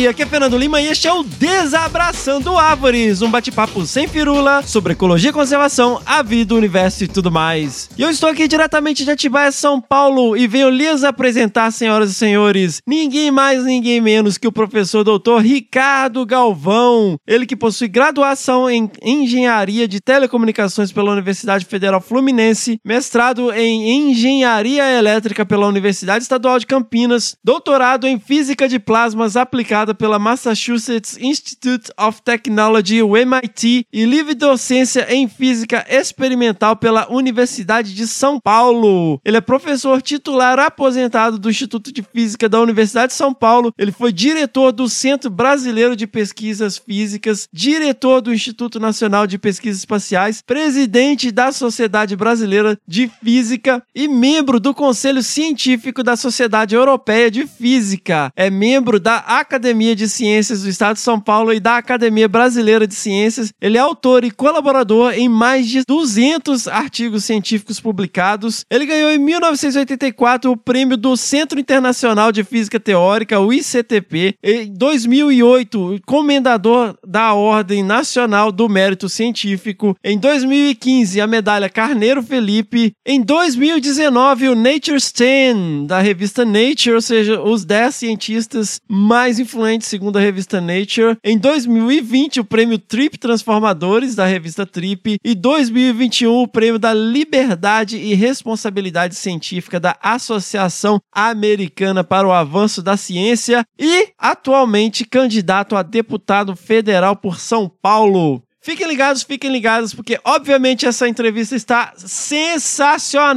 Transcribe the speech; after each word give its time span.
Howdy! 0.00 0.08
Aqui 0.08 0.22
é 0.22 0.26
Fernando 0.26 0.56
Lima 0.56 0.80
e 0.80 0.86
este 0.86 1.06
é 1.06 1.12
o 1.12 1.22
Desabraçando 1.22 2.56
Árvores, 2.56 3.22
um 3.22 3.30
bate-papo 3.30 3.84
sem 3.84 4.08
firula 4.08 4.62
sobre 4.62 4.92
ecologia 4.92 5.30
e 5.30 5.32
conservação, 5.32 6.00
a 6.06 6.22
vida, 6.22 6.54
o 6.54 6.56
universo 6.56 7.04
e 7.04 7.08
tudo 7.08 7.30
mais. 7.30 7.88
E 7.96 8.02
eu 8.02 8.10
estou 8.10 8.28
aqui 8.28 8.48
diretamente 8.48 9.04
de 9.04 9.10
Atibaia, 9.10 9.52
São 9.52 9.80
Paulo 9.80 10.36
e 10.36 10.46
venho 10.46 10.70
lhes 10.70 11.04
apresentar, 11.04 11.70
senhoras 11.70 12.10
e 12.10 12.14
senhores, 12.14 12.80
ninguém 12.86 13.30
mais, 13.30 13.64
ninguém 13.64 14.00
menos 14.00 14.38
que 14.38 14.48
o 14.48 14.52
professor 14.52 15.04
doutor 15.04 15.42
Ricardo 15.42 16.24
Galvão, 16.26 17.16
ele 17.26 17.46
que 17.46 17.56
possui 17.56 17.88
graduação 17.88 18.68
em 18.70 18.90
Engenharia 19.02 19.86
de 19.86 20.00
Telecomunicações 20.00 20.92
pela 20.92 21.12
Universidade 21.12 21.64
Federal 21.64 22.00
Fluminense, 22.00 22.80
mestrado 22.84 23.52
em 23.52 24.10
Engenharia 24.10 24.98
Elétrica 24.98 25.44
pela 25.44 25.66
Universidade 25.66 26.22
Estadual 26.22 26.58
de 26.58 26.66
Campinas, 26.66 27.36
doutorado 27.44 28.06
em 28.06 28.18
Física 28.18 28.68
de 28.68 28.78
Plasmas 28.78 29.36
aplicada 29.36 29.89
pela 29.94 30.18
Massachusetts 30.18 31.16
Institute 31.18 31.90
of 31.98 32.22
Technology, 32.22 33.02
o 33.02 33.16
MIT, 33.16 33.86
e 33.92 34.04
livre 34.04 34.34
docência 34.34 35.06
em 35.12 35.28
Física 35.28 35.84
Experimental 35.88 36.76
pela 36.76 37.10
Universidade 37.12 37.94
de 37.94 38.06
São 38.06 38.40
Paulo. 38.40 39.20
Ele 39.24 39.36
é 39.36 39.40
professor 39.40 40.00
titular 40.02 40.58
aposentado 40.58 41.38
do 41.38 41.50
Instituto 41.50 41.92
de 41.92 42.02
Física 42.02 42.48
da 42.48 42.60
Universidade 42.60 43.12
de 43.12 43.16
São 43.16 43.32
Paulo. 43.32 43.72
Ele 43.78 43.92
foi 43.92 44.12
diretor 44.12 44.72
do 44.72 44.88
Centro 44.88 45.30
Brasileiro 45.30 45.96
de 45.96 46.06
Pesquisas 46.06 46.78
Físicas, 46.78 47.48
diretor 47.52 48.20
do 48.20 48.32
Instituto 48.32 48.78
Nacional 48.78 49.26
de 49.26 49.38
Pesquisas 49.38 49.80
Espaciais, 49.80 50.42
presidente 50.42 51.30
da 51.30 51.52
Sociedade 51.52 52.16
Brasileira 52.16 52.78
de 52.86 53.10
Física 53.22 53.82
e 53.94 54.06
membro 54.08 54.60
do 54.60 54.74
Conselho 54.74 55.22
Científico 55.22 56.02
da 56.02 56.16
Sociedade 56.16 56.74
Europeia 56.74 57.30
de 57.30 57.46
Física. 57.46 58.32
É 58.36 58.50
membro 58.50 59.00
da 59.00 59.16
Academia 59.16 59.79
de 59.80 60.08
Ciências 60.08 60.62
do 60.62 60.68
Estado 60.68 60.94
de 60.94 61.00
São 61.00 61.18
Paulo 61.18 61.52
e 61.52 61.60
da 61.60 61.76
Academia 61.76 62.28
Brasileira 62.28 62.86
de 62.86 62.94
Ciências. 62.94 63.52
Ele 63.60 63.78
é 63.78 63.80
autor 63.80 64.24
e 64.24 64.30
colaborador 64.30 65.12
em 65.12 65.28
mais 65.28 65.66
de 65.68 65.82
200 65.86 66.68
artigos 66.68 67.24
científicos 67.24 67.80
publicados. 67.80 68.64
Ele 68.70 68.86
ganhou 68.86 69.10
em 69.10 69.18
1984 69.18 70.50
o 70.50 70.56
prêmio 70.56 70.96
do 70.96 71.16
Centro 71.16 71.58
Internacional 71.58 72.30
de 72.30 72.44
Física 72.44 72.78
Teórica, 72.78 73.40
o 73.40 73.52
ICTP. 73.52 74.34
Em 74.42 74.72
2008, 74.72 76.00
comendador 76.06 76.96
da 77.06 77.32
Ordem 77.34 77.82
Nacional 77.82 78.52
do 78.52 78.68
Mérito 78.68 79.08
Científico. 79.08 79.96
Em 80.04 80.18
2015, 80.18 81.20
a 81.20 81.26
medalha 81.26 81.68
Carneiro 81.68 82.22
Felipe. 82.22 82.92
Em 83.06 83.22
2019, 83.22 84.48
o 84.48 84.54
Nature 84.54 85.00
10 85.00 85.86
da 85.86 86.00
revista 86.00 86.44
Nature, 86.44 86.94
ou 86.94 87.00
seja, 87.00 87.40
os 87.40 87.64
10 87.64 87.94
cientistas 87.94 88.80
mais 88.88 89.38
influentes 89.38 89.69
segundo 89.78 90.16
a 90.16 90.20
revista 90.20 90.60
Nature. 90.60 91.18
Em 91.22 91.36
2020, 91.36 92.40
o 92.40 92.44
prêmio 92.44 92.78
Trip 92.78 93.18
Transformadores 93.18 94.14
da 94.14 94.24
revista 94.24 94.64
Trip 94.64 95.18
e 95.22 95.34
2021 95.34 96.42
o 96.42 96.48
prêmio 96.48 96.78
da 96.78 96.94
Liberdade 96.94 97.98
e 97.98 98.14
Responsabilidade 98.14 99.14
Científica 99.14 99.78
da 99.78 99.96
Associação 100.02 100.98
Americana 101.12 102.02
para 102.02 102.26
o 102.26 102.32
Avanço 102.32 102.82
da 102.82 102.96
Ciência 102.96 103.64
e 103.78 104.08
atualmente 104.18 105.04
candidato 105.04 105.76
a 105.76 105.82
deputado 105.82 106.56
federal 106.56 107.14
por 107.14 107.38
São 107.38 107.68
Paulo. 107.68 108.42
Fiquem 108.62 108.86
ligados, 108.86 109.22
fiquem 109.22 109.50
ligados, 109.50 109.94
porque 109.94 110.18
obviamente 110.24 110.84
essa 110.86 111.08
entrevista 111.08 111.56
está 111.56 111.92
sensacional. 111.96 113.36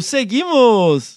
Seguimos! 0.00 1.16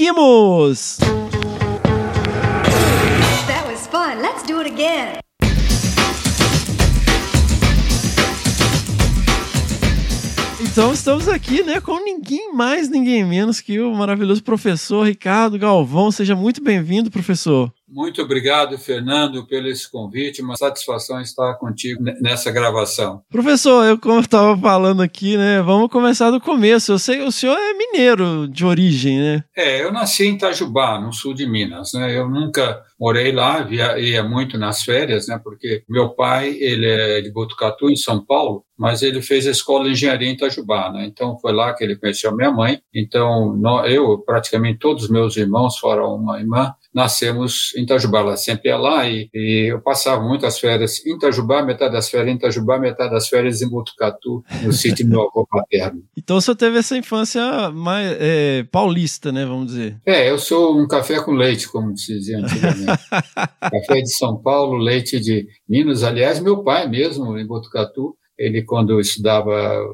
Seguimos! 0.00 0.96
That 3.46 3.66
was 3.66 3.86
fun. 3.86 4.22
Let's 4.22 4.42
do 4.44 4.58
it 4.60 4.66
again. 4.66 5.18
Então 10.58 10.94
estamos 10.94 11.28
aqui, 11.28 11.62
né, 11.62 11.82
com 11.82 12.02
ninguém 12.02 12.50
mais, 12.54 12.88
ninguém 12.88 13.26
menos 13.26 13.60
que 13.60 13.78
o 13.78 13.94
maravilhoso 13.94 14.42
professor 14.42 15.06
Ricardo 15.06 15.58
Galvão. 15.58 16.10
Seja 16.10 16.34
muito 16.34 16.62
bem-vindo, 16.62 17.10
professor. 17.10 17.70
Muito 17.92 18.22
obrigado, 18.22 18.78
Fernando, 18.78 19.44
pelo 19.46 19.68
esse 19.68 19.90
convite. 19.90 20.42
Uma 20.42 20.56
satisfação 20.56 21.20
estar 21.20 21.54
contigo 21.54 22.02
nessa 22.20 22.50
gravação. 22.52 23.22
Professor, 23.28 23.84
eu 23.84 23.98
como 23.98 24.20
estava 24.20 24.56
falando 24.56 25.02
aqui, 25.02 25.36
né? 25.36 25.60
Vamos 25.60 25.90
começar 25.90 26.30
do 26.30 26.40
começo. 26.40 26.92
Eu 26.92 26.98
sei 26.98 27.16
que 27.18 27.24
o 27.24 27.32
senhor 27.32 27.56
é 27.58 27.74
mineiro 27.74 28.46
de 28.48 28.64
origem, 28.64 29.18
né? 29.18 29.44
É, 29.56 29.82
eu 29.82 29.92
nasci 29.92 30.26
em 30.26 30.34
Itajubá, 30.34 31.00
no 31.00 31.12
sul 31.12 31.34
de 31.34 31.46
Minas, 31.46 31.92
né? 31.92 32.16
Eu 32.16 32.30
nunca 32.30 32.80
morei 32.98 33.32
lá, 33.32 33.62
via, 33.62 33.98
ia 33.98 34.22
muito 34.22 34.56
nas 34.56 34.82
férias, 34.82 35.26
né? 35.26 35.40
Porque 35.42 35.82
meu 35.88 36.10
pai, 36.10 36.56
ele 36.60 36.86
é 36.86 37.20
de 37.20 37.32
Botucatu, 37.32 37.90
em 37.90 37.96
São 37.96 38.24
Paulo, 38.24 38.64
mas 38.78 39.02
ele 39.02 39.20
fez 39.20 39.46
a 39.46 39.50
escola 39.50 39.84
de 39.84 39.92
engenharia 39.92 40.28
em 40.28 40.34
Itajubá, 40.34 40.92
né? 40.92 41.06
Então 41.06 41.38
foi 41.38 41.52
lá 41.52 41.74
que 41.74 41.82
ele 41.82 41.96
conheceu 41.96 42.30
a 42.30 42.36
minha 42.36 42.50
mãe. 42.50 42.80
Então 42.94 43.60
eu, 43.86 44.18
praticamente 44.18 44.78
todos 44.78 45.04
os 45.04 45.10
meus 45.10 45.36
irmãos, 45.36 45.78
fora 45.78 46.06
uma 46.06 46.38
irmã, 46.38 46.72
nascemos 46.94 47.72
em 47.76 47.82
Itajubá. 47.82 48.20
Ela 48.20 48.36
sempre 48.36 48.68
ia 48.68 48.76
lá 48.76 49.08
e, 49.08 49.28
e, 49.34 49.72
eu 49.72 49.80
passava 49.80 50.22
muitas 50.22 50.58
férias 50.58 51.04
em 51.06 51.14
Itajubá, 51.14 51.62
metade 51.62 51.92
das 51.92 52.08
férias 52.08 52.34
em 52.34 52.36
Itajubá, 52.36 52.78
metade 52.78 53.10
das 53.10 53.28
férias 53.28 53.62
em 53.62 53.68
Botucatu, 53.68 54.44
no 54.62 54.72
sítio 54.72 55.04
do 55.04 55.10
meu 55.10 55.22
avô 55.22 55.46
paterno. 55.46 56.02
Então 56.30 56.40
senhor 56.40 56.56
teve 56.56 56.78
essa 56.78 56.96
infância 56.96 57.70
mais 57.70 58.16
é, 58.20 58.62
paulista, 58.70 59.32
né, 59.32 59.44
vamos 59.44 59.68
dizer? 59.68 60.00
É, 60.06 60.30
eu 60.30 60.38
sou 60.38 60.78
um 60.78 60.86
café 60.86 61.20
com 61.20 61.32
leite, 61.32 61.68
como 61.68 61.96
se 61.96 62.18
dizia 62.18 62.38
antigamente. 62.38 62.86
café 63.60 64.00
de 64.00 64.14
São 64.14 64.40
Paulo, 64.40 64.76
leite 64.76 65.18
de 65.18 65.46
Minas. 65.68 66.04
Aliás, 66.04 66.38
meu 66.40 66.62
pai 66.62 66.88
mesmo, 66.88 67.36
em 67.38 67.46
Botucatu, 67.46 68.14
ele, 68.40 68.62
quando 68.62 68.98
estudava 68.98 69.52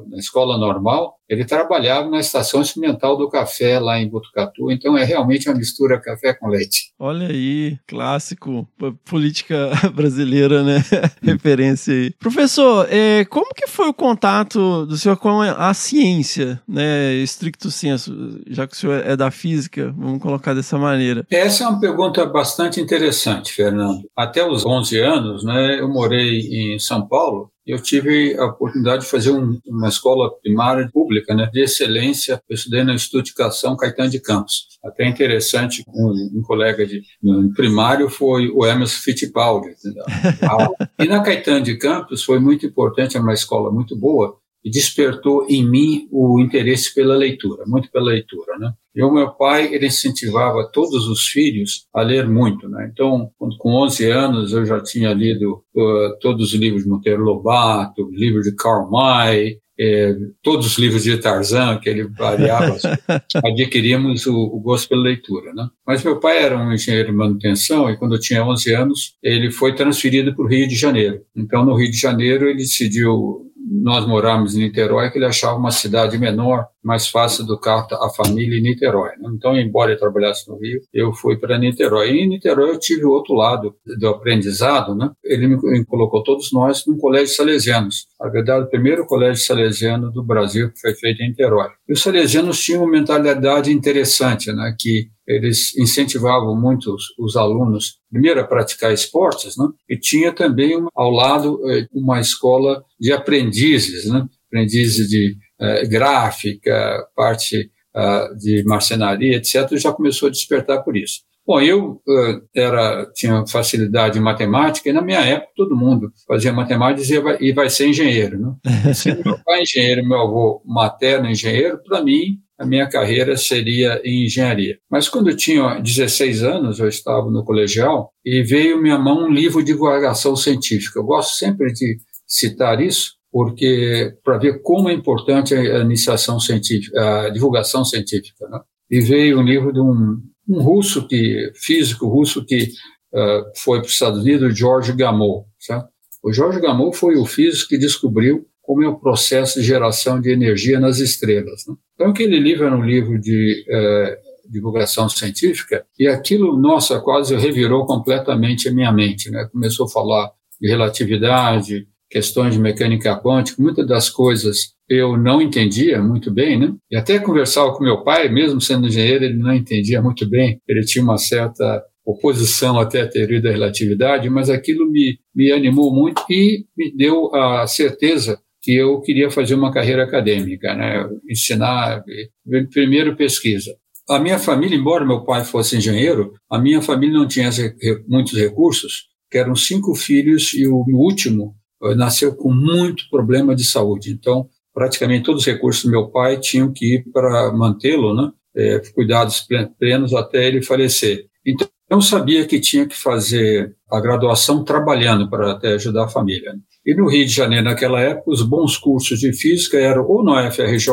na 0.09 0.17
escola 0.17 0.57
normal, 0.57 1.17
ele 1.29 1.43
trabalhava 1.43 2.09
na 2.09 2.19
estação 2.19 2.61
experimental 2.61 3.17
do 3.17 3.29
café 3.29 3.77
lá 3.77 3.99
em 3.99 4.09
Botucatu, 4.09 4.71
então 4.71 4.97
é 4.97 5.03
realmente 5.03 5.49
uma 5.49 5.57
mistura 5.57 5.99
café 5.99 6.33
com 6.33 6.47
leite. 6.47 6.93
Olha 6.97 7.27
aí, 7.27 7.77
clássico, 7.85 8.65
política 9.03 9.69
brasileira, 9.93 10.63
né? 10.63 10.77
Referência 11.21 11.93
aí. 11.93 12.11
Professor, 12.11 12.87
é, 12.89 13.25
como 13.25 13.53
que 13.53 13.67
foi 13.67 13.89
o 13.89 13.93
contato 13.93 14.85
do 14.85 14.95
senhor 14.95 15.17
com 15.17 15.41
a 15.41 15.73
ciência, 15.73 16.61
né? 16.65 17.13
Estricto 17.15 17.69
senso, 17.69 18.41
já 18.47 18.65
que 18.65 18.73
o 18.73 18.77
senhor 18.77 19.05
é 19.05 19.17
da 19.17 19.29
física, 19.29 19.93
vamos 19.97 20.21
colocar 20.21 20.53
dessa 20.53 20.77
maneira. 20.77 21.27
Essa 21.29 21.65
é 21.65 21.67
uma 21.67 21.81
pergunta 21.81 22.25
bastante 22.25 22.79
interessante, 22.79 23.51
Fernando. 23.51 24.03
Até 24.15 24.47
os 24.47 24.65
11 24.65 24.99
anos, 24.99 25.43
né, 25.43 25.81
eu 25.81 25.89
morei 25.89 26.39
em 26.39 26.79
São 26.79 27.05
Paulo 27.05 27.51
eu 27.67 27.81
tive 27.81 28.37
a 28.37 28.45
oportunidade 28.45 29.03
de 29.03 29.09
fazer 29.09 29.31
um, 29.31 29.59
uma 29.67 29.89
escola 29.89 30.33
primária 30.39 30.89
pública, 30.91 31.35
né, 31.35 31.49
de 31.51 31.61
excelência. 31.61 32.41
Eu 32.49 32.55
estudei 32.55 32.83
no 32.83 32.93
Instituto 32.93 33.25
de 33.25 33.31
Educação 33.31 33.75
Caetano 33.75 34.09
de 34.09 34.21
Campos. 34.21 34.67
Até 34.83 35.07
interessante, 35.07 35.83
um, 35.87 36.39
um 36.39 36.41
colega 36.41 36.85
de 36.85 37.01
no 37.21 37.53
primário 37.53 38.09
foi 38.09 38.49
o 38.49 38.65
Emerson 38.65 39.01
Fittipaldi. 39.01 39.75
e 40.99 41.05
na 41.05 41.21
Caetano 41.21 41.61
de 41.61 41.77
Campos 41.77 42.23
foi 42.23 42.39
muito 42.39 42.65
importante, 42.65 43.17
é 43.17 43.19
uma 43.19 43.33
escola 43.33 43.71
muito 43.71 43.97
boa, 43.97 44.37
e 44.63 44.69
despertou 44.69 45.45
em 45.49 45.67
mim 45.67 46.07
o 46.11 46.39
interesse 46.39 46.93
pela 46.93 47.15
leitura, 47.15 47.63
muito 47.65 47.89
pela 47.91 48.05
leitura, 48.05 48.57
né? 48.57 48.73
E 48.97 49.03
o 49.03 49.11
meu 49.11 49.29
pai, 49.29 49.71
ele 49.71 49.85
incentivava 49.85 50.67
todos 50.73 51.07
os 51.07 51.27
filhos 51.27 51.85
a 51.93 52.01
ler 52.01 52.27
muito, 52.27 52.67
né? 52.67 52.89
Então, 52.91 53.29
com 53.59 53.75
11 53.83 54.09
anos, 54.09 54.53
eu 54.53 54.65
já 54.65 54.81
tinha 54.81 55.13
lido 55.13 55.63
uh, 55.75 56.17
todos 56.19 56.47
os 56.47 56.59
livros 56.59 56.81
de 56.81 56.89
Monteiro 56.89 57.21
Lobato, 57.21 58.09
livros 58.11 58.45
de 58.45 58.55
Karl 58.55 58.89
May, 58.89 59.59
eh, 59.79 60.15
todos 60.41 60.65
os 60.65 60.77
livros 60.79 61.03
de 61.03 61.15
Tarzan, 61.17 61.77
que 61.77 61.87
ele 61.87 62.05
variava, 62.05 62.75
adquirimos 63.45 64.25
o, 64.25 64.35
o, 64.35 64.59
gosto 64.59 64.89
pela 64.89 65.03
leitura, 65.03 65.53
né? 65.53 65.67
Mas 65.85 66.03
meu 66.03 66.19
pai 66.19 66.39
era 66.39 66.57
um 66.57 66.73
engenheiro 66.73 67.11
de 67.11 67.15
manutenção 67.15 67.87
e 67.87 67.97
quando 67.97 68.15
eu 68.15 68.19
tinha 68.19 68.43
11 68.43 68.73
anos, 68.73 69.15
ele 69.21 69.51
foi 69.51 69.75
transferido 69.75 70.35
para 70.35 70.43
o 70.43 70.47
Rio 70.47 70.67
de 70.67 70.75
Janeiro. 70.75 71.21
Então, 71.35 71.63
no 71.63 71.75
Rio 71.75 71.91
de 71.91 71.97
Janeiro, 71.97 72.45
ele 72.49 72.57
decidiu 72.57 73.46
nós 73.69 74.05
moramos 74.07 74.55
em 74.55 74.61
Niterói, 74.61 75.09
que 75.11 75.17
ele 75.17 75.25
achava 75.25 75.57
uma 75.57 75.71
cidade 75.71 76.17
menor, 76.17 76.67
mais 76.83 77.07
fácil 77.07 77.43
educar 77.43 77.85
a 77.91 78.09
família 78.09 78.57
em 78.57 78.61
Niterói. 78.61 79.11
Né? 79.19 79.29
Então, 79.35 79.57
embora 79.57 79.91
eu 79.91 79.99
trabalhasse 79.99 80.47
no 80.49 80.57
Rio, 80.57 80.79
eu 80.93 81.13
fui 81.13 81.37
para 81.37 81.57
Niterói. 81.57 82.11
E 82.11 82.21
em 82.21 82.29
Niterói 82.29 82.69
eu 82.69 82.79
tive 82.79 83.05
o 83.05 83.11
outro 83.11 83.33
lado 83.33 83.75
do 83.99 84.07
aprendizado, 84.07 84.95
né? 84.95 85.11
Ele 85.23 85.47
me 85.47 85.85
colocou 85.85 86.23
todos 86.23 86.51
nós 86.53 86.83
num 86.87 86.97
colégio 86.97 87.35
salesianos. 87.35 88.07
Na 88.19 88.29
verdade, 88.29 88.65
o 88.65 88.69
primeiro 88.69 89.05
colégio 89.05 89.43
salesiano 89.43 90.11
do 90.11 90.23
Brasil 90.23 90.71
que 90.71 90.79
foi 90.79 90.93
feito 90.95 91.21
em 91.21 91.29
Niterói. 91.29 91.69
E 91.87 91.93
os 91.93 92.01
salesianos 92.01 92.59
tinham 92.59 92.83
uma 92.83 92.91
mentalidade 92.91 93.71
interessante, 93.71 94.51
né? 94.53 94.73
Que 94.79 95.09
eles 95.27 95.75
incentivavam 95.77 96.55
muito 96.55 96.93
os, 96.93 97.03
os, 97.19 97.35
alunos, 97.35 97.99
primeiro, 98.09 98.39
a 98.39 98.47
praticar 98.47 98.93
esportes, 98.93 99.57
né? 99.57 99.67
e 99.89 99.97
tinha 99.97 100.31
também, 100.31 100.75
uma, 100.77 100.89
ao 100.95 101.11
lado, 101.11 101.59
eh, 101.69 101.85
uma 101.91 102.19
escola 102.21 102.83
de 102.99 103.11
aprendizes, 103.11 104.09
né? 104.09 104.25
aprendizes 104.47 105.09
de 105.09 105.35
uh, 105.59 105.89
gráfica, 105.89 107.05
parte 107.15 107.69
uh, 107.95 108.35
de 108.37 108.63
marcenaria, 108.63 109.35
etc., 109.35 109.75
já 109.77 109.91
começou 109.91 110.27
a 110.27 110.31
despertar 110.31 110.81
por 110.83 110.95
isso. 110.95 111.27
Bom, 111.45 111.61
eu 111.61 112.01
uh, 112.07 112.41
era, 112.53 113.05
tinha 113.13 113.45
facilidade 113.47 114.17
em 114.19 114.21
matemática, 114.21 114.89
e 114.89 114.93
na 114.93 115.01
minha 115.01 115.19
época 115.19 115.51
todo 115.55 115.77
mundo 115.77 116.11
fazia 116.27 116.51
matemática 116.53 116.99
e 116.99 117.03
dizia, 117.03 117.21
vai, 117.21 117.37
e 117.39 117.53
vai 117.53 117.69
ser 117.69 117.87
engenheiro. 117.87 118.39
Né? 118.39 118.55
Se 118.93 119.13
meu 119.13 119.37
pai 119.43 119.59
é 119.59 119.63
engenheiro, 119.63 120.07
meu 120.07 120.19
avô 120.19 120.61
materno 120.65 121.29
engenheiro, 121.29 121.81
para 121.83 122.01
mim, 122.01 122.37
a 122.59 122.65
minha 122.65 122.89
carreira 122.89 123.37
seria 123.37 124.01
em 124.03 124.25
engenharia. 124.25 124.77
Mas 124.89 125.07
quando 125.07 125.29
eu 125.29 125.37
tinha 125.37 125.79
16 125.79 126.43
anos, 126.43 126.79
eu 126.79 126.87
estava 126.87 127.29
no 127.29 127.45
colegial 127.45 128.11
e 128.25 128.41
veio 128.41 128.81
minha 128.81 128.97
mão 128.97 129.25
um 129.25 129.31
livro 129.31 129.59
de 129.63 129.71
divulgação 129.71 130.35
científica. 130.35 130.99
Eu 130.99 131.03
gosto 131.03 131.37
sempre 131.37 131.71
de 131.71 131.97
citar 132.25 132.81
isso, 132.81 133.13
porque 133.31 134.13
para 134.23 134.39
ver 134.39 134.61
como 134.63 134.89
é 134.89 134.93
importante 134.93 135.53
a 135.53 135.79
iniciação 135.79 136.39
científica, 136.39 137.25
a 137.25 137.29
divulgação 137.29 137.85
científica. 137.85 138.47
Né? 138.49 138.59
E 138.89 139.01
veio 139.01 139.39
um 139.39 139.43
livro 139.43 139.71
de 139.71 139.79
um, 139.79 140.17
um 140.49 140.61
russo 140.61 141.07
que 141.07 141.51
físico 141.55 142.07
russo 142.07 142.43
que 142.43 142.63
uh, 143.13 143.43
foi 143.55 143.79
para 143.79 143.87
os 143.87 143.93
Estados 143.93 144.21
Unidos, 144.21 144.57
George 144.57 144.93
Gamow. 144.93 145.45
O 146.23 146.33
George 146.33 146.59
Gamow 146.59 146.91
foi 146.91 147.15
o 147.15 147.25
físico 147.25 147.69
que 147.69 147.77
descobriu 147.77 148.47
como 148.61 148.83
é 148.83 148.87
o 148.87 148.99
processo 148.99 149.61
de 149.61 149.65
geração 149.65 150.19
de 150.19 150.29
energia 150.29 150.79
nas 150.79 150.99
estrelas. 150.99 151.63
Né? 151.67 151.75
Então, 151.97 152.11
aquele 152.11 152.39
livro 152.39 152.67
era 152.67 152.77
um 152.77 152.85
livro 152.85 153.19
de 153.19 153.65
é, 153.67 154.19
divulgação 154.47 155.09
científica 155.09 155.83
e 155.99 156.07
aquilo, 156.07 156.55
nossa, 156.55 156.99
quase 157.01 157.35
revirou 157.35 157.87
completamente 157.87 158.69
a 158.69 158.71
minha 158.71 158.91
mente. 158.91 159.31
Né? 159.31 159.49
Começou 159.51 159.87
a 159.87 159.89
falar 159.89 160.31
de 160.61 160.69
relatividade, 160.69 161.87
questões 162.07 162.53
de 162.53 162.59
mecânica 162.59 163.19
quântica, 163.19 163.61
muitas 163.61 163.87
das 163.87 164.11
coisas 164.11 164.75
eu 164.87 165.17
não 165.17 165.41
entendia 165.41 166.01
muito 166.01 166.31
bem, 166.31 166.57
né? 166.57 166.73
E 166.89 166.95
até 166.95 167.19
conversava 167.19 167.73
com 167.73 167.83
meu 167.83 168.03
pai, 168.03 168.29
mesmo 168.29 168.61
sendo 168.61 168.87
engenheiro, 168.87 169.25
ele 169.25 169.35
não 169.35 169.53
entendia 169.53 170.01
muito 170.01 170.29
bem. 170.29 170.61
Ele 170.65 170.79
tinha 170.85 171.03
uma 171.03 171.17
certa 171.17 171.83
oposição 172.05 172.79
até 172.79 173.01
à 173.01 173.09
teoria 173.09 173.41
da 173.41 173.51
relatividade, 173.51 174.29
mas 174.29 174.49
aquilo 174.49 174.89
me, 174.89 175.19
me 175.35 175.51
animou 175.51 175.93
muito 175.93 176.23
e 176.29 176.65
me 176.77 176.95
deu 176.95 177.35
a 177.35 177.67
certeza 177.67 178.39
que 178.67 178.75
eu 178.75 178.99
queria 178.99 179.31
fazer 179.31 179.55
uma 179.55 179.71
carreira 179.71 180.03
acadêmica, 180.03 180.73
né? 180.73 181.09
ensinar, 181.29 182.03
primeiro 182.69 183.15
pesquisa. 183.15 183.73
A 184.09 184.19
minha 184.19 184.37
família, 184.37 184.77
embora 184.77 185.05
meu 185.05 185.23
pai 185.23 185.45
fosse 185.45 185.77
engenheiro, 185.77 186.33
a 186.51 186.59
minha 186.59 186.81
família 186.81 187.17
não 187.17 187.25
tinha 187.25 187.49
muitos 188.09 188.33
recursos, 188.33 189.05
que 189.31 189.37
eram 189.37 189.55
cinco 189.55 189.95
filhos 189.95 190.53
e 190.53 190.67
o 190.67 190.83
último 190.91 191.55
eh, 191.81 191.95
nasceu 191.95 192.35
com 192.35 192.53
muito 192.53 193.09
problema 193.09 193.55
de 193.55 193.63
saúde. 193.63 194.11
Então, 194.11 194.49
praticamente 194.73 195.23
todos 195.23 195.43
os 195.43 195.47
recursos 195.47 195.85
do 195.85 195.91
meu 195.91 196.09
pai 196.09 196.37
tinham 196.37 196.69
que 196.73 196.95
ir 196.95 197.05
para 197.13 197.53
mantê-lo, 197.53 198.13
né? 198.13 198.33
É, 198.53 198.81
cuidados 198.93 199.47
plenos 199.79 200.13
até 200.13 200.45
ele 200.45 200.61
falecer. 200.61 201.25
Então, 201.45 201.69
eu 201.89 202.01
sabia 202.01 202.45
que 202.45 202.59
tinha 202.59 202.85
que 202.85 202.97
fazer 202.97 203.77
a 203.89 204.01
graduação 204.01 204.63
trabalhando 204.65 205.29
para 205.29 205.53
até 205.53 205.75
ajudar 205.75 206.03
a 206.03 206.09
família. 206.09 206.53
E 206.87 206.95
no 206.95 207.09
Rio 207.09 207.25
de 207.25 207.33
Janeiro, 207.33 207.65
naquela 207.65 207.99
época, 207.99 208.31
os 208.31 208.41
bons 208.41 208.77
cursos 208.77 209.19
de 209.19 209.33
física 209.33 209.77
eram 209.77 210.07
ou 210.07 210.23
na 210.23 210.47
UFRJ 210.47 210.89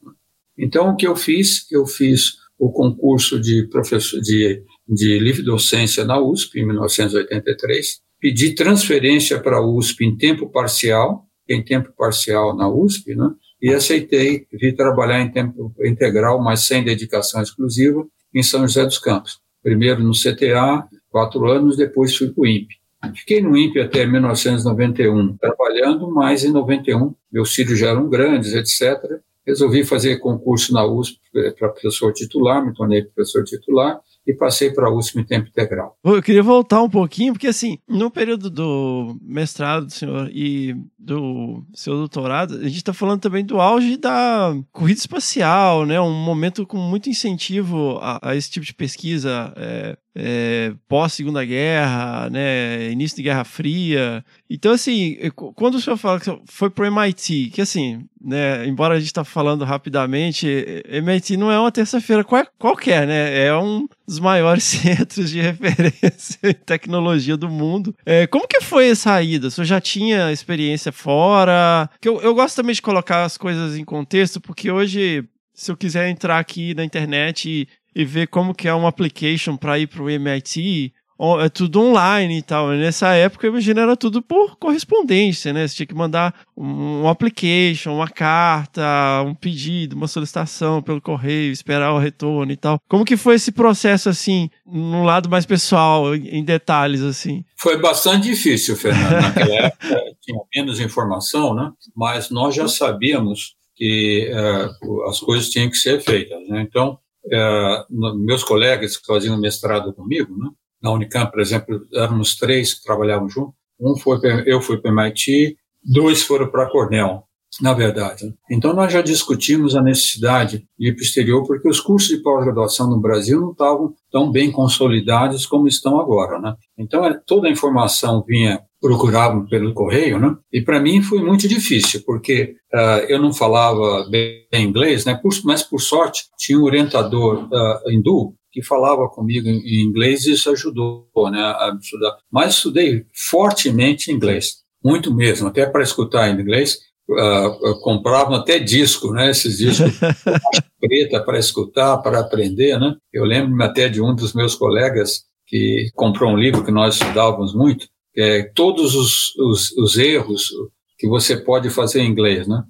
Então, 0.57 0.91
o 0.91 0.97
que 0.97 1.09
eu 1.09 1.17
fiz? 1.17 1.69
Eu 1.73 1.85
fiz 1.85 2.35
o 2.57 2.71
concurso 2.71 3.41
de 3.41 3.67
professor 3.67 4.21
de, 4.21 4.63
de 4.89 5.19
livre 5.19 5.43
docência 5.43 6.05
na 6.05 6.21
USP 6.21 6.61
em 6.61 6.67
1983, 6.67 8.01
pedi 8.21 8.55
transferência 8.55 9.41
para 9.41 9.57
a 9.57 9.67
USP 9.67 10.05
em 10.05 10.17
tempo 10.17 10.49
parcial 10.49 11.27
em 11.49 11.63
tempo 11.63 11.93
parcial 11.97 12.57
na 12.57 12.69
USP, 12.69 13.15
né? 13.15 13.31
E 13.61 13.73
aceitei 13.73 14.47
vir 14.53 14.75
trabalhar 14.75 15.21
em 15.21 15.31
tempo 15.31 15.73
integral, 15.85 16.43
mas 16.43 16.67
sem 16.67 16.83
dedicação 16.83 17.41
exclusiva, 17.43 18.05
em 18.35 18.43
São 18.43 18.67
José 18.67 18.85
dos 18.85 18.99
Campos. 18.99 19.41
Primeiro 19.63 20.03
no 20.03 20.13
CTA, 20.13 20.85
quatro 21.11 21.47
anos, 21.49 21.77
depois 21.77 22.17
fui 22.17 22.31
para 22.31 22.43
o 22.43 22.47
INPE. 22.47 22.83
Fiquei 23.15 23.41
no 23.41 23.57
INPE 23.57 23.81
até 23.81 24.07
1991, 24.07 25.37
trabalhando, 25.37 26.11
mas 26.11 26.45
em 26.45 26.53
91 26.53 27.15
meus 27.33 27.55
filhos 27.55 27.79
já 27.79 27.89
eram 27.89 28.09
grandes, 28.09 28.53
etc. 28.55 28.99
Resolvi 29.47 29.85
fazer 29.85 30.19
concurso 30.19 30.73
na 30.73 30.85
USP 30.85 31.19
para 31.59 31.69
professor 31.69 32.13
titular, 32.13 32.65
me 32.65 32.73
tornei 32.73 33.03
professor 33.03 33.45
titular, 33.45 34.01
e 34.27 34.33
passei 34.33 34.71
para 34.71 34.89
a 34.89 34.95
USP 34.95 35.21
em 35.21 35.25
tempo 35.25 35.49
integral. 35.49 35.97
Eu 36.05 36.23
queria 36.23 36.43
voltar 36.43 36.83
um 36.83 36.89
pouquinho, 36.89 37.33
porque 37.33 37.49
assim, 37.49 37.79
no 37.89 38.11
período 38.11 38.49
do 38.51 39.17
mestrado 39.21 39.87
do 39.87 39.93
senhor 39.93 40.31
e 40.33 40.77
do 40.99 41.65
seu 41.75 41.95
doutorado, 41.95 42.55
a 42.57 42.65
gente 42.65 42.77
está 42.77 42.93
falando 42.93 43.21
também 43.21 43.45
do 43.45 43.61
auge 43.61 43.97
da 43.97 44.55
corrida 44.71 45.01
espacial, 45.01 45.85
né? 45.85 46.01
Um 46.01 46.13
momento 46.13 46.67
com 46.67 46.77
muito 46.77 47.11
incentivo 47.11 47.99
a, 48.01 48.31
a 48.31 48.37
esse 48.37 48.51
tipo 48.51 48.65
de 48.65 48.75
pesquisa. 48.75 49.53
É, 49.57 49.97
é, 50.15 50.75
pós 50.89 51.13
Segunda 51.13 51.45
Guerra, 51.45 52.29
né, 52.31 52.91
início 52.91 53.17
de 53.17 53.23
Guerra 53.23 53.45
Fria. 53.45 54.25
Então, 54.49 54.73
assim, 54.73 55.17
quando 55.55 55.77
o 55.77 55.81
senhor 55.81 55.97
fala 55.97 56.21
que 56.21 56.31
foi 56.47 56.69
para 56.69 56.85
o 56.85 56.87
MIT, 56.87 57.51
que 57.53 57.61
assim, 57.61 58.05
né, 58.21 58.67
embora 58.67 58.95
a 58.95 58.99
gente 58.99 59.07
está 59.07 59.25
falando 59.25 59.65
rapidamente, 59.65 60.47
MIT 60.87 61.37
não 61.37 61.51
é 61.51 61.59
uma 61.59 61.73
terça-feira 61.73 62.25
qualquer, 62.59 63.07
né? 63.07 63.47
É 63.47 63.57
um 63.57 63.89
dos 64.07 64.19
maiores 64.19 64.65
centros 64.65 65.31
de 65.31 65.41
referência 65.41 66.39
em 66.45 66.55
tecnologia 66.55 67.37
do 67.37 67.49
mundo. 67.49 67.95
É, 68.05 68.27
como 68.27 68.47
que 68.47 68.61
foi 68.61 68.91
essa 68.91 69.21
ida? 69.23 69.49
O 69.49 69.51
senhor 69.51 69.65
já 69.65 69.81
tinha 69.81 70.31
experiência 70.31 70.93
fora? 70.93 71.89
Que 72.01 72.09
eu, 72.09 72.21
eu 72.21 72.35
gosto 72.35 72.57
também 72.57 72.75
de 72.75 72.83
colocar 72.83 73.25
as 73.25 73.37
coisas 73.39 73.77
em 73.77 73.85
contexto, 73.85 74.41
porque 74.41 74.71
hoje 74.71 75.25
se 75.55 75.71
eu 75.71 75.77
quiser 75.77 76.09
entrar 76.09 76.39
aqui 76.39 76.75
na 76.75 76.85
internet 76.85 77.69
e 77.95 78.05
ver 78.05 78.29
como 78.29 78.55
que 78.55 78.69
é 78.69 78.75
uma 78.75 78.89
application 78.89 79.57
para 79.57 79.79
ir 79.79 79.87
para 79.87 80.03
o 80.03 80.11
MIT, 80.11 80.93
é 81.41 81.49
tudo 81.49 81.81
online 81.81 82.39
e 82.39 82.43
tal. 82.43 82.75
E 82.75 82.79
nessa 82.79 83.15
época, 83.15 83.47
imagina, 83.47 83.83
era 83.83 83.97
tudo 83.97 84.21
por 84.21 84.57
correspondência, 84.57 85.53
né? 85.53 85.67
Você 85.67 85.77
tinha 85.77 85.87
que 85.87 85.95
mandar 85.95 86.35
um, 86.57 87.07
application, 87.09 87.95
uma 87.95 88.09
carta, 88.09 88.83
um 89.25 89.35
pedido, 89.35 89.95
uma 89.95 90.09
solicitação 90.09 90.83
pelo 90.83 91.01
correio, 91.01 91.53
esperar 91.53 91.93
o 91.93 91.99
retorno 91.99 92.51
e 92.51 92.57
tal. 92.57 92.81
Como 92.89 93.05
que 93.05 93.17
foi 93.17 93.37
esse 93.37 93.53
processo, 93.53 94.09
assim, 94.09 94.51
no 94.67 95.05
lado 95.05 95.29
mais 95.29 95.47
pessoal, 95.47 96.15
em 96.15 96.45
detalhes, 96.45 97.03
assim? 97.03 97.45
Foi 97.57 97.79
bastante 97.79 98.29
difícil, 98.29 98.77
Fernando. 98.77 99.13
Naquela 99.23 99.55
época 99.55 100.03
tinha 100.21 100.41
menos 100.57 100.81
informação, 100.81 101.55
né? 101.55 101.71
Mas 101.95 102.31
nós 102.31 102.55
já 102.55 102.67
sabíamos 102.67 103.55
que 103.77 104.31
uh, 104.33 105.09
as 105.09 105.21
coisas 105.21 105.49
tinham 105.49 105.71
que 105.71 105.77
ser 105.77 106.01
feitas, 106.01 106.39
né? 106.49 106.63
Então, 106.63 106.99
é, 107.31 107.85
meus 107.91 108.43
colegas 108.45 108.97
que 108.97 109.07
faziam 109.07 109.39
mestrado 109.39 109.93
comigo, 109.93 110.37
né? 110.37 110.51
na 110.83 110.91
Unicamp, 110.91 111.31
por 111.31 111.41
exemplo, 111.41 111.87
éramos 111.95 112.35
três 112.35 112.75
que 112.75 112.83
trabalhavam 112.83 113.29
juntos. 113.29 113.55
Um 113.81 113.97
foi, 113.97 114.19
eu 114.47 114.61
fui 114.61 114.79
para 114.79 114.91
MIT, 114.91 115.57
dois 115.83 116.23
foram 116.23 116.51
para 116.51 116.69
Cornell, 116.71 117.25
na 117.61 117.73
verdade. 117.73 118.27
Né? 118.27 118.33
Então, 118.51 118.73
nós 118.73 118.93
já 118.93 119.03
discutimos 119.03 119.77
a 119.77 119.83
necessidade 119.83 120.67
de 120.79 120.89
ir 120.89 120.95
para 120.95 121.01
o 121.01 121.05
exterior, 121.05 121.47
porque 121.47 121.69
os 121.69 121.81
cursos 121.81 122.09
de 122.09 122.23
pós-graduação 122.23 122.89
no 122.89 123.01
Brasil 123.01 123.41
não 123.41 123.53
estavam 123.53 123.95
tão 124.11 124.31
bem 124.31 124.51
consolidados 124.51 125.47
como 125.47 125.69
estão 125.69 126.01
agora. 126.01 126.39
Né? 126.39 126.55
Então, 126.79 127.05
é, 127.05 127.19
toda 127.27 127.49
a 127.49 127.51
informação 127.51 128.25
vinha 128.27 128.61
procuravam 128.83 129.47
pelo 129.47 129.73
correio, 129.73 130.19
né? 130.19 130.35
E 130.53 130.61
para 130.61 130.81
mim 130.81 131.01
foi 131.01 131.23
muito 131.23 131.47
difícil, 131.47 132.03
porque 132.05 132.57
uh, 132.75 133.07
eu 133.09 133.21
não 133.21 133.33
falava 133.33 134.09
bem 134.11 134.45
inglês, 134.55 135.05
né? 135.05 135.21
Mas 135.45 135.63
por 135.63 135.81
sorte 135.81 136.25
tinha 136.37 136.59
um 136.59 136.65
orientador 136.65 137.45
uh, 137.45 137.91
hindu 137.91 138.35
que 138.51 138.63
falava 138.63 139.09
comigo 139.09 139.49
em 139.49 139.83
inglês 139.83 140.27
e 140.27 140.33
isso 140.33 140.51
ajudou, 140.51 141.09
né, 141.31 141.41
a 141.41 141.75
estudar. 141.81 142.19
Mas 142.31 142.55
estudei 142.55 143.07
fortemente 143.31 144.13
inglês, 144.13 144.57
muito 144.85 145.15
mesmo, 145.15 145.49
até 145.49 145.65
para 145.65 145.83
escutar 145.83 146.29
em 146.29 146.39
inglês. 146.39 146.79
Uh, 147.13 147.81
compravam 147.81 148.35
até 148.35 148.59
disco, 148.59 149.13
né? 149.13 149.31
Esses 149.31 149.59
discos 149.59 149.93
preta 150.81 151.23
para 151.23 151.39
escutar, 151.39 151.99
para 151.99 152.21
aprender, 152.21 152.79
né? 152.79 152.95
Eu 153.13 153.25
lembro-me 153.25 153.65
até 153.65 153.89
de 153.89 154.01
um 154.01 154.15
dos 154.15 154.33
meus 154.33 154.55
colegas 154.55 155.25
que 155.47 155.91
comprou 155.95 156.33
um 156.33 156.37
livro 156.37 156.65
que 156.65 156.71
nós 156.71 156.95
estudávamos 156.95 157.55
muito, 157.55 157.87
é, 158.17 158.43
todos 158.55 158.95
os, 158.95 159.37
os, 159.37 159.73
os, 159.73 159.99
erros 159.99 160.51
que 160.99 161.07
você 161.07 161.37
pode 161.37 161.69
fazer 161.71 162.01
em 162.01 162.11
inglês, 162.11 162.47
né? 162.49 162.63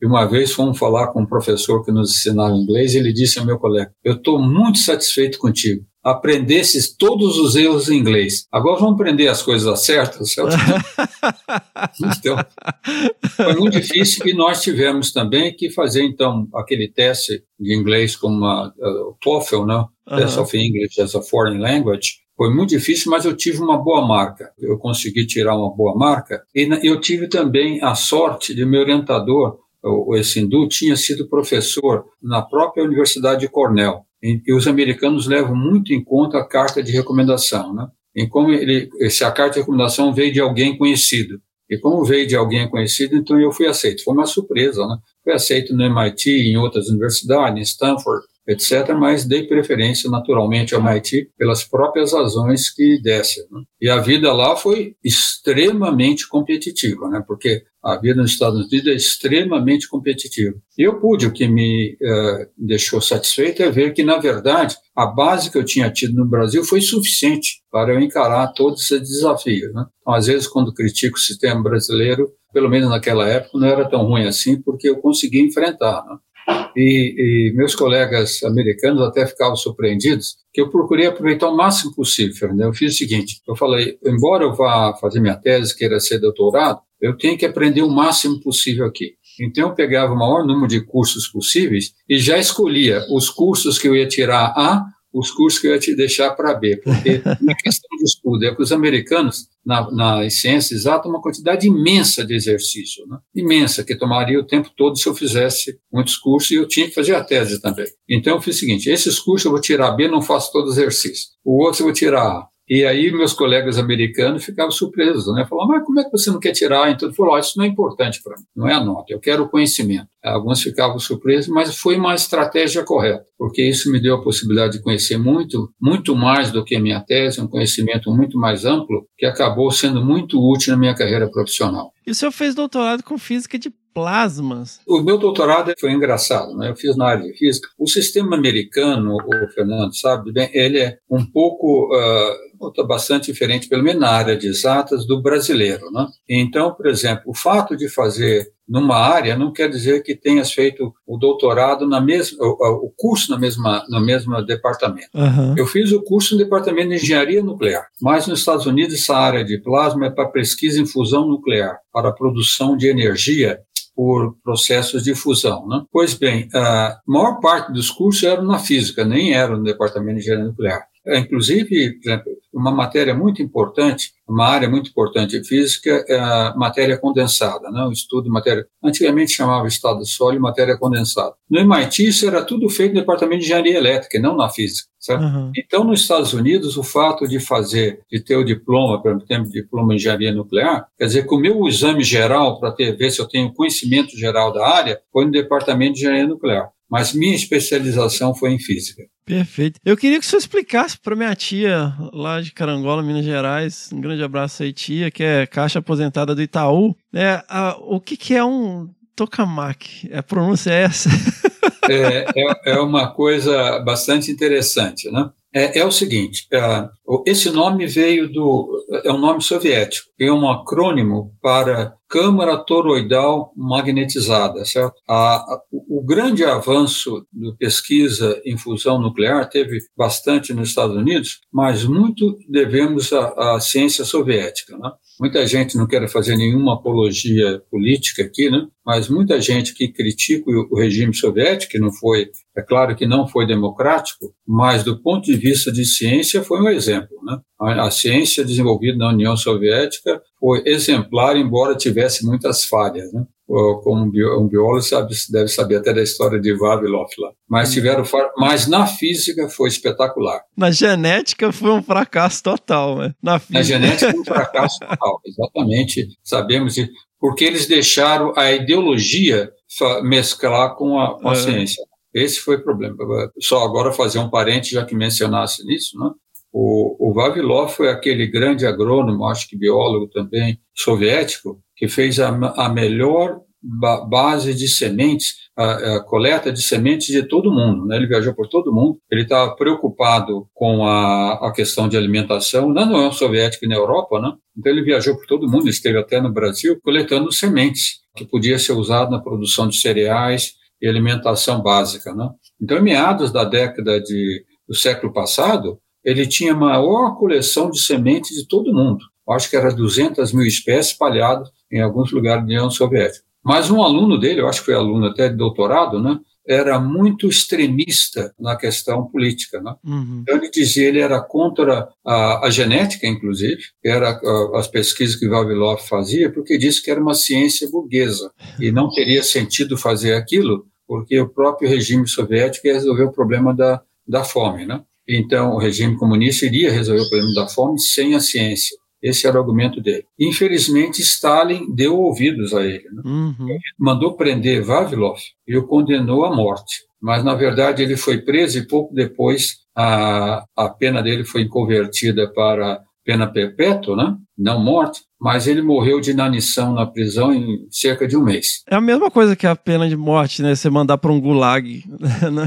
E 0.00 0.06
uma 0.06 0.24
vez 0.24 0.52
fomos 0.52 0.78
falar 0.78 1.08
com 1.08 1.22
um 1.22 1.26
professor 1.26 1.84
que 1.84 1.90
nos 1.90 2.10
ensinava 2.10 2.54
inglês 2.54 2.94
e 2.94 2.98
ele 2.98 3.12
disse 3.12 3.38
ao 3.38 3.46
meu 3.46 3.58
colega, 3.58 3.90
eu 4.04 4.14
estou 4.14 4.40
muito 4.40 4.78
satisfeito 4.78 5.38
contigo. 5.38 5.84
Aprendesses 6.10 6.94
todos 6.96 7.38
os 7.38 7.56
erros 7.56 7.88
em 7.88 7.98
inglês. 7.98 8.46
Agora 8.52 8.80
vamos 8.80 8.94
aprender 8.94 9.28
as 9.28 9.42
coisas 9.42 9.84
certas. 9.84 10.34
então, 12.16 12.36
foi 13.36 13.54
muito 13.54 13.80
difícil 13.80 14.26
e 14.26 14.34
nós 14.34 14.62
tivemos 14.62 15.12
também 15.12 15.54
que 15.54 15.70
fazer, 15.70 16.04
então, 16.04 16.48
aquele 16.54 16.88
teste 16.88 17.42
de 17.58 17.74
inglês 17.74 18.16
como 18.16 18.44
a, 18.44 18.66
a 18.66 18.72
TOEFL, 19.20 19.64
né? 19.64 19.84
Uh. 20.10 20.16
Test 20.16 20.38
of 20.38 20.56
English 20.56 21.00
as 21.00 21.14
a 21.14 21.22
Foreign 21.22 21.60
Language, 21.60 22.18
foi 22.38 22.54
muito 22.54 22.70
difícil, 22.70 23.10
mas 23.10 23.24
eu 23.24 23.36
tive 23.36 23.58
uma 23.60 23.76
boa 23.76 24.06
marca. 24.06 24.52
Eu 24.56 24.78
consegui 24.78 25.26
tirar 25.26 25.56
uma 25.56 25.74
boa 25.74 25.96
marca. 25.96 26.44
E 26.54 26.68
eu 26.84 27.00
tive 27.00 27.28
também 27.28 27.82
a 27.82 27.96
sorte 27.96 28.54
de 28.54 28.64
meu 28.64 28.80
orientador, 28.80 29.58
o 29.82 30.14
Essindu, 30.16 30.68
tinha 30.68 30.96
sido 30.96 31.28
professor 31.28 32.04
na 32.22 32.40
própria 32.40 32.84
Universidade 32.84 33.40
de 33.40 33.48
Cornell. 33.48 34.04
E 34.22 34.52
os 34.52 34.66
americanos 34.66 35.26
levam 35.26 35.54
muito 35.54 35.92
em 35.92 36.02
conta 36.02 36.38
a 36.38 36.46
carta 36.46 36.82
de 36.82 36.90
recomendação, 36.92 37.72
né? 37.72 37.86
em 38.16 38.28
como 38.28 38.50
ele, 38.50 38.90
se 39.10 39.22
a 39.22 39.30
carta 39.30 39.54
de 39.54 39.60
recomendação 39.60 40.12
veio 40.12 40.32
de 40.32 40.40
alguém 40.40 40.76
conhecido. 40.76 41.40
E 41.70 41.78
como 41.78 42.04
veio 42.04 42.26
de 42.26 42.34
alguém 42.34 42.68
conhecido, 42.68 43.14
então 43.14 43.38
eu 43.38 43.52
fui 43.52 43.66
aceito. 43.66 44.02
Foi 44.02 44.14
uma 44.14 44.26
surpresa, 44.26 44.86
né? 44.86 44.96
Fui 45.22 45.32
aceito 45.32 45.74
no 45.76 45.84
MIT, 45.84 46.30
em 46.30 46.56
outras 46.56 46.88
universidades, 46.88 47.58
em 47.58 47.62
Stanford, 47.62 48.26
etc., 48.48 48.94
mas 48.98 49.26
dei 49.26 49.46
preferência 49.46 50.10
naturalmente 50.10 50.74
ao 50.74 50.80
MIT 50.80 51.30
pelas 51.36 51.62
próprias 51.62 52.14
razões 52.14 52.70
que 52.70 52.98
desse. 53.02 53.40
Né? 53.50 53.60
E 53.80 53.90
a 53.90 53.98
vida 53.98 54.32
lá 54.32 54.56
foi 54.56 54.94
extremamente 55.04 56.26
competitiva, 56.26 57.08
né? 57.10 57.22
porque 57.26 57.62
a 57.82 57.96
vida 57.96 58.20
nos 58.20 58.32
Estados 58.32 58.66
Unidos 58.66 58.88
é 58.88 58.94
extremamente 58.94 59.88
competitiva. 59.88 60.56
E 60.76 60.82
eu 60.82 60.98
pude, 60.98 61.26
o 61.26 61.32
que 61.32 61.46
me 61.46 61.96
uh, 62.02 62.46
deixou 62.56 63.00
satisfeito 63.00 63.62
é 63.62 63.70
ver 63.70 63.92
que, 63.92 64.02
na 64.02 64.18
verdade, 64.18 64.76
a 64.96 65.06
base 65.06 65.50
que 65.50 65.58
eu 65.58 65.64
tinha 65.64 65.90
tido 65.90 66.14
no 66.14 66.28
Brasil 66.28 66.64
foi 66.64 66.80
suficiente 66.80 67.62
para 67.70 67.92
eu 67.92 68.00
encarar 68.00 68.48
todos 68.48 68.82
esses 68.82 69.00
desafios. 69.08 69.72
Né? 69.72 69.84
Então, 70.00 70.14
às 70.14 70.26
vezes, 70.26 70.48
quando 70.48 70.74
critico 70.74 71.16
o 71.16 71.20
sistema 71.20 71.62
brasileiro, 71.62 72.30
pelo 72.52 72.68
menos 72.68 72.88
naquela 72.88 73.28
época, 73.28 73.58
não 73.58 73.68
era 73.68 73.88
tão 73.88 74.04
ruim 74.04 74.26
assim, 74.26 74.60
porque 74.60 74.88
eu 74.88 74.96
consegui 74.96 75.40
enfrentar. 75.40 76.04
Né? 76.04 76.16
E, 76.76 77.50
e, 77.50 77.52
meus 77.54 77.74
colegas 77.74 78.42
americanos 78.42 79.02
até 79.02 79.26
ficavam 79.26 79.56
surpreendidos 79.56 80.36
que 80.52 80.60
eu 80.60 80.70
procurei 80.70 81.06
aproveitar 81.06 81.48
o 81.48 81.56
máximo 81.56 81.94
possível. 81.94 82.50
Eu 82.58 82.72
fiz 82.72 82.94
o 82.94 82.98
seguinte, 82.98 83.40
eu 83.46 83.56
falei, 83.56 83.98
embora 84.04 84.44
eu 84.44 84.54
vá 84.54 84.96
fazer 85.00 85.20
minha 85.20 85.36
tese, 85.36 85.76
queira 85.76 86.00
ser 86.00 86.18
doutorado, 86.18 86.80
eu 87.00 87.16
tenho 87.16 87.36
que 87.36 87.46
aprender 87.46 87.82
o 87.82 87.90
máximo 87.90 88.40
possível 88.40 88.86
aqui. 88.86 89.12
Então 89.40 89.68
eu 89.68 89.74
pegava 89.74 90.12
o 90.12 90.18
maior 90.18 90.44
número 90.44 90.66
de 90.66 90.84
cursos 90.84 91.28
possíveis 91.28 91.92
e 92.08 92.18
já 92.18 92.38
escolhia 92.38 93.04
os 93.10 93.30
cursos 93.30 93.78
que 93.78 93.86
eu 93.86 93.94
ia 93.94 94.08
tirar 94.08 94.52
A 94.56 94.84
os 95.18 95.30
cursos 95.30 95.60
que 95.60 95.66
eu 95.66 95.72
ia 95.72 95.78
te 95.78 95.94
deixar 95.94 96.30
para 96.30 96.54
B, 96.54 96.76
porque 96.76 97.20
na 97.40 97.54
questão 97.54 97.88
de 97.98 98.04
estudo 98.04 98.44
é 98.44 98.54
que 98.54 98.62
os 98.62 98.72
americanos, 98.72 99.48
na, 99.64 99.90
na 99.90 100.30
ciência 100.30 100.74
exata, 100.74 101.08
uma 101.08 101.20
quantidade 101.20 101.66
imensa 101.66 102.24
de 102.24 102.34
exercício, 102.34 103.06
né? 103.06 103.18
imensa, 103.34 103.84
que 103.84 103.96
tomaria 103.96 104.38
o 104.38 104.46
tempo 104.46 104.70
todo 104.76 104.96
se 104.96 105.08
eu 105.08 105.14
fizesse 105.14 105.78
muitos 105.92 106.16
cursos 106.16 106.50
e 106.50 106.54
eu 106.54 106.68
tinha 106.68 106.86
que 106.86 106.94
fazer 106.94 107.14
a 107.14 107.24
tese 107.24 107.60
também. 107.60 107.86
Então 108.08 108.34
eu 108.34 108.40
fiz 108.40 108.56
o 108.56 108.58
seguinte, 108.60 108.88
esses 108.88 109.18
cursos 109.18 109.44
eu 109.44 109.50
vou 109.50 109.60
tirar 109.60 109.92
B, 109.92 110.06
não 110.08 110.22
faço 110.22 110.52
todo 110.52 110.70
exercício. 110.70 111.28
O 111.44 111.64
outro 111.64 111.82
eu 111.82 111.86
vou 111.86 111.92
tirar 111.92 112.22
A. 112.22 112.48
E 112.68 112.84
aí 112.84 113.10
meus 113.10 113.32
colegas 113.32 113.78
americanos 113.78 114.44
ficavam 114.44 114.70
surpresos, 114.70 115.32
né? 115.34 115.46
Falaram, 115.48 115.68
mas 115.68 115.84
como 115.84 116.00
é 116.00 116.04
que 116.04 116.10
você 116.10 116.30
não 116.30 116.38
quer 116.38 116.52
tirar? 116.52 116.90
Então 116.90 117.08
ele 117.08 117.16
falou, 117.16 117.34
oh, 117.34 117.38
isso 117.38 117.54
não 117.56 117.64
é 117.64 117.68
importante 117.68 118.20
para 118.22 118.36
mim, 118.36 118.44
não 118.54 118.68
é 118.68 118.74
a 118.74 118.84
nota, 118.84 119.12
eu 119.12 119.20
quero 119.20 119.44
o 119.44 119.48
conhecimento. 119.48 120.06
Alguns 120.22 120.60
ficavam 120.60 120.98
surpresos, 120.98 121.48
mas 121.48 121.74
foi 121.76 121.96
uma 121.96 122.14
estratégia 122.14 122.84
correta, 122.84 123.24
porque 123.38 123.62
isso 123.62 123.90
me 123.90 124.00
deu 124.00 124.16
a 124.16 124.22
possibilidade 124.22 124.74
de 124.74 124.82
conhecer 124.82 125.16
muito, 125.16 125.72
muito 125.80 126.14
mais 126.14 126.50
do 126.50 126.64
que 126.64 126.76
a 126.76 126.80
minha 126.80 127.00
tese, 127.00 127.40
um 127.40 127.46
conhecimento 127.46 128.10
muito 128.10 128.38
mais 128.38 128.64
amplo, 128.64 129.06
que 129.16 129.24
acabou 129.24 129.70
sendo 129.70 130.04
muito 130.04 130.38
útil 130.38 130.72
na 130.72 130.78
minha 130.78 130.94
carreira 130.94 131.30
profissional. 131.30 131.92
E 132.06 132.10
o 132.10 132.14
senhor 132.14 132.32
fez 132.32 132.54
doutorado 132.54 133.02
com 133.02 133.16
física 133.16 133.58
de 133.58 133.72
plasmas. 133.98 134.80
O 134.86 135.00
meu 135.00 135.18
doutorado 135.18 135.72
foi 135.78 135.90
engraçado, 135.90 136.56
né? 136.56 136.70
Eu 136.70 136.76
fiz 136.76 136.96
na 136.96 137.06
área 137.06 137.24
de 137.24 137.36
física. 137.36 137.68
O 137.76 137.88
sistema 137.88 138.36
americano, 138.36 139.16
o 139.16 139.48
Fernando 139.52 139.94
sabe 139.96 140.32
bem, 140.32 140.48
ele 140.52 140.78
é 140.78 140.98
um 141.10 141.26
pouco 141.26 141.90
uh, 141.92 142.86
bastante 142.86 143.32
diferente, 143.32 143.68
pelo 143.68 143.82
menos 143.82 144.00
na 144.00 144.10
área 144.10 144.36
de 144.36 144.46
exatas, 144.46 145.06
do 145.06 145.20
brasileiro, 145.20 145.90
né? 145.90 146.06
Então, 146.28 146.72
por 146.72 146.86
exemplo, 146.86 147.24
o 147.26 147.34
fato 147.34 147.76
de 147.76 147.88
fazer 147.88 148.52
numa 148.68 148.96
área 148.96 149.36
não 149.36 149.50
quer 149.50 149.68
dizer 149.70 150.02
que 150.02 150.14
tenhas 150.14 150.52
feito 150.52 150.92
o 151.06 151.16
doutorado 151.16 151.88
na 151.88 152.00
mesma, 152.00 152.36
o, 152.44 152.86
o 152.86 152.92
curso 152.94 153.30
na 153.30 153.38
mesma, 153.38 153.82
no 153.88 154.00
mesmo 154.00 154.40
departamento. 154.42 155.08
Uhum. 155.14 155.54
Eu 155.56 155.66
fiz 155.66 155.90
o 155.90 156.02
curso 156.02 156.34
no 156.34 156.44
departamento 156.44 156.90
de 156.90 156.96
engenharia 156.96 157.42
nuclear, 157.42 157.86
mas 158.00 158.26
nos 158.26 158.40
Estados 158.40 158.66
Unidos 158.66 158.94
essa 158.94 159.16
área 159.16 159.44
de 159.44 159.58
plasma 159.58 160.06
é 160.06 160.10
para 160.10 160.28
pesquisa 160.28 160.80
em 160.80 160.86
fusão 160.86 161.26
nuclear, 161.26 161.78
para 161.90 162.10
a 162.10 162.12
produção 162.12 162.76
de 162.76 162.88
energia 162.88 163.58
por 163.98 164.36
processos 164.44 165.02
de 165.02 165.12
fusão. 165.12 165.66
Né? 165.66 165.82
Pois 165.90 166.14
bem, 166.14 166.48
a 166.54 167.00
maior 167.04 167.40
parte 167.40 167.72
dos 167.72 167.90
cursos 167.90 168.22
eram 168.22 168.44
na 168.44 168.60
física, 168.60 169.04
nem 169.04 169.34
eram 169.34 169.56
no 169.56 169.64
departamento 169.64 170.14
de 170.14 170.20
engenharia 170.20 170.44
nuclear. 170.44 170.86
É, 171.08 171.18
inclusive, 171.18 171.98
uma 172.52 172.70
matéria 172.70 173.14
muito 173.14 173.40
importante, 173.40 174.12
uma 174.28 174.46
área 174.46 174.68
muito 174.68 174.90
importante 174.90 175.40
de 175.40 175.48
física 175.48 176.04
é 176.06 176.18
a 176.18 176.54
matéria 176.54 176.98
condensada, 176.98 177.70
né? 177.70 177.84
o 177.84 177.92
estudo 177.92 178.24
de 178.24 178.30
matéria. 178.30 178.66
Antigamente 178.84 179.32
chamava 179.32 179.66
estado 179.66 180.04
sólido 180.04 180.42
matéria 180.42 180.76
condensada. 180.76 181.34
No 181.48 181.58
MIT, 181.60 182.06
isso 182.06 182.26
era 182.26 182.44
tudo 182.44 182.68
feito 182.68 182.94
no 182.94 183.00
departamento 183.00 183.40
de 183.40 183.46
engenharia 183.46 183.76
elétrica, 183.76 184.18
não 184.18 184.36
na 184.36 184.50
física. 184.50 184.88
Uhum. 185.10 185.50
Então, 185.56 185.84
nos 185.84 186.02
Estados 186.02 186.34
Unidos, 186.34 186.76
o 186.76 186.82
fato 186.82 187.26
de 187.26 187.40
fazer, 187.40 188.00
de 188.10 188.20
ter 188.20 188.36
o 188.36 188.44
diploma, 188.44 189.00
por 189.00 189.12
exemplo, 189.12 189.50
diploma 189.50 189.94
em 189.94 189.96
engenharia 189.96 190.32
nuclear, 190.32 190.86
quer 190.98 191.06
dizer 191.06 191.26
que 191.26 191.34
o 191.34 191.38
meu 191.38 191.66
exame 191.66 192.02
geral 192.02 192.60
para 192.60 192.74
ver 192.74 193.10
se 193.10 193.20
eu 193.20 193.26
tenho 193.26 193.52
conhecimento 193.54 194.16
geral 194.16 194.52
da 194.52 194.66
área 194.66 195.00
foi 195.10 195.24
no 195.24 195.30
departamento 195.30 195.94
de 195.94 196.00
engenharia 196.00 196.26
nuclear 196.26 196.70
mas 196.90 197.12
minha 197.12 197.34
especialização 197.34 198.34
foi 198.34 198.52
em 198.52 198.58
física. 198.58 199.02
Perfeito. 199.24 199.78
Eu 199.84 199.96
queria 199.96 200.18
que 200.18 200.24
você 200.24 200.36
explicasse 200.36 200.98
para 200.98 201.14
minha 201.14 201.34
tia 201.34 201.92
lá 202.12 202.40
de 202.40 202.52
Carangola, 202.52 203.02
Minas 203.02 203.24
Gerais, 203.24 203.90
um 203.92 204.00
grande 204.00 204.22
abraço 204.22 204.62
aí, 204.62 204.72
tia, 204.72 205.10
que 205.10 205.22
é 205.22 205.46
caixa 205.46 205.80
aposentada 205.80 206.34
do 206.34 206.42
Itaú, 206.42 206.96
né? 207.12 207.42
A, 207.48 207.76
o 207.78 208.00
que, 208.00 208.16
que 208.16 208.34
é 208.34 208.42
um 208.42 208.88
tokamak? 209.14 210.10
A 210.12 210.22
pronúncia 210.22 210.70
é 210.70 210.82
essa? 210.84 211.10
é, 211.90 212.24
é, 212.34 212.72
é 212.72 212.78
uma 212.80 213.12
coisa 213.12 213.80
bastante 213.80 214.30
interessante, 214.30 215.10
né? 215.10 215.30
é, 215.52 215.80
é 215.80 215.84
o 215.84 215.90
seguinte: 215.90 216.46
é, 216.52 216.88
esse 217.26 217.50
nome 217.50 217.86
veio 217.86 218.30
do. 218.30 218.84
é 219.04 219.12
um 219.12 219.18
nome 219.18 219.42
soviético, 219.42 220.08
é 220.20 220.30
um 220.30 220.48
acrônimo 220.48 221.32
para 221.40 221.94
câmara 222.08 222.56
toroidal 222.56 223.52
magnetizada, 223.56 224.64
certo? 224.64 224.94
A, 225.08 225.36
a, 225.36 225.60
o 225.70 226.02
grande 226.04 226.44
avanço 226.44 227.26
da 227.32 227.52
pesquisa 227.58 228.40
em 228.44 228.56
fusão 228.56 229.00
nuclear 229.00 229.48
teve 229.48 229.78
bastante 229.96 230.54
nos 230.54 230.70
Estados 230.70 230.96
Unidos, 230.96 231.40
mas 231.52 231.84
muito 231.84 232.36
devemos 232.48 233.12
à, 233.12 233.60
ciência 233.60 234.04
soviética, 234.04 234.76
né? 234.76 234.90
Muita 235.20 235.44
gente 235.46 235.76
não 235.76 235.86
quer 235.86 236.08
fazer 236.08 236.36
nenhuma 236.36 236.74
apologia 236.74 237.60
política 237.70 238.22
aqui, 238.22 238.48
né? 238.48 238.68
mas 238.88 239.06
muita 239.06 239.38
gente 239.38 239.74
que 239.74 239.86
critica 239.88 240.50
o 240.50 240.74
regime 240.74 241.14
soviético, 241.14 241.72
que 241.72 241.78
não 241.78 241.92
foi, 241.92 242.30
é 242.56 242.62
claro 242.62 242.96
que 242.96 243.06
não 243.06 243.28
foi 243.28 243.46
democrático, 243.46 244.32
mas 244.46 244.82
do 244.82 245.02
ponto 245.02 245.26
de 245.26 245.36
vista 245.36 245.70
de 245.70 245.84
ciência 245.84 246.42
foi 246.42 246.58
um 246.58 246.70
exemplo. 246.70 246.97
Né? 247.00 247.38
A, 247.60 247.86
a 247.86 247.90
ciência 247.90 248.44
desenvolvida 248.44 248.96
na 248.98 249.08
União 249.08 249.36
Soviética 249.36 250.22
foi 250.38 250.62
exemplar, 250.66 251.36
embora 251.36 251.76
tivesse 251.76 252.24
muitas 252.26 252.64
falhas. 252.64 253.12
Né? 253.12 253.24
como 253.82 254.04
um 254.04 254.46
biólogo 254.46 254.82
sabe, 254.82 255.14
deve 255.30 255.48
saber 255.48 255.76
até 255.76 255.92
da 255.92 256.02
história 256.02 256.38
de 256.38 256.54
Vavilov 256.54 257.08
lá. 257.18 257.30
Mas 257.48 257.72
tiveram, 257.72 258.04
mas 258.36 258.66
na 258.66 258.86
física 258.86 259.48
foi 259.48 259.68
espetacular. 259.70 260.42
Na 260.54 260.70
genética 260.70 261.50
foi 261.50 261.70
um 261.70 261.82
fracasso 261.82 262.42
total, 262.42 262.98
né? 262.98 263.14
Na, 263.22 263.40
na 263.48 263.62
genética 263.62 264.10
foi 264.10 264.20
um 264.20 264.24
fracasso 264.24 264.78
total, 264.80 265.20
exatamente. 265.24 266.08
Sabemos 266.22 266.74
de, 266.74 266.90
porque 267.18 267.44
eles 267.44 267.66
deixaram 267.66 268.34
a 268.36 268.52
ideologia 268.52 269.50
mesclar 270.02 270.76
com 270.76 271.00
a, 271.00 271.18
com 271.18 271.28
a 271.30 271.32
é. 271.32 271.36
ciência. 271.36 271.82
Esse 272.14 272.40
foi 272.40 272.56
o 272.56 272.64
problema. 272.64 272.96
Só 273.40 273.64
agora 273.64 273.92
fazer 273.92 274.18
um 274.18 274.30
parente, 274.30 274.72
já 274.74 274.84
que 274.84 274.94
mencionasse 274.94 275.64
nisso, 275.64 275.98
né? 275.98 276.10
O, 276.60 277.10
o 277.10 277.14
Vavilov 277.14 277.70
foi 277.70 277.88
aquele 277.88 278.26
grande 278.26 278.66
agrônomo, 278.66 279.26
acho 279.26 279.48
que 279.48 279.56
biólogo 279.56 280.08
também, 280.08 280.58
soviético, 280.74 281.62
que 281.76 281.86
fez 281.86 282.18
a, 282.18 282.30
a 282.30 282.68
melhor 282.68 283.42
ba 283.62 284.04
base 284.04 284.52
de 284.52 284.66
sementes, 284.66 285.34
a, 285.56 285.98
a, 285.98 286.00
coleta 286.02 286.50
de 286.50 286.60
sementes 286.60 287.06
de 287.06 287.22
todo 287.22 287.52
mundo. 287.52 287.86
Né? 287.86 287.94
Ele 287.94 288.08
viajou 288.08 288.34
por 288.34 288.48
todo 288.48 288.72
mundo, 288.72 288.98
ele 289.08 289.22
estava 289.22 289.54
preocupado 289.54 290.48
com 290.52 290.84
a, 290.84 291.34
a 291.46 291.52
questão 291.52 291.88
de 291.88 291.96
alimentação 291.96 292.68
na 292.72 292.82
União 292.82 293.12
Soviética 293.12 293.64
e 293.64 293.68
na 293.68 293.76
Europa, 293.76 294.20
né? 294.20 294.32
então 294.58 294.72
ele 294.72 294.82
viajou 294.82 295.14
por 295.14 295.26
todo 295.26 295.48
mundo, 295.48 295.68
esteve 295.68 295.96
até 295.96 296.20
no 296.20 296.32
Brasil, 296.32 296.80
coletando 296.82 297.30
sementes 297.30 298.00
que 298.16 298.26
podia 298.26 298.58
ser 298.58 298.72
usado 298.72 299.12
na 299.12 299.20
produção 299.20 299.68
de 299.68 299.78
cereais 299.78 300.54
e 300.82 300.88
alimentação 300.88 301.62
básica. 301.62 302.12
Né? 302.12 302.28
Então, 302.60 302.78
em 302.78 302.82
meados 302.82 303.30
da 303.30 303.44
década 303.44 304.00
de, 304.00 304.44
do 304.68 304.74
século 304.74 305.12
passado, 305.12 305.78
ele 306.08 306.26
tinha 306.26 306.54
a 306.54 306.56
maior 306.56 307.16
coleção 307.16 307.70
de 307.70 307.82
sementes 307.82 308.34
de 308.34 308.48
todo 308.48 308.72
mundo. 308.72 309.04
Acho 309.28 309.50
que 309.50 309.56
era 309.56 309.70
200 309.70 310.32
mil 310.32 310.46
espécies 310.46 310.92
espalhadas 310.92 311.50
em 311.70 311.82
alguns 311.82 312.10
lugares 312.10 312.40
da 312.40 312.46
União 312.46 312.70
Soviética. 312.70 313.22
Mas 313.44 313.70
um 313.70 313.82
aluno 313.82 314.18
dele, 314.18 314.40
eu 314.40 314.48
acho 314.48 314.60
que 314.60 314.66
foi 314.66 314.74
aluno 314.74 315.04
até 315.04 315.28
de 315.28 315.36
doutorado, 315.36 316.02
né, 316.02 316.18
era 316.46 316.80
muito 316.80 317.28
extremista 317.28 318.32
na 318.40 318.56
questão 318.56 319.04
política. 319.04 319.60
Né? 319.60 319.74
Uhum. 319.84 320.20
Então, 320.22 320.38
ele 320.38 320.50
dizia 320.50 320.88
ele 320.88 321.00
era 321.00 321.20
contra 321.20 321.86
a, 322.02 322.46
a 322.46 322.50
genética, 322.50 323.06
inclusive, 323.06 323.58
era 323.84 324.12
a, 324.12 324.58
as 324.58 324.66
pesquisas 324.66 325.14
que 325.14 325.28
Vavilov 325.28 325.82
fazia, 325.86 326.32
porque 326.32 326.56
disse 326.56 326.82
que 326.82 326.90
era 326.90 327.02
uma 327.02 327.12
ciência 327.12 327.68
burguesa 327.70 328.32
e 328.58 328.72
não 328.72 328.88
teria 328.88 329.22
sentido 329.22 329.76
fazer 329.76 330.14
aquilo, 330.14 330.66
porque 330.86 331.20
o 331.20 331.28
próprio 331.28 331.68
regime 331.68 332.08
soviético 332.08 332.66
ia 332.66 332.72
resolver 332.72 333.04
o 333.04 333.12
problema 333.12 333.54
da, 333.54 333.82
da 334.06 334.24
fome. 334.24 334.64
Né? 334.64 334.82
Então, 335.08 335.54
o 335.54 335.58
regime 335.58 335.96
comunista 335.96 336.44
iria 336.44 336.70
resolver 336.70 337.02
o 337.02 337.08
problema 337.08 337.34
da 337.34 337.48
fome 337.48 337.80
sem 337.80 338.14
a 338.14 338.20
ciência. 338.20 338.76
Esse 339.02 339.26
era 339.26 339.36
o 339.36 339.40
argumento 339.40 339.80
dele. 339.80 340.04
Infelizmente, 340.18 341.00
Stalin 341.00 341.72
deu 341.74 341.98
ouvidos 341.98 342.52
a 342.52 342.64
ele. 342.64 342.84
Né? 342.90 343.02
Uhum. 343.04 343.58
Mandou 343.78 344.16
prender 344.16 344.62
Vavilov 344.62 345.18
e 345.46 345.56
o 345.56 345.66
condenou 345.66 346.24
à 346.24 346.34
morte. 346.34 346.84
Mas, 347.00 347.22
na 347.24 347.34
verdade, 347.34 347.82
ele 347.82 347.96
foi 347.96 348.18
preso 348.18 348.58
e 348.58 348.66
pouco 348.66 348.92
depois 348.92 349.58
a, 349.74 350.44
a 350.56 350.68
pena 350.68 351.00
dele 351.00 351.24
foi 351.24 351.46
convertida 351.46 352.28
para 352.32 352.82
pena 353.08 353.26
perpétua, 353.26 353.96
né? 353.96 354.14
não 354.36 354.62
morte, 354.62 355.00
mas 355.18 355.46
ele 355.46 355.62
morreu 355.62 355.98
de 355.98 356.10
inanição 356.10 356.74
na 356.74 356.84
prisão 356.84 357.32
em 357.32 357.66
cerca 357.70 358.06
de 358.06 358.14
um 358.18 358.22
mês. 358.22 358.62
É 358.70 358.74
a 358.74 358.82
mesma 358.82 359.10
coisa 359.10 359.34
que 359.34 359.46
a 359.46 359.56
pena 359.56 359.88
de 359.88 359.96
morte, 359.96 360.42
né? 360.42 360.54
Você 360.54 360.68
mandar 360.68 360.98
para 360.98 361.10
um 361.10 361.18
gulag. 361.18 361.82
né? 361.88 362.46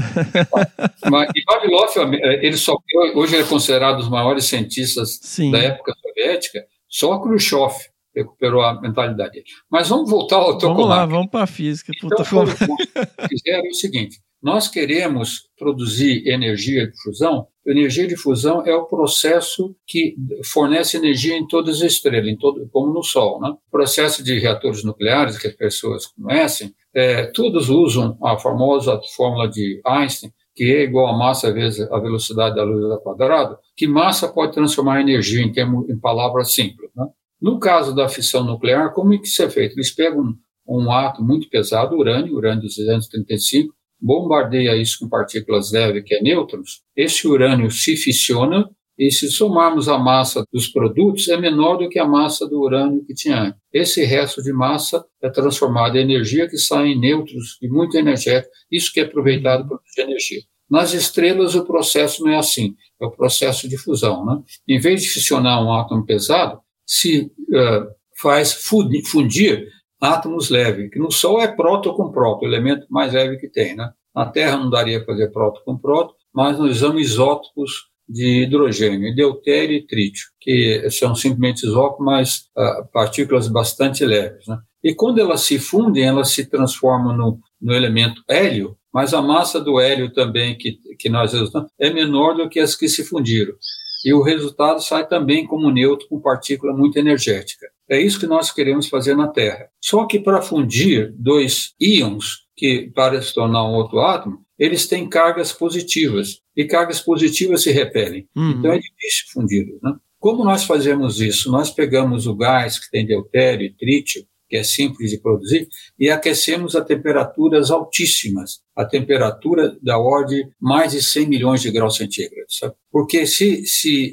Mas, 1.10 1.28
e 1.34 1.42
Vavilov, 1.44 2.14
ele 2.40 2.56
só, 2.56 2.76
hoje 3.16 3.34
ele 3.34 3.42
é 3.42 3.46
considerado 3.46 3.96
um 3.96 3.98
dos 3.98 4.08
maiores 4.08 4.44
cientistas 4.44 5.18
Sim. 5.20 5.50
da 5.50 5.58
época 5.58 5.94
soviética, 6.00 6.64
só 6.88 7.18
Khrushchev 7.20 7.74
recuperou 8.14 8.62
a 8.62 8.80
mentalidade 8.80 9.32
dele. 9.32 9.44
Mas 9.68 9.88
vamos 9.88 10.08
voltar 10.08 10.36
ao 10.36 10.60
Vamos 10.60 10.86
lá, 10.86 11.00
Tokamak. 11.00 11.12
vamos 11.12 11.30
para 11.30 11.42
a 11.42 11.46
física. 11.48 11.90
Então, 11.92 12.08
Puta, 12.24 12.52
o 12.52 12.76
que 12.76 13.28
fizeram 13.28 13.66
é 13.66 13.68
o 13.68 13.74
seguinte: 13.74 14.20
nós 14.42 14.66
queremos 14.66 15.48
produzir 15.56 16.26
energia 16.28 16.86
de 16.86 17.00
fusão. 17.00 17.46
Energia 17.64 18.08
de 18.08 18.16
fusão 18.16 18.66
é 18.66 18.74
o 18.74 18.86
processo 18.86 19.74
que 19.86 20.16
fornece 20.44 20.96
energia 20.96 21.36
em 21.36 21.46
todas 21.46 21.76
as 21.76 21.92
estrelas, 21.92 22.26
em 22.26 22.36
todo, 22.36 22.68
como 22.72 22.92
no 22.92 23.04
Sol. 23.04 23.40
Né? 23.40 23.50
O 23.50 23.70
processo 23.70 24.22
de 24.24 24.38
reatores 24.40 24.82
nucleares 24.82 25.38
que 25.38 25.46
as 25.46 25.54
pessoas 25.54 26.06
conhecem, 26.08 26.74
é, 26.92 27.26
todos 27.26 27.70
usam 27.70 28.18
a 28.20 28.36
famosa 28.36 29.00
fórmula 29.16 29.48
de 29.48 29.80
Einstein, 29.86 30.32
que 30.56 30.64
é 30.64 30.82
igual 30.82 31.06
a 31.06 31.16
massa 31.16 31.52
vezes 31.52 31.88
a 31.90 31.98
velocidade 32.00 32.56
da 32.56 32.64
luz 32.64 32.84
ao 32.90 33.00
quadrado, 33.00 33.56
que 33.76 33.86
massa 33.86 34.28
pode 34.28 34.52
transformar 34.52 35.00
energia 35.00 35.40
em, 35.40 35.52
termos, 35.52 35.88
em 35.88 35.98
palavras 35.98 36.52
simples. 36.52 36.90
Né? 36.96 37.06
No 37.40 37.60
caso 37.60 37.94
da 37.94 38.08
fissão 38.08 38.44
nuclear, 38.44 38.92
como 38.92 39.14
é 39.14 39.18
que 39.18 39.26
isso 39.26 39.42
é 39.42 39.48
feito? 39.48 39.76
Eles 39.76 39.94
pegam 39.94 40.20
um, 40.20 40.36
um 40.82 40.92
átomo 40.92 41.28
muito 41.28 41.48
pesado, 41.48 41.96
urânio, 41.96 42.34
urânio 42.34 42.62
235, 42.62 43.72
bombardeia 44.02 44.76
isso 44.76 44.98
com 44.98 45.08
partículas 45.08 45.70
leves, 45.70 46.02
que 46.04 46.14
é 46.14 46.20
nêutrons, 46.20 46.82
esse 46.96 47.26
urânio 47.26 47.70
se 47.70 47.96
fissiona 47.96 48.68
e 48.98 49.10
se 49.10 49.30
somarmos 49.30 49.88
a 49.88 49.98
massa 49.98 50.44
dos 50.52 50.68
produtos, 50.68 51.28
é 51.28 51.36
menor 51.36 51.76
do 51.76 51.88
que 51.88 51.98
a 51.98 52.06
massa 52.06 52.46
do 52.46 52.60
urânio 52.60 53.04
que 53.04 53.14
tinha. 53.14 53.54
Esse 53.72 54.04
resto 54.04 54.42
de 54.42 54.52
massa 54.52 55.04
é 55.22 55.30
transformado 55.30 55.96
em 55.96 56.02
energia 56.02 56.48
que 56.48 56.58
sai 56.58 56.88
em 56.88 57.00
nêutrons 57.00 57.56
e 57.62 57.68
muito 57.68 57.96
energético, 57.96 58.52
isso 58.70 58.92
que 58.92 59.00
é 59.00 59.04
aproveitado 59.04 59.66
para 59.66 59.78
produzir 59.78 60.02
energia. 60.02 60.40
Nas 60.70 60.94
estrelas, 60.94 61.54
o 61.54 61.64
processo 61.64 62.24
não 62.24 62.32
é 62.32 62.36
assim, 62.36 62.74
é 63.00 63.04
o 63.06 63.10
processo 63.10 63.68
de 63.68 63.76
fusão. 63.76 64.24
Né? 64.24 64.38
Em 64.68 64.80
vez 64.80 65.02
de 65.02 65.08
fissionar 65.08 65.62
um 65.62 65.72
átomo 65.72 66.04
pesado, 66.04 66.60
se 66.86 67.22
uh, 67.24 67.86
faz 68.20 68.52
fundir 68.52 69.66
átomos 70.02 70.50
leves, 70.50 70.90
que 70.90 70.98
no 70.98 71.12
Sol 71.12 71.40
é 71.40 71.46
próton 71.46 71.94
com 71.94 72.10
próton, 72.10 72.46
elemento 72.46 72.86
mais 72.90 73.12
leve 73.12 73.36
que 73.36 73.48
tem. 73.48 73.76
Né? 73.76 73.88
Na 74.14 74.26
Terra 74.26 74.56
não 74.56 74.68
daria 74.68 74.98
para 74.98 75.14
fazer 75.14 75.30
próton 75.30 75.60
com 75.64 75.78
próton, 75.78 76.14
mas 76.34 76.58
nós 76.58 76.72
usamos 76.72 77.00
isótopos 77.00 77.92
de 78.08 78.42
hidrogênio, 78.42 79.14
deutério 79.14 79.76
e 79.76 79.86
trítio, 79.86 80.24
que 80.40 80.90
são 80.90 81.14
simplesmente 81.14 81.64
isótopos, 81.64 82.04
mas 82.04 82.38
uh, 82.56 82.84
partículas 82.92 83.46
bastante 83.46 84.04
leves. 84.04 84.44
Né? 84.48 84.58
E 84.82 84.92
quando 84.92 85.20
elas 85.20 85.42
se 85.42 85.58
fundem, 85.60 86.04
elas 86.04 86.30
se 86.30 86.46
transformam 86.50 87.16
no, 87.16 87.38
no 87.60 87.72
elemento 87.72 88.20
hélio, 88.28 88.76
mas 88.92 89.14
a 89.14 89.22
massa 89.22 89.60
do 89.60 89.78
hélio 89.78 90.12
também 90.12 90.58
que, 90.58 90.76
que 90.98 91.08
nós 91.08 91.32
usamos 91.32 91.70
é 91.78 91.90
menor 91.90 92.34
do 92.34 92.48
que 92.48 92.58
as 92.58 92.74
que 92.74 92.88
se 92.88 93.04
fundiram. 93.04 93.54
E 94.04 94.12
o 94.12 94.22
resultado 94.22 94.82
sai 94.82 95.06
também 95.06 95.46
como 95.46 95.70
neutro 95.70 96.08
com 96.08 96.20
partícula 96.20 96.72
muito 96.72 96.98
energética. 96.98 97.66
É 97.88 98.00
isso 98.00 98.18
que 98.18 98.26
nós 98.26 98.50
queremos 98.50 98.88
fazer 98.88 99.16
na 99.16 99.28
Terra. 99.28 99.68
Só 99.80 100.06
que 100.06 100.18
para 100.18 100.42
fundir 100.42 101.12
dois 101.16 101.74
íons, 101.80 102.42
que 102.56 102.90
para 102.94 103.20
se 103.20 103.34
tornar 103.34 103.64
um 103.64 103.74
outro 103.74 104.00
átomo, 104.00 104.38
eles 104.58 104.86
têm 104.86 105.08
cargas 105.08 105.52
positivas. 105.52 106.40
E 106.56 106.64
cargas 106.64 107.00
positivas 107.00 107.62
se 107.62 107.70
repelem. 107.70 108.28
Uhum. 108.36 108.50
Então 108.50 108.72
é 108.72 108.78
difícil 108.78 109.26
fundi-los. 109.32 109.80
Né? 109.82 109.94
Como 110.18 110.44
nós 110.44 110.64
fazemos 110.64 111.20
isso? 111.20 111.50
Nós 111.50 111.70
pegamos 111.70 112.26
o 112.26 112.34
gás 112.36 112.78
que 112.78 112.90
tem 112.90 113.06
deutério 113.06 113.66
e 113.66 113.74
trítio, 113.74 114.24
que 114.52 114.58
é 114.58 114.62
simples 114.62 115.10
de 115.10 115.18
produzir, 115.18 115.66
e 115.98 116.10
aquecemos 116.10 116.76
a 116.76 116.84
temperaturas 116.84 117.70
altíssimas, 117.70 118.60
a 118.76 118.84
temperatura 118.84 119.74
da 119.82 119.96
ordem 119.96 120.44
mais 120.60 120.92
de 120.92 121.02
100 121.02 121.26
milhões 121.26 121.62
de 121.62 121.70
graus 121.70 121.96
centígrados. 121.96 122.58
Sabe? 122.58 122.74
Porque 122.90 123.26
se, 123.26 123.64
se 123.64 124.12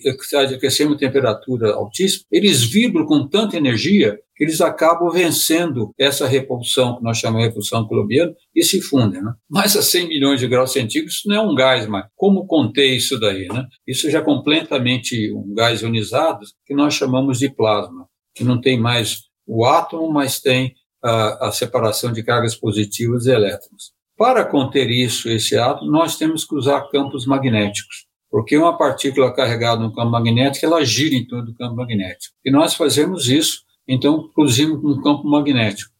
aquecemos 0.56 0.96
temperatura 0.96 1.74
altíssima, 1.74 2.24
eles 2.32 2.64
vibram 2.64 3.06
com 3.06 3.28
tanta 3.28 3.58
energia 3.58 4.18
que 4.34 4.46
eles 4.46 4.62
acabam 4.62 5.12
vencendo 5.12 5.94
essa 6.00 6.26
repulsão, 6.26 6.96
que 6.96 7.04
nós 7.04 7.18
chamamos 7.18 7.42
de 7.42 7.50
repulsão 7.50 7.86
colombiana, 7.86 8.34
e 8.56 8.64
se 8.64 8.82
fundem. 8.82 9.22
Né? 9.22 9.34
Mas 9.50 9.76
a 9.76 9.82
100 9.82 10.08
milhões 10.08 10.40
de 10.40 10.48
graus 10.48 10.72
centígrados, 10.72 11.16
isso 11.16 11.28
não 11.28 11.36
é 11.36 11.42
um 11.42 11.54
gás 11.54 11.86
mais. 11.86 12.06
Como 12.16 12.48
conter 12.48 12.96
isso 12.96 13.20
daí? 13.20 13.46
Né? 13.50 13.66
Isso 13.86 14.10
já 14.10 14.20
é 14.20 14.24
completamente 14.24 15.34
um 15.34 15.54
gás 15.54 15.82
ionizado, 15.82 16.46
que 16.66 16.74
nós 16.74 16.94
chamamos 16.94 17.40
de 17.40 17.54
plasma, 17.54 18.08
que 18.34 18.46
não 18.46 18.62
tem 18.62 18.80
mais 18.80 19.29
o 19.50 19.66
átomo, 19.66 20.12
mas 20.12 20.40
tem 20.40 20.76
a, 21.04 21.48
a 21.48 21.52
separação 21.52 22.14
de 22.14 22.22
cargas 22.22 22.56
positivas 22.56 23.26
e 23.26 23.32
elétrons. 23.32 23.92
Para 24.16 24.46
conter 24.46 24.92
isso, 24.92 25.28
esse 25.30 25.58
átomo, 25.58 25.90
nós 25.90 26.18
temos 26.18 26.46
que 26.46 26.54
usar 26.54 26.88
campos 26.92 27.26
magnéticos, 27.26 28.06
porque 28.30 28.56
uma 28.56 28.78
partícula 28.78 29.34
carregada 29.34 29.82
no 29.82 29.94
campo 29.94 30.12
magnético, 30.12 30.66
ela 30.66 30.86
gira 30.86 31.16
em 31.16 31.26
torno 31.26 31.48
do 31.48 31.56
campo 31.56 31.76
magnético. 31.76 32.36
E 32.46 32.52
nós 32.52 32.76
fazemos 32.76 33.28
isso, 33.28 33.64
então 33.88 34.30
produzimos 34.36 34.84
um 34.84 35.02
campo 35.02 35.28
magnético, 35.28 35.92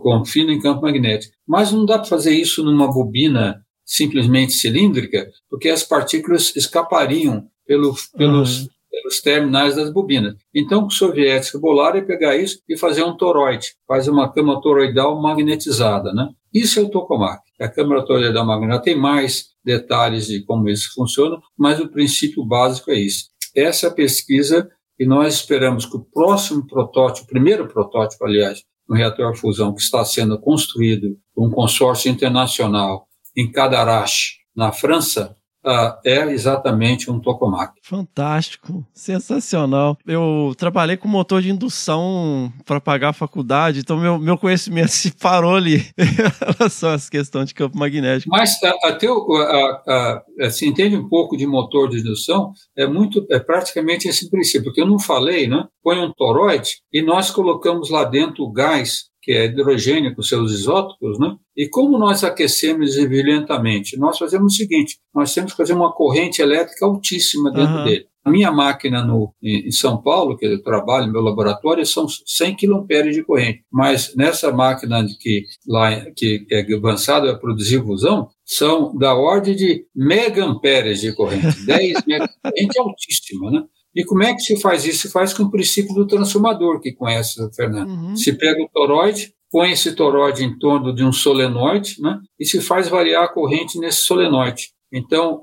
confina 0.00 0.52
em 0.52 0.60
campo 0.60 0.82
magnético. 0.82 1.34
Mas 1.46 1.70
não 1.72 1.84
dá 1.84 1.98
para 1.98 2.08
fazer 2.08 2.34
isso 2.34 2.64
numa 2.64 2.90
bobina 2.90 3.62
simplesmente 3.84 4.52
cilíndrica, 4.52 5.28
porque 5.50 5.68
as 5.68 5.82
partículas 5.82 6.54
escapariam 6.56 7.46
pelo, 7.66 7.94
pelos, 8.16 8.62
uhum 8.62 8.68
pelos 8.90 9.20
terminais 9.20 9.76
das 9.76 9.92
bobinas. 9.92 10.34
Então, 10.54 10.86
o 10.86 10.90
soviético 10.90 11.60
bolaram 11.60 11.98
é 11.98 12.02
pegar 12.02 12.36
isso 12.36 12.60
e 12.68 12.78
fazer 12.78 13.02
um 13.02 13.16
toroide, 13.16 13.74
faz 13.86 14.08
uma 14.08 14.32
câmara 14.32 14.60
toroidal 14.60 15.20
magnetizada, 15.20 16.12
né? 16.12 16.28
Isso 16.52 16.80
é 16.80 16.82
o 16.82 16.88
tokamak. 16.88 17.42
A 17.60 17.68
câmara 17.68 18.04
toroidal 18.04 18.46
magnetizada 18.46 18.84
tem 18.84 18.96
mais 18.98 19.46
detalhes 19.64 20.26
de 20.26 20.44
como 20.44 20.68
isso 20.68 20.92
funciona, 20.94 21.38
mas 21.58 21.80
o 21.80 21.88
princípio 21.88 22.44
básico 22.44 22.90
é 22.90 22.94
isso. 22.94 23.26
Essa 23.54 23.88
é 23.88 23.90
pesquisa 23.90 24.68
e 24.98 25.06
nós 25.06 25.34
esperamos 25.34 25.84
que 25.84 25.96
o 25.96 26.04
próximo 26.04 26.66
protótipo, 26.66 27.24
o 27.24 27.28
primeiro 27.28 27.68
protótipo, 27.68 28.24
aliás, 28.24 28.62
no 28.88 28.94
reator 28.94 29.36
fusão 29.36 29.74
que 29.74 29.82
está 29.82 30.04
sendo 30.04 30.38
construído 30.40 31.18
por 31.34 31.46
um 31.46 31.50
consórcio 31.50 32.10
internacional 32.10 33.06
em 33.36 33.50
Cadarache, 33.50 34.36
na 34.54 34.72
França, 34.72 35.36
Uh, 35.66 35.98
é 36.04 36.32
exatamente 36.32 37.10
um 37.10 37.18
tokamak. 37.18 37.72
Fantástico, 37.82 38.86
sensacional. 38.94 39.98
Eu 40.06 40.54
trabalhei 40.56 40.96
com 40.96 41.08
motor 41.08 41.42
de 41.42 41.50
indução 41.50 42.52
para 42.64 42.80
pagar 42.80 43.08
a 43.08 43.12
faculdade, 43.12 43.80
então 43.80 43.98
meu, 43.98 44.16
meu 44.16 44.38
conhecimento 44.38 44.90
se 44.90 45.10
parou 45.10 45.56
ali 45.56 45.84
em 45.98 46.04
relação 46.04 46.90
a 46.90 46.94
essa 46.94 47.10
questão 47.10 47.44
de 47.44 47.52
campo 47.52 47.76
magnético. 47.76 48.30
Mas 48.30 48.54
até 48.84 49.10
se 50.50 50.68
entende 50.68 50.96
um 50.96 51.08
pouco 51.08 51.36
de 51.36 51.46
motor 51.48 51.88
de 51.88 51.98
indução, 51.98 52.52
é 52.76 52.86
muito, 52.86 53.26
é 53.28 53.40
praticamente 53.40 54.06
esse 54.06 54.30
princípio, 54.30 54.66
porque 54.66 54.82
eu 54.82 54.86
não 54.86 55.00
falei, 55.00 55.48
né? 55.48 55.64
Põe 55.82 55.98
um 55.98 56.12
toroide 56.12 56.76
e 56.92 57.02
nós 57.02 57.30
colocamos 57.32 57.90
lá 57.90 58.04
dentro 58.04 58.44
o 58.44 58.52
gás 58.52 59.06
que 59.26 59.32
é 59.32 59.46
hidrogênio 59.46 60.14
com 60.14 60.22
seus 60.22 60.52
isótopos, 60.52 61.18
né? 61.18 61.34
E 61.56 61.68
como 61.68 61.98
nós 61.98 62.22
aquecemos 62.22 62.94
violentamente? 62.94 63.98
Nós 63.98 64.16
fazemos 64.16 64.54
o 64.54 64.56
seguinte: 64.56 64.98
nós 65.12 65.34
temos 65.34 65.50
que 65.50 65.56
fazer 65.56 65.72
uma 65.72 65.92
corrente 65.92 66.40
elétrica 66.40 66.86
altíssima 66.86 67.50
dentro 67.50 67.74
uhum. 67.74 67.84
dele. 67.84 68.06
A 68.24 68.30
minha 68.30 68.52
máquina 68.52 69.04
no, 69.04 69.32
em 69.42 69.70
São 69.70 70.00
Paulo, 70.00 70.36
que 70.36 70.46
eu 70.46 70.62
trabalho, 70.62 71.10
meu 71.10 71.20
laboratório, 71.20 71.84
são 71.86 72.06
100 72.08 72.56
kA 72.56 73.02
de 73.10 73.24
corrente. 73.24 73.62
Mas 73.70 74.14
nessa 74.16 74.52
máquina 74.52 75.04
que, 75.20 75.44
lá, 75.66 76.04
que 76.16 76.44
é 76.50 76.74
avançada 76.74 77.30
a 77.30 77.38
produzir 77.38 77.82
fusão, 77.82 78.28
são 78.44 78.96
da 78.96 79.14
ordem 79.14 79.54
de 79.54 79.86
mega 79.94 80.44
amperes 80.44 81.00
de 81.00 81.12
corrente. 81.14 81.46
10 81.66 82.04
mega 82.06 82.28
corrente 82.42 82.78
altíssima, 82.80 83.50
né? 83.50 83.64
E 83.96 84.04
como 84.04 84.22
é 84.22 84.34
que 84.34 84.40
se 84.40 84.60
faz 84.60 84.84
isso? 84.84 85.08
Se 85.08 85.10
faz 85.10 85.32
com 85.32 85.44
o 85.44 85.50
princípio 85.50 85.94
do 85.94 86.06
transformador, 86.06 86.80
que 86.80 86.92
conhece, 86.92 87.40
Fernando. 87.54 87.88
Uhum. 87.88 88.14
Se 88.14 88.34
pega 88.34 88.62
o 88.62 88.68
toroide, 88.68 89.32
põe 89.50 89.72
esse 89.72 89.94
toroide 89.94 90.44
em 90.44 90.58
torno 90.58 90.94
de 90.94 91.02
um 91.02 91.10
solenoide, 91.10 91.96
né? 92.00 92.20
E 92.38 92.44
se 92.44 92.60
faz 92.60 92.88
variar 92.88 93.24
a 93.24 93.28
corrente 93.28 93.78
nesse 93.78 94.00
solenoide. 94.00 94.68
Então, 94.92 95.40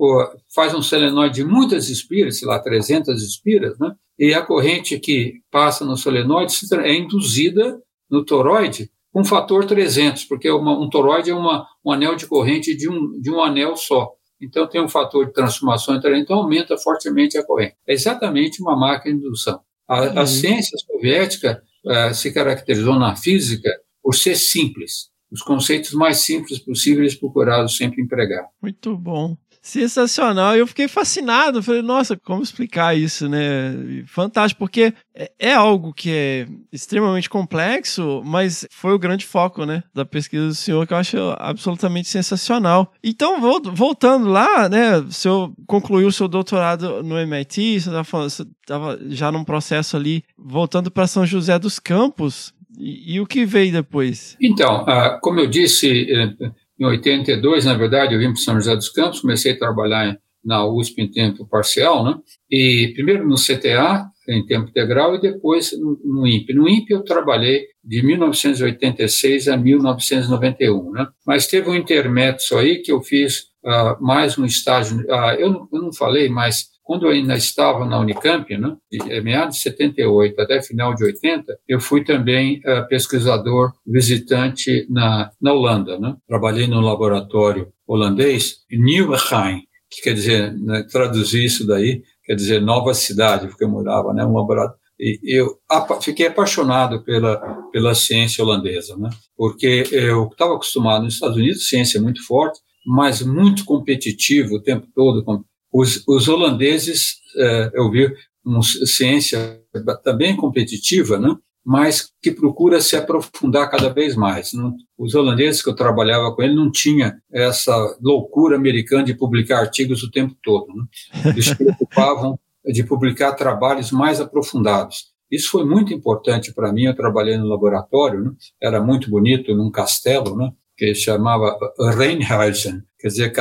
faz 0.53 0.73
um 0.75 0.83
solenoide 0.83 1.35
de 1.35 1.43
muitas 1.43 1.89
espiras, 1.89 2.37
sei 2.37 2.47
lá, 2.47 2.59
300 2.59 3.23
espiras, 3.23 3.77
né? 3.79 3.91
E 4.19 4.35
a 4.35 4.41
corrente 4.43 4.99
que 4.99 5.41
passa 5.49 5.83
no 5.83 5.97
solenoide 5.97 6.53
é 6.83 6.93
induzida 6.93 7.81
no 8.07 8.23
toroide 8.23 8.91
com 9.11 9.21
um 9.21 9.25
fator 9.25 9.65
300, 9.65 10.25
porque 10.25 10.49
uma, 10.49 10.79
um 10.79 10.89
toroide 10.89 11.31
é 11.31 11.35
uma, 11.35 11.65
um 11.83 11.91
anel 11.91 12.15
de 12.15 12.27
corrente 12.27 12.75
de 12.77 12.87
um, 12.87 13.19
de 13.19 13.31
um 13.31 13.41
anel 13.41 13.75
só. 13.75 14.11
Então 14.45 14.67
tem 14.67 14.81
um 14.81 14.89
fator 14.89 15.25
de 15.25 15.33
transformação 15.33 15.95
entre 15.95 16.17
então 16.17 16.39
aumenta 16.39 16.77
fortemente 16.77 17.37
a 17.37 17.45
corrente. 17.45 17.75
É 17.87 17.93
exatamente 17.93 18.61
uma 18.61 18.75
máquina 18.75 19.17
de 19.17 19.25
indução. 19.25 19.59
A, 19.87 19.99
a 19.99 20.19
uhum. 20.21 20.27
ciência 20.27 20.77
soviética 20.77 21.61
uh, 21.85 22.13
se 22.13 22.33
caracterizou 22.33 22.97
na 22.97 23.15
física 23.15 23.69
por 24.01 24.15
ser 24.15 24.35
simples. 24.35 25.11
Os 25.31 25.41
conceitos 25.41 25.93
mais 25.93 26.17
simples 26.17 26.59
possíveis 26.59 27.15
procurados 27.15 27.75
sempre 27.75 28.01
empregar. 28.01 28.47
Muito 28.61 28.95
bom 28.95 29.35
sensacional. 29.63 30.55
Eu 30.57 30.67
fiquei 30.67 30.89
fascinado. 30.89 31.63
Falei, 31.63 31.81
nossa, 31.81 32.17
como 32.17 32.43
explicar 32.43 32.95
isso, 32.95 33.29
né? 33.29 34.03
Fantástico, 34.05 34.59
porque 34.59 34.93
é, 35.15 35.31
é 35.39 35.53
algo 35.53 35.93
que 35.93 36.11
é 36.11 36.47
extremamente 36.71 37.29
complexo, 37.29 38.21
mas 38.25 38.67
foi 38.69 38.93
o 38.93 38.99
grande 38.99 39.25
foco, 39.25 39.65
né, 39.65 39.81
da 39.93 40.03
pesquisa 40.03 40.47
do 40.47 40.55
senhor, 40.55 40.85
que 40.85 40.93
eu 40.93 40.97
acho 40.97 41.17
absolutamente 41.37 42.09
sensacional. 42.09 42.91
Então, 43.01 43.39
voltando 43.73 44.27
lá, 44.27 44.67
né, 44.67 44.97
o 44.97 45.11
senhor 45.11 45.53
concluiu 45.65 46.07
o 46.07 46.11
seu 46.11 46.27
doutorado 46.27 47.01
no 47.01 47.17
MIT, 47.17 47.79
você 47.79 48.43
estava 48.61 48.99
já 49.07 49.31
num 49.31 49.43
processo 49.43 49.95
ali, 49.95 50.23
voltando 50.37 50.91
para 50.91 51.07
São 51.07 51.25
José 51.25 51.57
dos 51.57 51.79
Campos, 51.79 52.53
e, 52.77 53.13
e, 53.13 53.21
o 53.21 53.27
que 53.27 53.45
veio 53.45 53.71
depois? 53.71 54.35
Então, 54.41 54.83
uh, 54.83 55.19
como 55.21 55.39
eu 55.39 55.47
disse, 55.47 56.11
eh, 56.11 56.33
em 56.79 56.85
82, 56.85 57.65
na 57.65 57.75
verdade, 57.75 58.13
eu 58.13 58.19
vim 58.19 58.33
para 58.33 58.41
São 58.41 58.55
José 58.55 58.75
dos 58.75 58.89
Campos, 58.89 59.21
comecei 59.21 59.53
a 59.53 59.57
trabalhar 59.57 60.17
na 60.43 60.65
USP 60.65 61.01
em 61.01 61.09
tempo 61.09 61.47
parcial, 61.47 62.03
né? 62.03 62.15
E 62.51 62.91
primeiro 62.93 63.27
no 63.27 63.35
CTA, 63.35 64.05
em 64.27 64.45
tempo 64.45 64.69
integral, 64.69 65.15
e 65.15 65.21
depois 65.21 65.71
no, 65.79 65.99
no 66.03 66.27
INPE. 66.27 66.53
No 66.53 66.67
INPE 66.67 66.93
eu 66.93 67.03
trabalhei 67.03 67.65
de 67.83 68.05
1986 68.05 69.47
a 69.47 69.57
1991, 69.57 70.91
né? 70.91 71.07
Mas 71.25 71.47
teve 71.47 71.69
um 71.69 71.75
intermédio 71.75 72.57
aí 72.57 72.81
que 72.81 72.91
eu 72.91 73.01
fiz 73.01 73.43
uh, 73.63 74.03
mais 74.03 74.37
um 74.37 74.45
estágio. 74.45 74.99
Uh, 74.99 75.35
eu, 75.37 75.49
não, 75.49 75.67
eu 75.71 75.81
não 75.81 75.93
falei, 75.93 76.29
mas 76.29 76.72
quando 76.83 77.05
eu 77.05 77.11
ainda 77.11 77.33
estava 77.35 77.85
na 77.85 77.99
Unicamp, 77.99 78.57
né, 78.57 78.75
de 78.91 79.21
meados 79.21 79.55
de 79.55 79.61
78 79.61 80.39
até 80.39 80.61
final 80.61 80.93
de 80.93 81.03
80, 81.05 81.57
eu 81.67 81.79
fui 81.79 82.03
também 82.03 82.59
uh, 82.59 82.87
pesquisador 82.87 83.71
visitante 83.85 84.85
na, 84.89 85.31
na 85.41 85.53
Holanda. 85.53 85.97
Né? 85.97 86.15
Trabalhei 86.27 86.67
no 86.67 86.81
laboratório 86.81 87.71
holandês, 87.87 88.57
Nieuwegein, 88.71 89.61
que 89.89 90.01
quer 90.01 90.13
dizer, 90.13 90.53
né, 90.53 90.83
traduzir 90.91 91.45
isso 91.45 91.65
daí, 91.65 92.01
quer 92.25 92.35
dizer 92.35 92.61
nova 92.61 92.93
cidade, 92.93 93.47
porque 93.47 93.63
eu 93.63 93.69
morava, 93.69 94.13
né, 94.13 94.25
um 94.25 94.35
laboratório. 94.35 94.81
E 94.99 95.37
eu 95.37 95.57
fiquei 96.01 96.27
apaixonado 96.27 97.03
pela, 97.03 97.37
pela 97.71 97.95
ciência 97.95 98.43
holandesa, 98.43 98.95
né? 98.95 99.09
porque 99.35 99.83
eu 99.91 100.27
estava 100.27 100.53
acostumado 100.53 101.03
nos 101.03 101.15
Estados 101.15 101.35
Unidos, 101.35 101.67
ciência 101.67 101.99
muito 101.99 102.25
forte, 102.25 102.59
mas 102.85 103.21
muito 103.21 103.65
competitivo 103.65 104.55
o 104.55 104.61
tempo 104.61 104.87
todo, 104.93 105.23
os, 105.73 106.03
os 106.07 106.27
holandeses, 106.27 107.15
é, 107.35 107.71
eu 107.73 107.89
vi 107.89 108.13
uma 108.45 108.61
ciência 108.61 109.59
também 110.03 110.35
competitiva, 110.35 111.17
né? 111.17 111.35
mas 111.65 112.11
que 112.21 112.31
procura 112.31 112.81
se 112.81 112.95
aprofundar 112.95 113.69
cada 113.71 113.89
vez 113.89 114.15
mais. 114.15 114.51
Os 114.97 115.15
holandeses 115.15 115.63
que 115.63 115.69
eu 115.69 115.75
trabalhava 115.75 116.35
com 116.35 116.43
ele 116.43 116.55
não 116.55 116.69
tinha 116.69 117.17
essa 117.31 117.73
loucura 118.01 118.57
americana 118.57 119.03
de 119.03 119.15
publicar 119.15 119.59
artigos 119.59 120.03
o 120.03 120.11
tempo 120.11 120.35
todo. 120.43 120.67
Né? 120.67 120.83
Eles 121.31 121.45
se 121.45 121.55
preocupavam 121.55 122.37
de 122.65 122.83
publicar 122.83 123.31
trabalhos 123.33 123.91
mais 123.91 124.19
aprofundados. 124.19 125.13
Isso 125.31 125.49
foi 125.49 125.65
muito 125.65 125.93
importante 125.93 126.53
para 126.53 126.71
mim. 126.71 126.83
Eu 126.83 126.95
trabalhei 126.95 127.37
no 127.37 127.47
laboratório, 127.47 128.23
né? 128.23 128.31
era 128.61 128.83
muito 128.83 129.09
bonito, 129.09 129.55
num 129.55 129.71
castelo, 129.71 130.35
né? 130.35 130.51
Que 130.83 130.93
chamava 130.93 131.57
Reinhausen, 131.97 132.81
quer 132.99 133.07
dizer, 133.07 133.33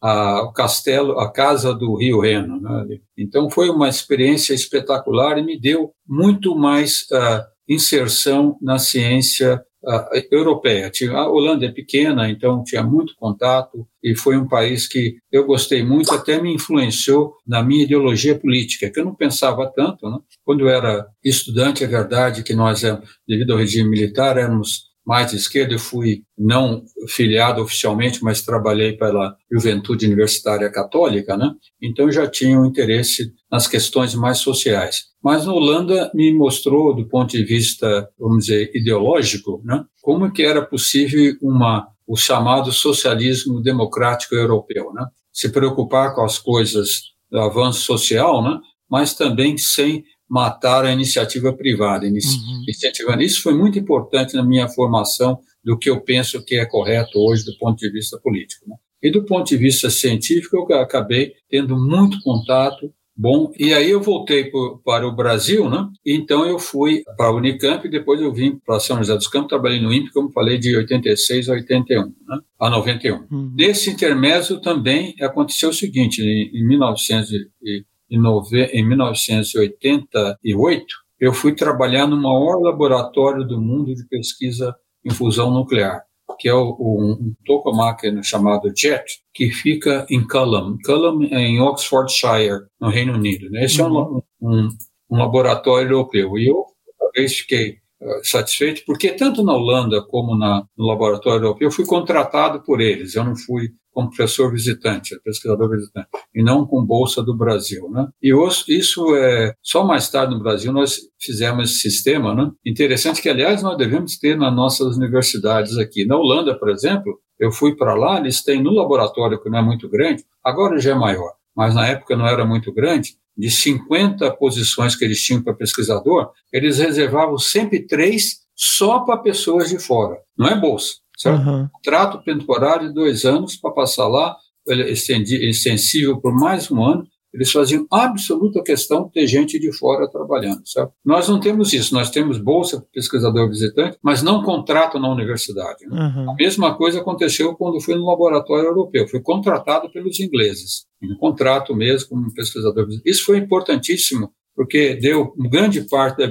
a, 0.00 0.42
o 0.44 0.52
castelo, 0.52 1.18
a 1.18 1.32
casa 1.32 1.74
do 1.74 1.96
Rio 1.96 2.20
Reno. 2.20 2.60
Né? 2.60 2.98
Então 3.18 3.50
foi 3.50 3.68
uma 3.68 3.88
experiência 3.88 4.54
espetacular 4.54 5.38
e 5.38 5.44
me 5.44 5.60
deu 5.60 5.90
muito 6.06 6.56
mais 6.56 7.02
uh, 7.10 7.42
inserção 7.68 8.56
na 8.62 8.78
ciência 8.78 9.60
uh, 9.84 10.22
europeia. 10.30 10.92
A 11.12 11.28
Holanda 11.28 11.66
é 11.66 11.72
pequena, 11.72 12.30
então 12.30 12.62
tinha 12.62 12.84
muito 12.84 13.14
contato 13.16 13.84
e 14.02 14.14
foi 14.16 14.36
um 14.36 14.46
país 14.46 14.86
que 14.86 15.16
eu 15.32 15.44
gostei 15.44 15.82
muito, 15.82 16.14
até 16.14 16.40
me 16.40 16.54
influenciou 16.54 17.34
na 17.44 17.60
minha 17.60 17.82
ideologia 17.82 18.38
política, 18.38 18.88
que 18.88 19.00
eu 19.00 19.04
não 19.04 19.16
pensava 19.16 19.66
tanto. 19.74 20.08
Né? 20.08 20.18
Quando 20.44 20.60
eu 20.60 20.68
era 20.68 21.08
estudante, 21.24 21.82
é 21.82 21.88
verdade 21.88 22.44
que 22.44 22.54
nós, 22.54 22.84
eh, 22.84 23.00
devido 23.26 23.52
ao 23.52 23.58
regime 23.58 23.90
militar, 23.90 24.38
éramos 24.38 24.87
mais 25.08 25.30
de 25.30 25.38
esquerda, 25.38 25.72
eu 25.72 25.78
fui 25.78 26.22
não 26.36 26.84
filiado 27.08 27.62
oficialmente, 27.62 28.22
mas 28.22 28.42
trabalhei 28.42 28.92
pela 28.92 29.34
Juventude 29.50 30.04
Universitária 30.04 30.70
Católica, 30.70 31.34
né? 31.34 31.50
Então 31.82 32.12
já 32.12 32.28
tinha 32.28 32.60
um 32.60 32.66
interesse 32.66 33.32
nas 33.50 33.66
questões 33.66 34.14
mais 34.14 34.36
sociais. 34.36 35.04
Mas 35.24 35.46
na 35.46 35.54
Holanda 35.54 36.10
me 36.14 36.30
mostrou, 36.34 36.94
do 36.94 37.08
ponto 37.08 37.30
de 37.30 37.42
vista, 37.42 38.06
vamos 38.18 38.44
dizer, 38.44 38.70
ideológico, 38.74 39.62
né? 39.64 39.82
Como 40.02 40.30
que 40.30 40.42
era 40.42 40.60
possível 40.60 41.34
uma 41.40 41.88
o 42.06 42.14
chamado 42.14 42.70
socialismo 42.70 43.62
democrático 43.62 44.34
europeu, 44.34 44.92
né? 44.92 45.06
Se 45.32 45.50
preocupar 45.50 46.14
com 46.14 46.22
as 46.22 46.38
coisas 46.38 47.00
do 47.30 47.40
avanço 47.40 47.80
social, 47.80 48.42
né? 48.42 48.58
Mas 48.90 49.14
também 49.14 49.56
sem 49.56 50.04
matar 50.28 50.84
a 50.84 50.92
iniciativa 50.92 51.52
privada, 51.52 52.06
uhum. 52.06 52.64
incentivando. 52.68 53.22
Isso 53.22 53.42
foi 53.42 53.54
muito 53.54 53.78
importante 53.78 54.34
na 54.34 54.44
minha 54.44 54.68
formação 54.68 55.38
do 55.64 55.78
que 55.78 55.88
eu 55.88 56.00
penso 56.00 56.44
que 56.44 56.56
é 56.56 56.66
correto 56.66 57.18
hoje 57.18 57.44
do 57.44 57.56
ponto 57.58 57.78
de 57.78 57.90
vista 57.90 58.18
político. 58.18 58.68
Né? 58.68 58.76
E 59.02 59.10
do 59.10 59.24
ponto 59.24 59.48
de 59.48 59.56
vista 59.56 59.88
científico, 59.90 60.56
eu 60.56 60.80
acabei 60.80 61.32
tendo 61.48 61.76
muito 61.76 62.20
contato 62.22 62.92
bom. 63.18 63.52
E 63.58 63.74
aí 63.74 63.90
eu 63.90 64.00
voltei 64.00 64.50
para 64.84 65.06
o 65.06 65.14
Brasil, 65.14 65.68
né? 65.68 65.88
Então 66.06 66.46
eu 66.46 66.58
fui 66.58 67.02
para 67.16 67.26
a 67.26 67.34
Unicamp 67.34 67.84
e 67.86 67.90
depois 67.90 68.20
eu 68.20 68.32
vim 68.32 68.56
para 68.64 68.78
São 68.78 68.98
José 68.98 69.14
dos 69.14 69.26
Campos, 69.26 69.48
trabalhei 69.48 69.80
no 69.80 69.92
INPE, 69.92 70.12
como 70.12 70.30
falei, 70.30 70.56
de 70.56 70.76
86 70.76 71.48
a 71.48 71.52
81, 71.54 72.04
né? 72.04 72.38
a 72.60 72.70
91. 72.70 73.26
Uhum. 73.30 73.52
Nesse 73.56 73.90
intermédio 73.90 74.60
também 74.60 75.16
aconteceu 75.20 75.70
o 75.70 75.74
seguinte, 75.74 76.22
em, 76.22 76.56
em 76.56 76.66
1900 76.66 77.32
e, 77.32 77.84
em, 78.10 78.20
nove... 78.20 78.64
em 78.66 78.86
1988, 78.86 80.86
eu 81.20 81.32
fui 81.32 81.54
trabalhar 81.54 82.06
no 82.06 82.16
maior 82.16 82.60
laboratório 82.60 83.44
do 83.44 83.60
mundo 83.60 83.94
de 83.94 84.06
pesquisa 84.08 84.74
em 85.04 85.10
fusão 85.10 85.50
nuclear, 85.50 86.02
que 86.38 86.48
é 86.48 86.54
o, 86.54 86.76
um 86.78 87.34
tokamak 87.44 88.02
chamado 88.22 88.72
JET, 88.76 89.04
que 89.34 89.50
fica 89.50 90.06
em 90.10 90.24
Culham. 90.26 90.76
Culham 90.84 91.24
é 91.30 91.40
em 91.40 91.60
Oxfordshire, 91.60 92.66
no 92.80 92.88
Reino 92.88 93.14
Unido. 93.14 93.50
Né? 93.50 93.64
Esse 93.64 93.82
uhum. 93.82 93.88
é 93.88 93.90
um, 93.90 94.04
uhum. 94.04 94.22
um, 94.40 94.68
um 95.10 95.18
laboratório 95.18 95.90
europeu. 95.90 96.38
E 96.38 96.48
eu, 96.48 96.64
fiquei 97.28 97.78
satisfeito, 98.22 98.82
porque 98.86 99.12
tanto 99.12 99.42
na 99.42 99.54
Holanda 99.54 100.02
como 100.02 100.36
na, 100.36 100.64
no 100.76 100.86
laboratório 100.86 101.44
europeu, 101.44 101.68
eu 101.68 101.72
fui 101.72 101.84
contratado 101.84 102.62
por 102.62 102.80
eles. 102.80 103.14
Eu 103.14 103.24
não 103.24 103.36
fui 103.36 103.70
como 103.98 104.10
professor 104.10 104.52
visitante, 104.52 105.18
pesquisador 105.24 105.70
visitante, 105.70 106.06
e 106.32 106.40
não 106.40 106.64
com 106.64 106.86
bolsa 106.86 107.20
do 107.20 107.36
Brasil, 107.36 107.90
né? 107.90 108.06
E 108.22 108.32
isso 108.68 109.16
é 109.16 109.52
só 109.60 109.84
mais 109.84 110.08
tarde 110.08 110.34
no 110.34 110.40
Brasil 110.40 110.72
nós 110.72 111.00
fizemos 111.20 111.68
esse 111.68 111.80
sistema, 111.80 112.32
né? 112.32 112.48
Interessante 112.64 113.20
que 113.20 113.28
aliás 113.28 113.60
nós 113.60 113.76
devemos 113.76 114.16
ter 114.16 114.36
nas 114.36 114.54
nossas 114.54 114.96
universidades 114.96 115.76
aqui. 115.78 116.06
Na 116.06 116.16
Holanda, 116.16 116.56
por 116.56 116.68
exemplo, 116.68 117.18
eu 117.40 117.50
fui 117.50 117.74
para 117.74 117.94
lá, 117.94 118.20
eles 118.20 118.40
têm 118.40 118.62
no 118.62 118.70
laboratório 118.70 119.42
que 119.42 119.50
não 119.50 119.58
é 119.58 119.62
muito 119.62 119.88
grande, 119.88 120.24
agora 120.44 120.78
já 120.78 120.92
é 120.92 120.94
maior, 120.94 121.32
mas 121.56 121.74
na 121.74 121.88
época 121.88 122.16
não 122.16 122.28
era 122.28 122.44
muito 122.44 122.72
grande, 122.72 123.16
de 123.38 123.50
50 123.50 124.30
posições 124.32 124.96
que 124.96 125.04
eles 125.04 125.22
tinham 125.22 125.42
para 125.42 125.54
pesquisador, 125.54 126.32
eles 126.52 126.78
reservavam 126.78 127.38
sempre 127.38 127.86
três 127.86 128.40
só 128.56 129.00
para 129.00 129.18
pessoas 129.18 129.68
de 129.70 129.78
fora, 129.78 130.18
não 130.36 130.48
é 130.48 130.60
bolsa 130.60 130.96
certo? 131.18 131.44
Uhum. 131.48 131.68
Contrato 131.72 132.22
temporário 132.22 132.88
de 132.88 132.94
dois 132.94 133.24
anos 133.24 133.56
para 133.56 133.72
passar 133.72 134.06
lá, 134.06 134.36
ele 134.66 134.84
é 134.84 134.90
extensível 134.92 136.20
por 136.20 136.32
mais 136.32 136.70
um 136.70 136.82
ano. 136.82 137.04
Eles 137.32 137.52
faziam 137.52 137.86
absoluta 137.90 138.62
questão 138.62 139.04
de 139.04 139.12
ter 139.12 139.26
gente 139.26 139.58
de 139.58 139.72
fora 139.76 140.10
trabalhando, 140.10 140.66
certo? 140.66 140.92
Nós 141.04 141.28
não 141.28 141.38
temos 141.38 141.72
isso, 141.72 141.94
nós 141.94 142.10
temos 142.10 142.38
bolsa 142.38 142.78
para 142.78 142.88
pesquisador 142.92 143.48
visitante, 143.48 143.98
mas 144.02 144.22
não 144.22 144.42
contrato 144.42 144.98
na 144.98 145.10
universidade. 145.12 145.86
Né? 145.86 146.12
Uhum. 146.16 146.30
A 146.30 146.34
mesma 146.34 146.76
coisa 146.76 147.00
aconteceu 147.00 147.54
quando 147.54 147.80
fui 147.80 147.94
no 147.94 148.06
laboratório 148.06 148.68
europeu, 148.68 149.06
fui 149.08 149.20
contratado 149.20 149.90
pelos 149.90 150.18
ingleses, 150.20 150.86
em 151.02 151.14
contrato 151.18 151.74
mesmo 151.74 152.08
como 152.08 152.34
pesquisador 152.34 152.86
visitante. 152.86 153.10
Isso 153.10 153.24
foi 153.24 153.38
importantíssimo 153.38 154.32
porque 154.58 154.96
deu 154.96 155.32
grande 155.48 155.82
parte 155.82 156.18
da 156.18 156.26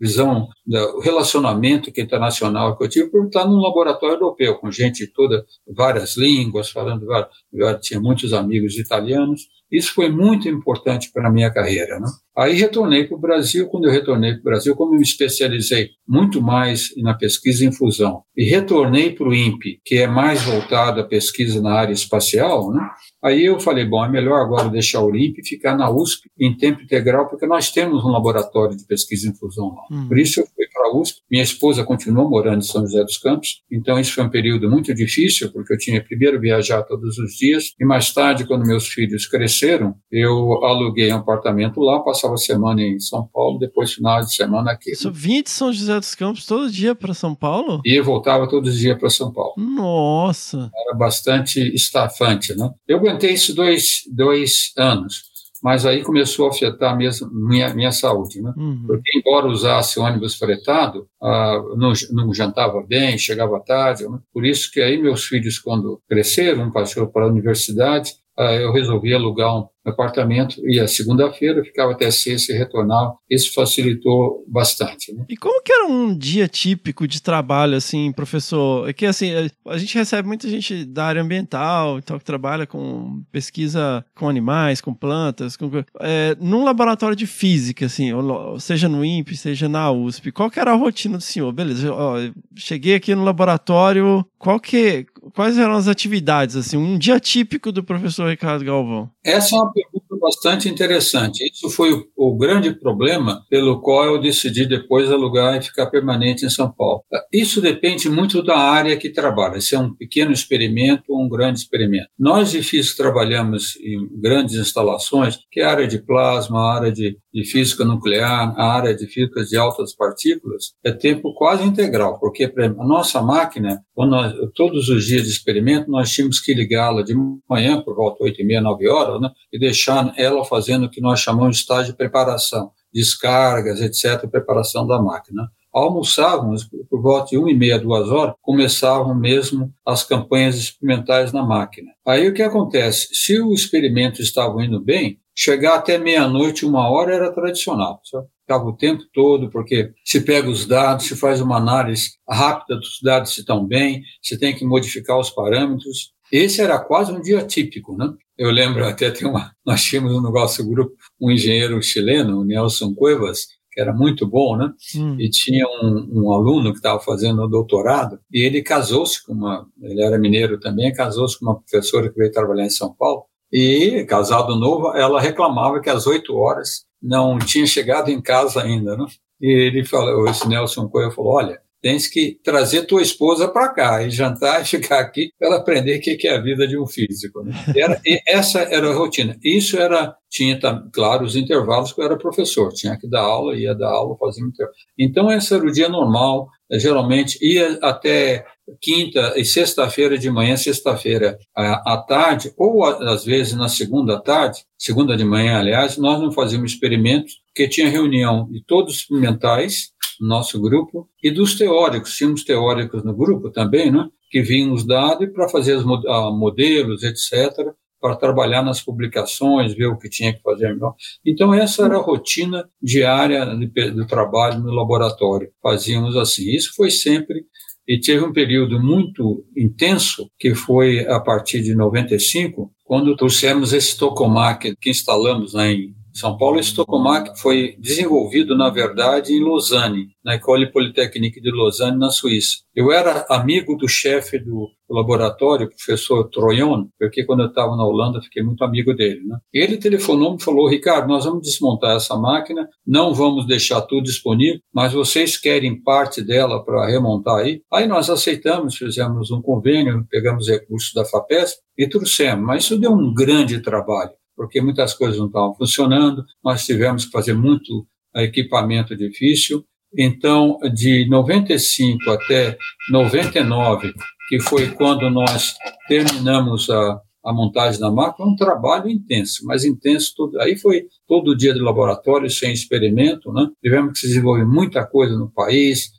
visão 0.00 0.48
do 0.66 1.00
relacionamento 1.00 1.92
que 1.92 2.00
internacional 2.00 2.74
que 2.78 2.82
eu 2.82 2.88
tive 2.88 3.10
por 3.10 3.26
estar 3.26 3.44
num 3.44 3.60
laboratório 3.60 4.14
europeu, 4.14 4.54
com 4.54 4.70
gente 4.70 5.06
toda, 5.06 5.44
várias 5.76 6.16
línguas, 6.16 6.70
falando 6.70 7.04
várias, 7.04 7.28
eu 7.52 7.78
tinha 7.78 8.00
muitos 8.00 8.32
amigos 8.32 8.78
italianos, 8.78 9.42
Isso 9.70 9.94
foi 9.94 10.10
muito 10.10 10.48
importante 10.48 11.10
para 11.12 11.28
a 11.28 11.30
minha 11.30 11.52
carreira. 11.52 11.98
Né? 12.00 12.08
Aí 12.38 12.54
retornei 12.54 13.04
para 13.04 13.16
o 13.16 13.20
Brasil. 13.20 13.66
Quando 13.66 13.86
eu 13.86 13.90
retornei 13.90 14.32
para 14.34 14.40
o 14.40 14.44
Brasil, 14.44 14.76
como 14.76 14.94
eu 14.94 14.98
me 14.98 15.02
especializei 15.02 15.90
muito 16.06 16.40
mais 16.40 16.90
na 16.96 17.12
pesquisa 17.12 17.64
em 17.64 17.72
fusão 17.72 18.22
e 18.36 18.44
retornei 18.44 19.10
para 19.10 19.28
o 19.28 19.34
INPE, 19.34 19.80
que 19.84 19.96
é 19.96 20.06
mais 20.06 20.42
voltado 20.42 21.00
à 21.00 21.04
pesquisa 21.04 21.60
na 21.60 21.72
área 21.72 21.92
espacial, 21.92 22.72
né? 22.72 22.80
Aí 23.22 23.44
eu 23.44 23.58
falei, 23.58 23.84
bom, 23.84 24.04
é 24.04 24.08
melhor 24.08 24.40
agora 24.40 24.68
deixar 24.68 25.02
o 25.02 25.14
INPE 25.14 25.40
e 25.40 25.48
ficar 25.48 25.76
na 25.76 25.90
USP 25.90 26.30
em 26.38 26.56
tempo 26.56 26.80
integral, 26.80 27.28
porque 27.28 27.46
nós 27.46 27.72
temos 27.72 28.04
um 28.04 28.08
laboratório 28.08 28.76
de 28.76 28.86
pesquisa 28.86 29.28
em 29.28 29.34
fusão 29.34 29.74
lá. 29.74 29.82
Hum. 29.90 30.06
Por 30.06 30.16
isso 30.16 30.40
eu 30.40 30.46
fui 30.46 30.66
para 30.72 30.86
a 30.86 30.96
USP. 30.96 31.20
Minha 31.28 31.42
esposa 31.42 31.82
continuou 31.82 32.30
morando 32.30 32.58
em 32.58 32.62
São 32.62 32.82
José 32.82 33.02
dos 33.02 33.18
Campos, 33.18 33.62
então 33.70 33.98
isso 33.98 34.14
foi 34.14 34.22
um 34.22 34.30
período 34.30 34.70
muito 34.70 34.94
difícil, 34.94 35.50
porque 35.50 35.74
eu 35.74 35.78
tinha 35.78 36.02
primeiro 36.02 36.40
viajar 36.40 36.84
todos 36.84 37.18
os 37.18 37.32
dias 37.32 37.74
e 37.80 37.84
mais 37.84 38.14
tarde, 38.14 38.46
quando 38.46 38.64
meus 38.64 38.86
filhos 38.86 39.26
cresceram, 39.26 39.96
eu 40.12 40.64
aluguei 40.64 41.12
um 41.12 41.16
apartamento 41.16 41.80
lá, 41.80 41.98
passava 41.98 42.27
a 42.34 42.38
semana 42.38 42.82
em 42.82 42.98
São 43.00 43.28
Paulo, 43.32 43.58
depois 43.58 43.92
final 43.92 44.20
de 44.20 44.34
semana 44.34 44.72
aqui. 44.72 44.94
Você 44.94 45.10
vinha 45.10 45.42
de 45.42 45.50
São 45.50 45.72
José 45.72 45.98
dos 45.98 46.14
Campos 46.14 46.46
todo 46.46 46.70
dia 46.70 46.94
para 46.94 47.14
São 47.14 47.34
Paulo? 47.34 47.80
E 47.84 48.00
voltava 48.00 48.48
todos 48.48 48.74
os 48.74 48.78
dias 48.78 48.98
para 48.98 49.10
São 49.10 49.32
Paulo. 49.32 49.54
Nossa! 49.56 50.70
Era 50.86 50.96
bastante 50.96 51.60
estafante, 51.74 52.54
né? 52.56 52.70
Eu 52.86 52.98
aguentei 52.98 53.32
isso 53.32 53.54
dois, 53.54 54.02
dois 54.10 54.72
anos 54.76 55.28
mas 55.62 55.84
aí 55.84 56.02
começou 56.02 56.46
a 56.46 56.50
afetar 56.50 56.96
mesmo 56.96 57.28
minha, 57.32 57.72
minha 57.74 57.92
saúde, 57.92 58.40
né? 58.40 58.52
Uhum. 58.56 58.84
Porque, 58.86 59.18
embora 59.18 59.46
usasse 59.46 59.98
ônibus 59.98 60.36
fretado, 60.36 61.06
ah, 61.22 61.62
não, 61.76 61.92
não 62.12 62.34
jantava 62.34 62.82
bem, 62.82 63.18
chegava 63.18 63.60
tarde, 63.60 64.08
né? 64.08 64.18
por 64.32 64.44
isso 64.44 64.70
que 64.70 64.80
aí 64.80 65.00
meus 65.00 65.24
filhos, 65.24 65.58
quando 65.58 66.00
cresceram, 66.08 66.70
passou 66.70 67.06
para 67.08 67.24
a 67.24 67.28
universidade, 67.28 68.12
ah, 68.38 68.52
eu 68.54 68.72
resolvi 68.72 69.12
alugar 69.12 69.56
um 69.56 69.66
apartamento, 69.90 70.60
ia 70.68 70.86
segunda-feira, 70.88 71.64
ficava 71.64 71.92
até 71.92 72.10
sexta 72.10 72.52
e 72.52 72.56
retornava. 72.56 73.14
Isso 73.30 73.52
facilitou 73.52 74.44
bastante. 74.48 75.12
Né? 75.12 75.24
E 75.28 75.36
como 75.36 75.62
que 75.62 75.72
era 75.72 75.86
um 75.86 76.16
dia 76.16 76.48
típico 76.48 77.06
de 77.06 77.22
trabalho, 77.22 77.76
assim, 77.76 78.12
professor? 78.12 78.88
É 78.88 78.92
que, 78.92 79.06
assim, 79.06 79.32
a 79.66 79.78
gente 79.78 79.96
recebe 79.96 80.26
muita 80.26 80.48
gente 80.48 80.84
da 80.84 81.04
área 81.04 81.22
ambiental, 81.22 81.98
então, 81.98 82.18
que 82.18 82.24
trabalha 82.24 82.66
com 82.66 83.22
pesquisa 83.30 84.04
com 84.16 84.28
animais, 84.28 84.80
com 84.80 84.94
plantas, 84.94 85.56
com... 85.56 85.70
É, 86.00 86.36
num 86.40 86.64
laboratório 86.64 87.16
de 87.16 87.26
física, 87.26 87.86
assim, 87.86 88.10
seja 88.58 88.88
no 88.88 89.04
INPE, 89.04 89.36
seja 89.36 89.68
na 89.68 89.90
USP, 89.90 90.32
qual 90.32 90.50
que 90.50 90.60
era 90.60 90.72
a 90.72 90.76
rotina 90.76 91.18
do 91.18 91.22
senhor? 91.22 91.52
Beleza, 91.52 91.92
ó, 91.92 92.16
cheguei 92.56 92.94
aqui 92.94 93.14
no 93.14 93.24
laboratório, 93.24 94.24
qual 94.38 94.60
que, 94.60 95.06
quais 95.34 95.58
eram 95.58 95.74
as 95.74 95.88
atividades, 95.88 96.56
assim, 96.56 96.76
um 96.76 96.98
dia 96.98 97.18
típico 97.20 97.70
do 97.70 97.82
professor 97.82 98.28
Ricardo 98.28 98.64
Galvão? 98.64 99.10
Essa 99.24 99.54
é 99.54 99.58
uma 99.58 99.72
pergunta 99.72 100.07
bastante 100.18 100.68
interessante. 100.68 101.44
Isso 101.44 101.70
foi 101.70 101.92
o, 101.92 102.06
o, 102.16 102.36
grande 102.36 102.72
problema 102.72 103.42
pelo 103.48 103.80
qual 103.80 104.04
eu 104.04 104.20
decidi 104.20 104.66
depois 104.66 105.10
alugar 105.10 105.56
e 105.56 105.62
ficar 105.62 105.86
permanente 105.86 106.44
em 106.44 106.50
São 106.50 106.70
Paulo. 106.70 107.02
Isso 107.32 107.60
depende 107.60 108.08
muito 108.08 108.42
da 108.42 108.58
área 108.58 108.96
que 108.96 109.10
trabalha, 109.10 109.60
se 109.60 109.74
é 109.74 109.78
um 109.78 109.94
pequeno 109.94 110.32
experimento 110.32 111.04
ou 111.08 111.24
um 111.24 111.28
grande 111.28 111.60
experimento. 111.60 112.08
Nós 112.18 112.50
de 112.50 112.62
física 112.62 113.02
trabalhamos 113.02 113.76
em 113.76 114.08
grandes 114.20 114.56
instalações, 114.56 115.38
que 115.50 115.60
é 115.60 115.64
a 115.64 115.70
área 115.70 115.86
de 115.86 115.98
plasma, 115.98 116.58
a 116.58 116.76
área 116.76 116.92
de, 116.92 117.16
de 117.32 117.44
física 117.44 117.84
nuclear, 117.84 118.54
a 118.56 118.72
área 118.72 118.94
de 118.94 119.06
física 119.06 119.44
de 119.44 119.56
altas 119.56 119.94
partículas, 119.94 120.72
é 120.84 120.92
tempo 120.92 121.34
quase 121.34 121.64
integral, 121.64 122.18
porque 122.18 122.44
a 122.44 122.84
nossa 122.84 123.22
máquina, 123.22 123.80
nós, 123.96 124.34
todos 124.54 124.88
os 124.88 125.06
dias 125.06 125.24
de 125.24 125.30
experimento, 125.30 125.90
nós 125.90 126.10
tínhamos 126.10 126.40
que 126.40 126.54
ligá-la 126.54 127.02
de 127.02 127.14
manhã 127.48 127.80
por 127.82 127.94
volta 127.94 128.24
de 128.24 128.30
8 128.30 128.42
e 128.42 128.44
meia, 128.44 128.60
9 128.60 128.88
horas, 128.88 129.20
né, 129.20 129.30
e 129.52 129.58
deixar 129.58 130.07
ela 130.16 130.44
fazendo 130.44 130.86
o 130.86 130.90
que 130.90 131.00
nós 131.00 131.20
chamamos 131.20 131.56
de 131.56 131.62
estágio 131.62 131.92
de 131.92 131.96
preparação, 131.96 132.70
descargas, 132.92 133.80
etc., 133.80 134.28
preparação 134.30 134.86
da 134.86 135.00
máquina. 135.00 135.50
Almoçávamos, 135.72 136.68
por 136.88 137.02
volta 137.02 137.30
de 137.30 137.38
uma 137.38 137.50
e 137.50 137.54
meia, 137.54 137.78
duas 137.78 138.08
horas, 138.08 138.34
começavam 138.40 139.14
mesmo 139.14 139.72
as 139.86 140.02
campanhas 140.02 140.56
experimentais 140.56 141.32
na 141.32 141.44
máquina. 141.44 141.92
Aí 142.06 142.26
o 142.26 142.34
que 142.34 142.42
acontece? 142.42 143.08
Se 143.12 143.40
o 143.40 143.52
experimento 143.52 144.22
estava 144.22 144.64
indo 144.64 144.80
bem, 144.80 145.20
chegar 145.36 145.76
até 145.76 145.98
meia-noite, 145.98 146.66
uma 146.66 146.90
hora 146.90 147.14
era 147.14 147.32
tradicional. 147.32 148.00
Ficava 148.40 148.64
o 148.64 148.76
tempo 148.76 149.04
todo, 149.12 149.50
porque 149.50 149.92
se 150.04 150.22
pega 150.22 150.48
os 150.48 150.66
dados, 150.66 151.06
se 151.06 151.14
faz 151.14 151.40
uma 151.40 151.58
análise 151.58 152.12
rápida 152.28 152.76
dos 152.76 152.98
dados 153.02 153.34
se 153.34 153.40
estão 153.40 153.64
bem, 153.64 154.02
se 154.20 154.38
tem 154.38 154.56
que 154.56 154.64
modificar 154.64 155.18
os 155.18 155.30
parâmetros. 155.30 156.12
Esse 156.32 156.60
era 156.60 156.78
quase 156.78 157.12
um 157.12 157.20
dia 157.20 157.44
típico, 157.44 157.96
né? 157.96 158.12
Eu 158.38 158.50
lembro 158.50 158.86
até 158.86 159.10
tem 159.10 159.26
uma, 159.26 159.52
nós 159.66 159.82
tínhamos 159.82 160.12
no 160.12 160.30
nosso 160.30 160.64
grupo 160.66 160.94
um 161.20 161.30
engenheiro 161.30 161.82
chileno, 161.82 162.40
o 162.40 162.44
Nelson 162.44 162.94
Cuevas, 162.94 163.48
que 163.72 163.80
era 163.80 163.92
muito 163.92 164.26
bom, 164.26 164.56
né? 164.56 164.72
Hum. 164.96 165.16
E 165.18 165.28
tinha 165.28 165.66
um, 165.66 166.08
um 166.12 166.32
aluno 166.32 166.70
que 166.70 166.78
estava 166.78 167.00
fazendo 167.00 167.42
o 167.42 167.48
doutorado 167.48 168.20
e 168.32 168.46
ele 168.46 168.62
casou-se 168.62 169.24
com 169.26 169.32
uma, 169.32 169.66
ele 169.82 170.00
era 170.02 170.18
mineiro 170.18 170.58
também, 170.60 170.92
casou-se 170.92 171.38
com 171.38 171.46
uma 171.46 171.60
professora 171.60 172.08
que 172.08 172.16
veio 172.16 172.30
trabalhar 172.30 172.64
em 172.64 172.70
São 172.70 172.94
Paulo. 172.94 173.24
E 173.52 174.04
casado 174.08 174.54
novo, 174.54 174.96
ela 174.96 175.20
reclamava 175.20 175.80
que 175.80 175.90
às 175.90 176.06
oito 176.06 176.36
horas 176.36 176.84
não 177.02 177.38
tinha 177.38 177.66
chegado 177.66 178.10
em 178.10 178.20
casa 178.20 178.62
ainda, 178.62 178.96
né? 178.96 179.06
E 179.40 179.48
ele 179.48 179.84
falou, 179.84 180.28
esse 180.28 180.46
Nelson 180.48 180.88
Coelho 180.88 181.12
falou, 181.12 181.34
olha, 181.34 181.60
tens 181.82 182.08
que 182.08 182.38
trazer 182.42 182.86
tua 182.86 183.02
esposa 183.02 183.48
para 183.48 183.68
cá 183.68 184.02
e 184.02 184.10
jantar 184.10 184.62
e 184.62 184.64
ficar 184.68 185.00
aqui 185.00 185.30
para 185.38 185.48
ela 185.48 185.56
aprender 185.58 185.98
o 185.98 186.00
que 186.00 186.26
é 186.26 186.36
a 186.36 186.40
vida 186.40 186.66
de 186.66 186.78
um 186.78 186.86
físico. 186.86 187.42
Né? 187.42 187.52
Era, 187.76 188.00
essa 188.26 188.60
era 188.60 188.90
a 188.90 188.94
rotina. 188.94 189.36
Isso 189.42 189.78
era 189.78 190.16
tinha, 190.30 190.58
claro, 190.92 191.24
os 191.24 191.36
intervalos 191.36 191.92
que 191.92 192.00
eu 192.00 192.04
era 192.04 192.16
professor, 192.16 192.72
tinha 192.72 192.98
que 192.98 193.08
dar 193.08 193.22
aula, 193.22 193.56
ia 193.56 193.74
dar 193.74 193.88
aula, 193.88 194.16
fazia 194.18 194.44
intervalo. 194.44 194.76
Então, 194.98 195.30
esse 195.30 195.54
era 195.54 195.64
o 195.64 195.72
dia 195.72 195.88
normal, 195.88 196.48
geralmente 196.72 197.38
ia 197.40 197.78
até 197.82 198.44
quinta 198.80 199.32
e 199.36 199.44
sexta-feira 199.44 200.18
de 200.18 200.30
manhã, 200.30 200.56
sexta-feira 200.56 201.38
à 201.54 201.96
tarde, 201.96 202.52
ou 202.58 202.84
às 202.84 203.24
vezes 203.24 203.54
na 203.54 203.68
segunda 203.68 204.20
tarde, 204.20 204.64
segunda 204.76 205.16
de 205.16 205.24
manhã, 205.24 205.58
aliás, 205.58 205.96
nós 205.96 206.20
não 206.20 206.30
fazíamos 206.30 206.72
experimentos, 206.72 207.40
porque 207.58 207.66
tinha 207.66 207.88
reunião 207.88 208.48
de 208.48 208.62
todos 208.64 208.94
os 208.94 209.00
experimentais, 209.00 209.90
no 210.20 210.28
nosso 210.28 210.60
grupo, 210.60 211.08
e 211.20 211.28
dos 211.28 211.58
teóricos, 211.58 212.14
tínhamos 212.14 212.44
teóricos 212.44 213.02
no 213.02 213.12
grupo 213.12 213.50
também, 213.50 213.90
né, 213.90 214.08
que 214.30 214.40
vinham 214.40 214.72
os 214.72 214.86
dados 214.86 215.28
para 215.32 215.48
fazer 215.48 215.74
os 215.74 215.84
ah, 216.06 216.30
modelos, 216.30 217.02
etc., 217.02 217.52
para 218.00 218.14
trabalhar 218.14 218.62
nas 218.62 218.80
publicações, 218.80 219.74
ver 219.74 219.86
o 219.86 219.98
que 219.98 220.08
tinha 220.08 220.32
que 220.32 220.40
fazer 220.40 220.72
melhor. 220.72 220.94
Então, 221.26 221.52
essa 221.52 221.84
era 221.84 221.96
a 221.96 222.00
rotina 222.00 222.64
diária 222.80 223.44
do 223.44 224.06
trabalho 224.06 224.60
no 224.60 224.70
laboratório. 224.70 225.50
Fazíamos 225.60 226.16
assim. 226.16 226.48
Isso 226.48 226.74
foi 226.76 226.92
sempre. 226.92 227.44
E 227.88 227.98
teve 227.98 228.24
um 228.24 228.32
período 228.32 228.80
muito 228.80 229.44
intenso, 229.56 230.30
que 230.38 230.54
foi 230.54 231.04
a 231.08 231.18
partir 231.18 231.60
de 231.60 231.74
95, 231.74 232.70
quando 232.84 233.16
trouxemos 233.16 233.72
esse 233.72 233.98
tokamak 233.98 234.76
que 234.80 234.90
instalamos 234.90 235.54
lá 235.54 235.66
em 235.66 235.97
são 236.18 236.36
Paulo, 236.36 236.58
esse 236.58 236.74
tokamak 236.74 237.38
foi 237.40 237.76
desenvolvido, 237.78 238.56
na 238.56 238.68
verdade, 238.70 239.32
em 239.32 239.42
Lausanne, 239.42 240.08
na 240.24 240.34
École 240.34 240.72
Polytechnique 240.72 241.40
de 241.40 241.50
Lausanne, 241.50 241.96
na 241.96 242.10
Suíça. 242.10 242.56
Eu 242.74 242.90
era 242.90 243.24
amigo 243.30 243.76
do 243.76 243.86
chefe 243.88 244.38
do 244.38 244.68
laboratório, 244.90 245.68
professor 245.68 246.28
Troyon, 246.28 246.86
porque 246.98 247.24
quando 247.24 247.40
eu 247.40 247.48
estava 247.48 247.76
na 247.76 247.84
Holanda, 247.84 248.20
fiquei 248.20 248.42
muito 248.42 248.64
amigo 248.64 248.94
dele. 248.94 249.20
Né? 249.24 249.38
Ele 249.52 249.76
telefonou 249.76 250.36
e 250.36 250.42
falou, 250.42 250.68
Ricardo, 250.68 251.06
nós 251.06 251.24
vamos 251.24 251.42
desmontar 251.42 251.96
essa 251.96 252.16
máquina, 252.16 252.68
não 252.86 253.14
vamos 253.14 253.46
deixar 253.46 253.80
tudo 253.82 254.04
disponível, 254.04 254.60
mas 254.74 254.92
vocês 254.92 255.36
querem 255.36 255.80
parte 255.80 256.22
dela 256.22 256.64
para 256.64 256.86
remontar 256.86 257.36
aí? 257.36 257.62
Aí 257.72 257.86
nós 257.86 258.10
aceitamos, 258.10 258.76
fizemos 258.76 259.30
um 259.30 259.40
convênio, 259.40 260.04
pegamos 260.10 260.48
recursos 260.48 260.92
da 260.94 261.04
FAPESP 261.04 261.60
e 261.76 261.88
trouxemos, 261.88 262.44
mas 262.44 262.64
isso 262.64 262.78
deu 262.78 262.92
um 262.92 263.14
grande 263.14 263.60
trabalho 263.60 264.10
porque 264.38 264.60
muitas 264.60 264.94
coisas 264.94 265.18
não 265.18 265.26
estavam 265.26 265.52
funcionando, 265.56 266.24
nós 266.44 266.64
tivemos 266.64 267.04
que 267.04 267.10
fazer 267.10 267.34
muito 267.34 267.84
equipamento 268.14 268.96
difícil. 268.96 269.64
Então, 269.96 270.58
de 270.72 271.08
95 271.08 272.08
até 272.08 272.56
99, 272.88 273.92
que 274.28 274.38
foi 274.38 274.68
quando 274.68 275.10
nós 275.10 275.56
terminamos 275.88 276.70
a, 276.70 277.00
a 277.24 277.32
montagem 277.32 277.80
da 277.80 277.90
máquina, 277.90 278.28
um 278.28 278.36
trabalho 278.36 278.88
intenso, 278.88 279.44
mas 279.44 279.64
intenso 279.64 280.12
todo. 280.16 280.40
Aí 280.40 280.56
foi 280.56 280.84
todo 281.08 281.36
dia 281.36 281.52
de 281.52 281.58
laboratório, 281.58 282.30
sem 282.30 282.52
experimento, 282.52 283.32
né? 283.32 283.48
Tivemos 283.60 283.98
que 283.98 284.06
desenvolver 284.06 284.44
muita 284.44 284.86
coisa 284.86 285.18
no 285.18 285.32
país, 285.32 285.90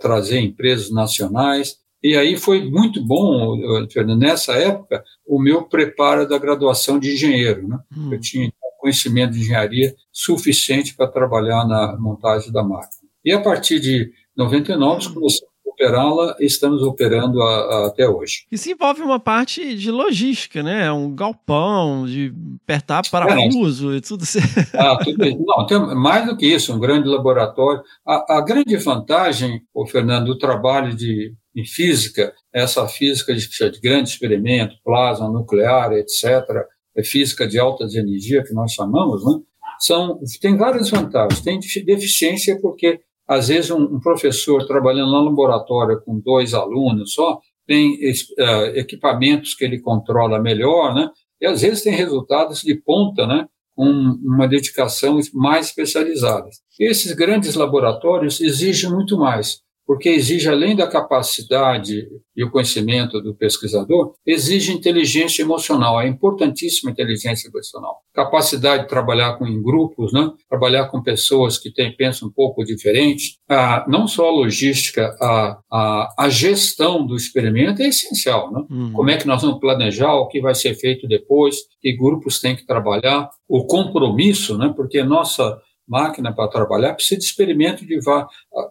trazer 0.00 0.38
empresas 0.38 0.92
nacionais, 0.92 1.76
e 2.02 2.16
aí 2.16 2.36
foi 2.36 2.70
muito 2.70 3.04
bom, 3.04 3.56
Fernando, 3.90 4.20
nessa 4.20 4.52
época, 4.52 5.02
o 5.28 5.40
meu 5.40 5.62
preparo 5.62 6.26
da 6.26 6.38
graduação 6.38 6.98
de 6.98 7.12
engenheiro. 7.12 7.68
Né? 7.68 7.78
Hum. 7.96 8.12
Eu 8.12 8.20
tinha 8.20 8.50
conhecimento 8.80 9.32
de 9.32 9.40
engenharia 9.40 9.94
suficiente 10.12 10.94
para 10.94 11.08
trabalhar 11.08 11.66
na 11.66 11.96
montagem 11.98 12.50
da 12.50 12.62
máquina. 12.62 13.08
E 13.24 13.32
a 13.32 13.40
partir 13.40 13.80
de 13.80 14.10
99, 14.36 15.12
começamos 15.12 15.48
operá-la 15.78 16.34
e 16.40 16.46
estamos 16.46 16.82
operando 16.82 17.40
a, 17.40 17.56
a, 17.56 17.86
até 17.86 18.08
hoje. 18.08 18.44
Isso 18.50 18.68
envolve 18.70 19.00
uma 19.00 19.20
parte 19.20 19.76
de 19.76 19.90
logística, 19.90 20.62
né? 20.62 20.90
Um 20.90 21.14
galpão, 21.14 22.04
de 22.04 22.34
apertar 22.64 23.02
parafuso 23.08 23.92
é, 23.92 23.96
e 23.96 24.00
tudo 24.00 24.24
isso. 24.24 24.38
Ah, 24.74 24.98
tudo 25.02 25.24
isso. 25.24 25.38
Não, 25.46 25.66
tem 25.66 25.78
mais 25.94 26.26
do 26.26 26.36
que 26.36 26.46
isso, 26.46 26.74
um 26.74 26.80
grande 26.80 27.08
laboratório. 27.08 27.82
A, 28.04 28.38
a 28.38 28.40
grande 28.40 28.76
vantagem, 28.76 29.62
o 29.72 29.86
Fernando, 29.86 30.26
do 30.26 30.38
trabalho 30.38 30.94
de, 30.94 31.32
em 31.58 31.64
física, 31.64 32.32
essa 32.54 32.86
física 32.86 33.34
de, 33.34 33.48
de 33.48 33.80
grande 33.80 34.10
experimento, 34.10 34.76
plasma 34.84 35.28
nuclear, 35.28 35.92
etc., 35.92 36.24
é 36.96 37.02
física 37.02 37.46
de 37.46 37.58
altas 37.58 37.94
energia, 37.94 38.44
que 38.44 38.54
nós 38.54 38.72
chamamos, 38.72 39.24
né? 39.24 39.40
São, 39.80 40.20
tem 40.40 40.56
várias 40.56 40.90
vantagens. 40.90 41.40
Tem 41.40 41.58
deficiência 41.84 42.60
porque, 42.60 43.00
às 43.26 43.48
vezes, 43.48 43.70
um, 43.70 43.82
um 43.82 44.00
professor 44.00 44.66
trabalhando 44.66 45.10
no 45.10 45.24
laboratório 45.24 46.00
com 46.04 46.20
dois 46.20 46.54
alunos 46.54 47.12
só, 47.12 47.40
tem 47.66 47.94
uh, 47.94 48.64
equipamentos 48.74 49.54
que 49.54 49.64
ele 49.64 49.80
controla 49.80 50.40
melhor, 50.40 50.94
né? 50.94 51.10
E, 51.40 51.46
às 51.46 51.62
vezes, 51.62 51.82
tem 51.82 51.92
resultados 51.92 52.62
de 52.62 52.74
ponta, 52.74 53.26
né? 53.26 53.46
Com 53.76 53.84
uma 53.84 54.48
dedicação 54.48 55.18
mais 55.34 55.66
especializada. 55.66 56.48
Esses 56.80 57.12
grandes 57.12 57.54
laboratórios 57.54 58.40
exigem 58.40 58.90
muito 58.90 59.16
mais 59.16 59.60
porque 59.88 60.10
exige, 60.10 60.50
além 60.50 60.76
da 60.76 60.86
capacidade 60.86 62.06
e 62.36 62.44
o 62.44 62.50
conhecimento 62.50 63.22
do 63.22 63.34
pesquisador, 63.34 64.12
exige 64.26 64.70
inteligência 64.70 65.40
emocional, 65.40 65.98
é 65.98 66.06
importantíssima 66.06 66.90
a 66.90 66.92
inteligência 66.92 67.48
emocional. 67.48 67.96
Capacidade 68.12 68.82
de 68.82 68.88
trabalhar 68.90 69.38
com, 69.38 69.46
em 69.46 69.62
grupos, 69.62 70.12
né? 70.12 70.30
trabalhar 70.46 70.88
com 70.88 71.02
pessoas 71.02 71.56
que 71.56 71.72
têm, 71.72 71.96
pensam 71.96 72.28
um 72.28 72.30
pouco 72.30 72.66
diferente. 72.66 73.38
Ah, 73.48 73.86
não 73.88 74.06
só 74.06 74.28
a 74.28 74.30
logística, 74.30 75.16
a, 75.22 75.58
a, 75.72 76.14
a, 76.18 76.28
gestão 76.28 77.06
do 77.06 77.16
experimento 77.16 77.80
é 77.80 77.88
essencial. 77.88 78.52
Né? 78.52 78.62
Uhum. 78.70 78.92
Como 78.92 79.08
é 79.08 79.16
que 79.16 79.26
nós 79.26 79.40
vamos 79.40 79.58
planejar 79.58 80.12
o 80.12 80.28
que 80.28 80.42
vai 80.42 80.54
ser 80.54 80.74
feito 80.74 81.08
depois, 81.08 81.60
que 81.80 81.96
grupos 81.96 82.42
têm 82.42 82.54
que 82.54 82.66
trabalhar, 82.66 83.30
o 83.48 83.64
compromisso, 83.64 84.58
né? 84.58 84.70
porque 84.76 85.02
nossa 85.02 85.58
máquina 85.88 86.34
para 86.34 86.48
trabalhar, 86.48 86.94
precisa 86.94 87.18
de 87.18 87.24
experimento 87.24 87.86
de 87.86 87.98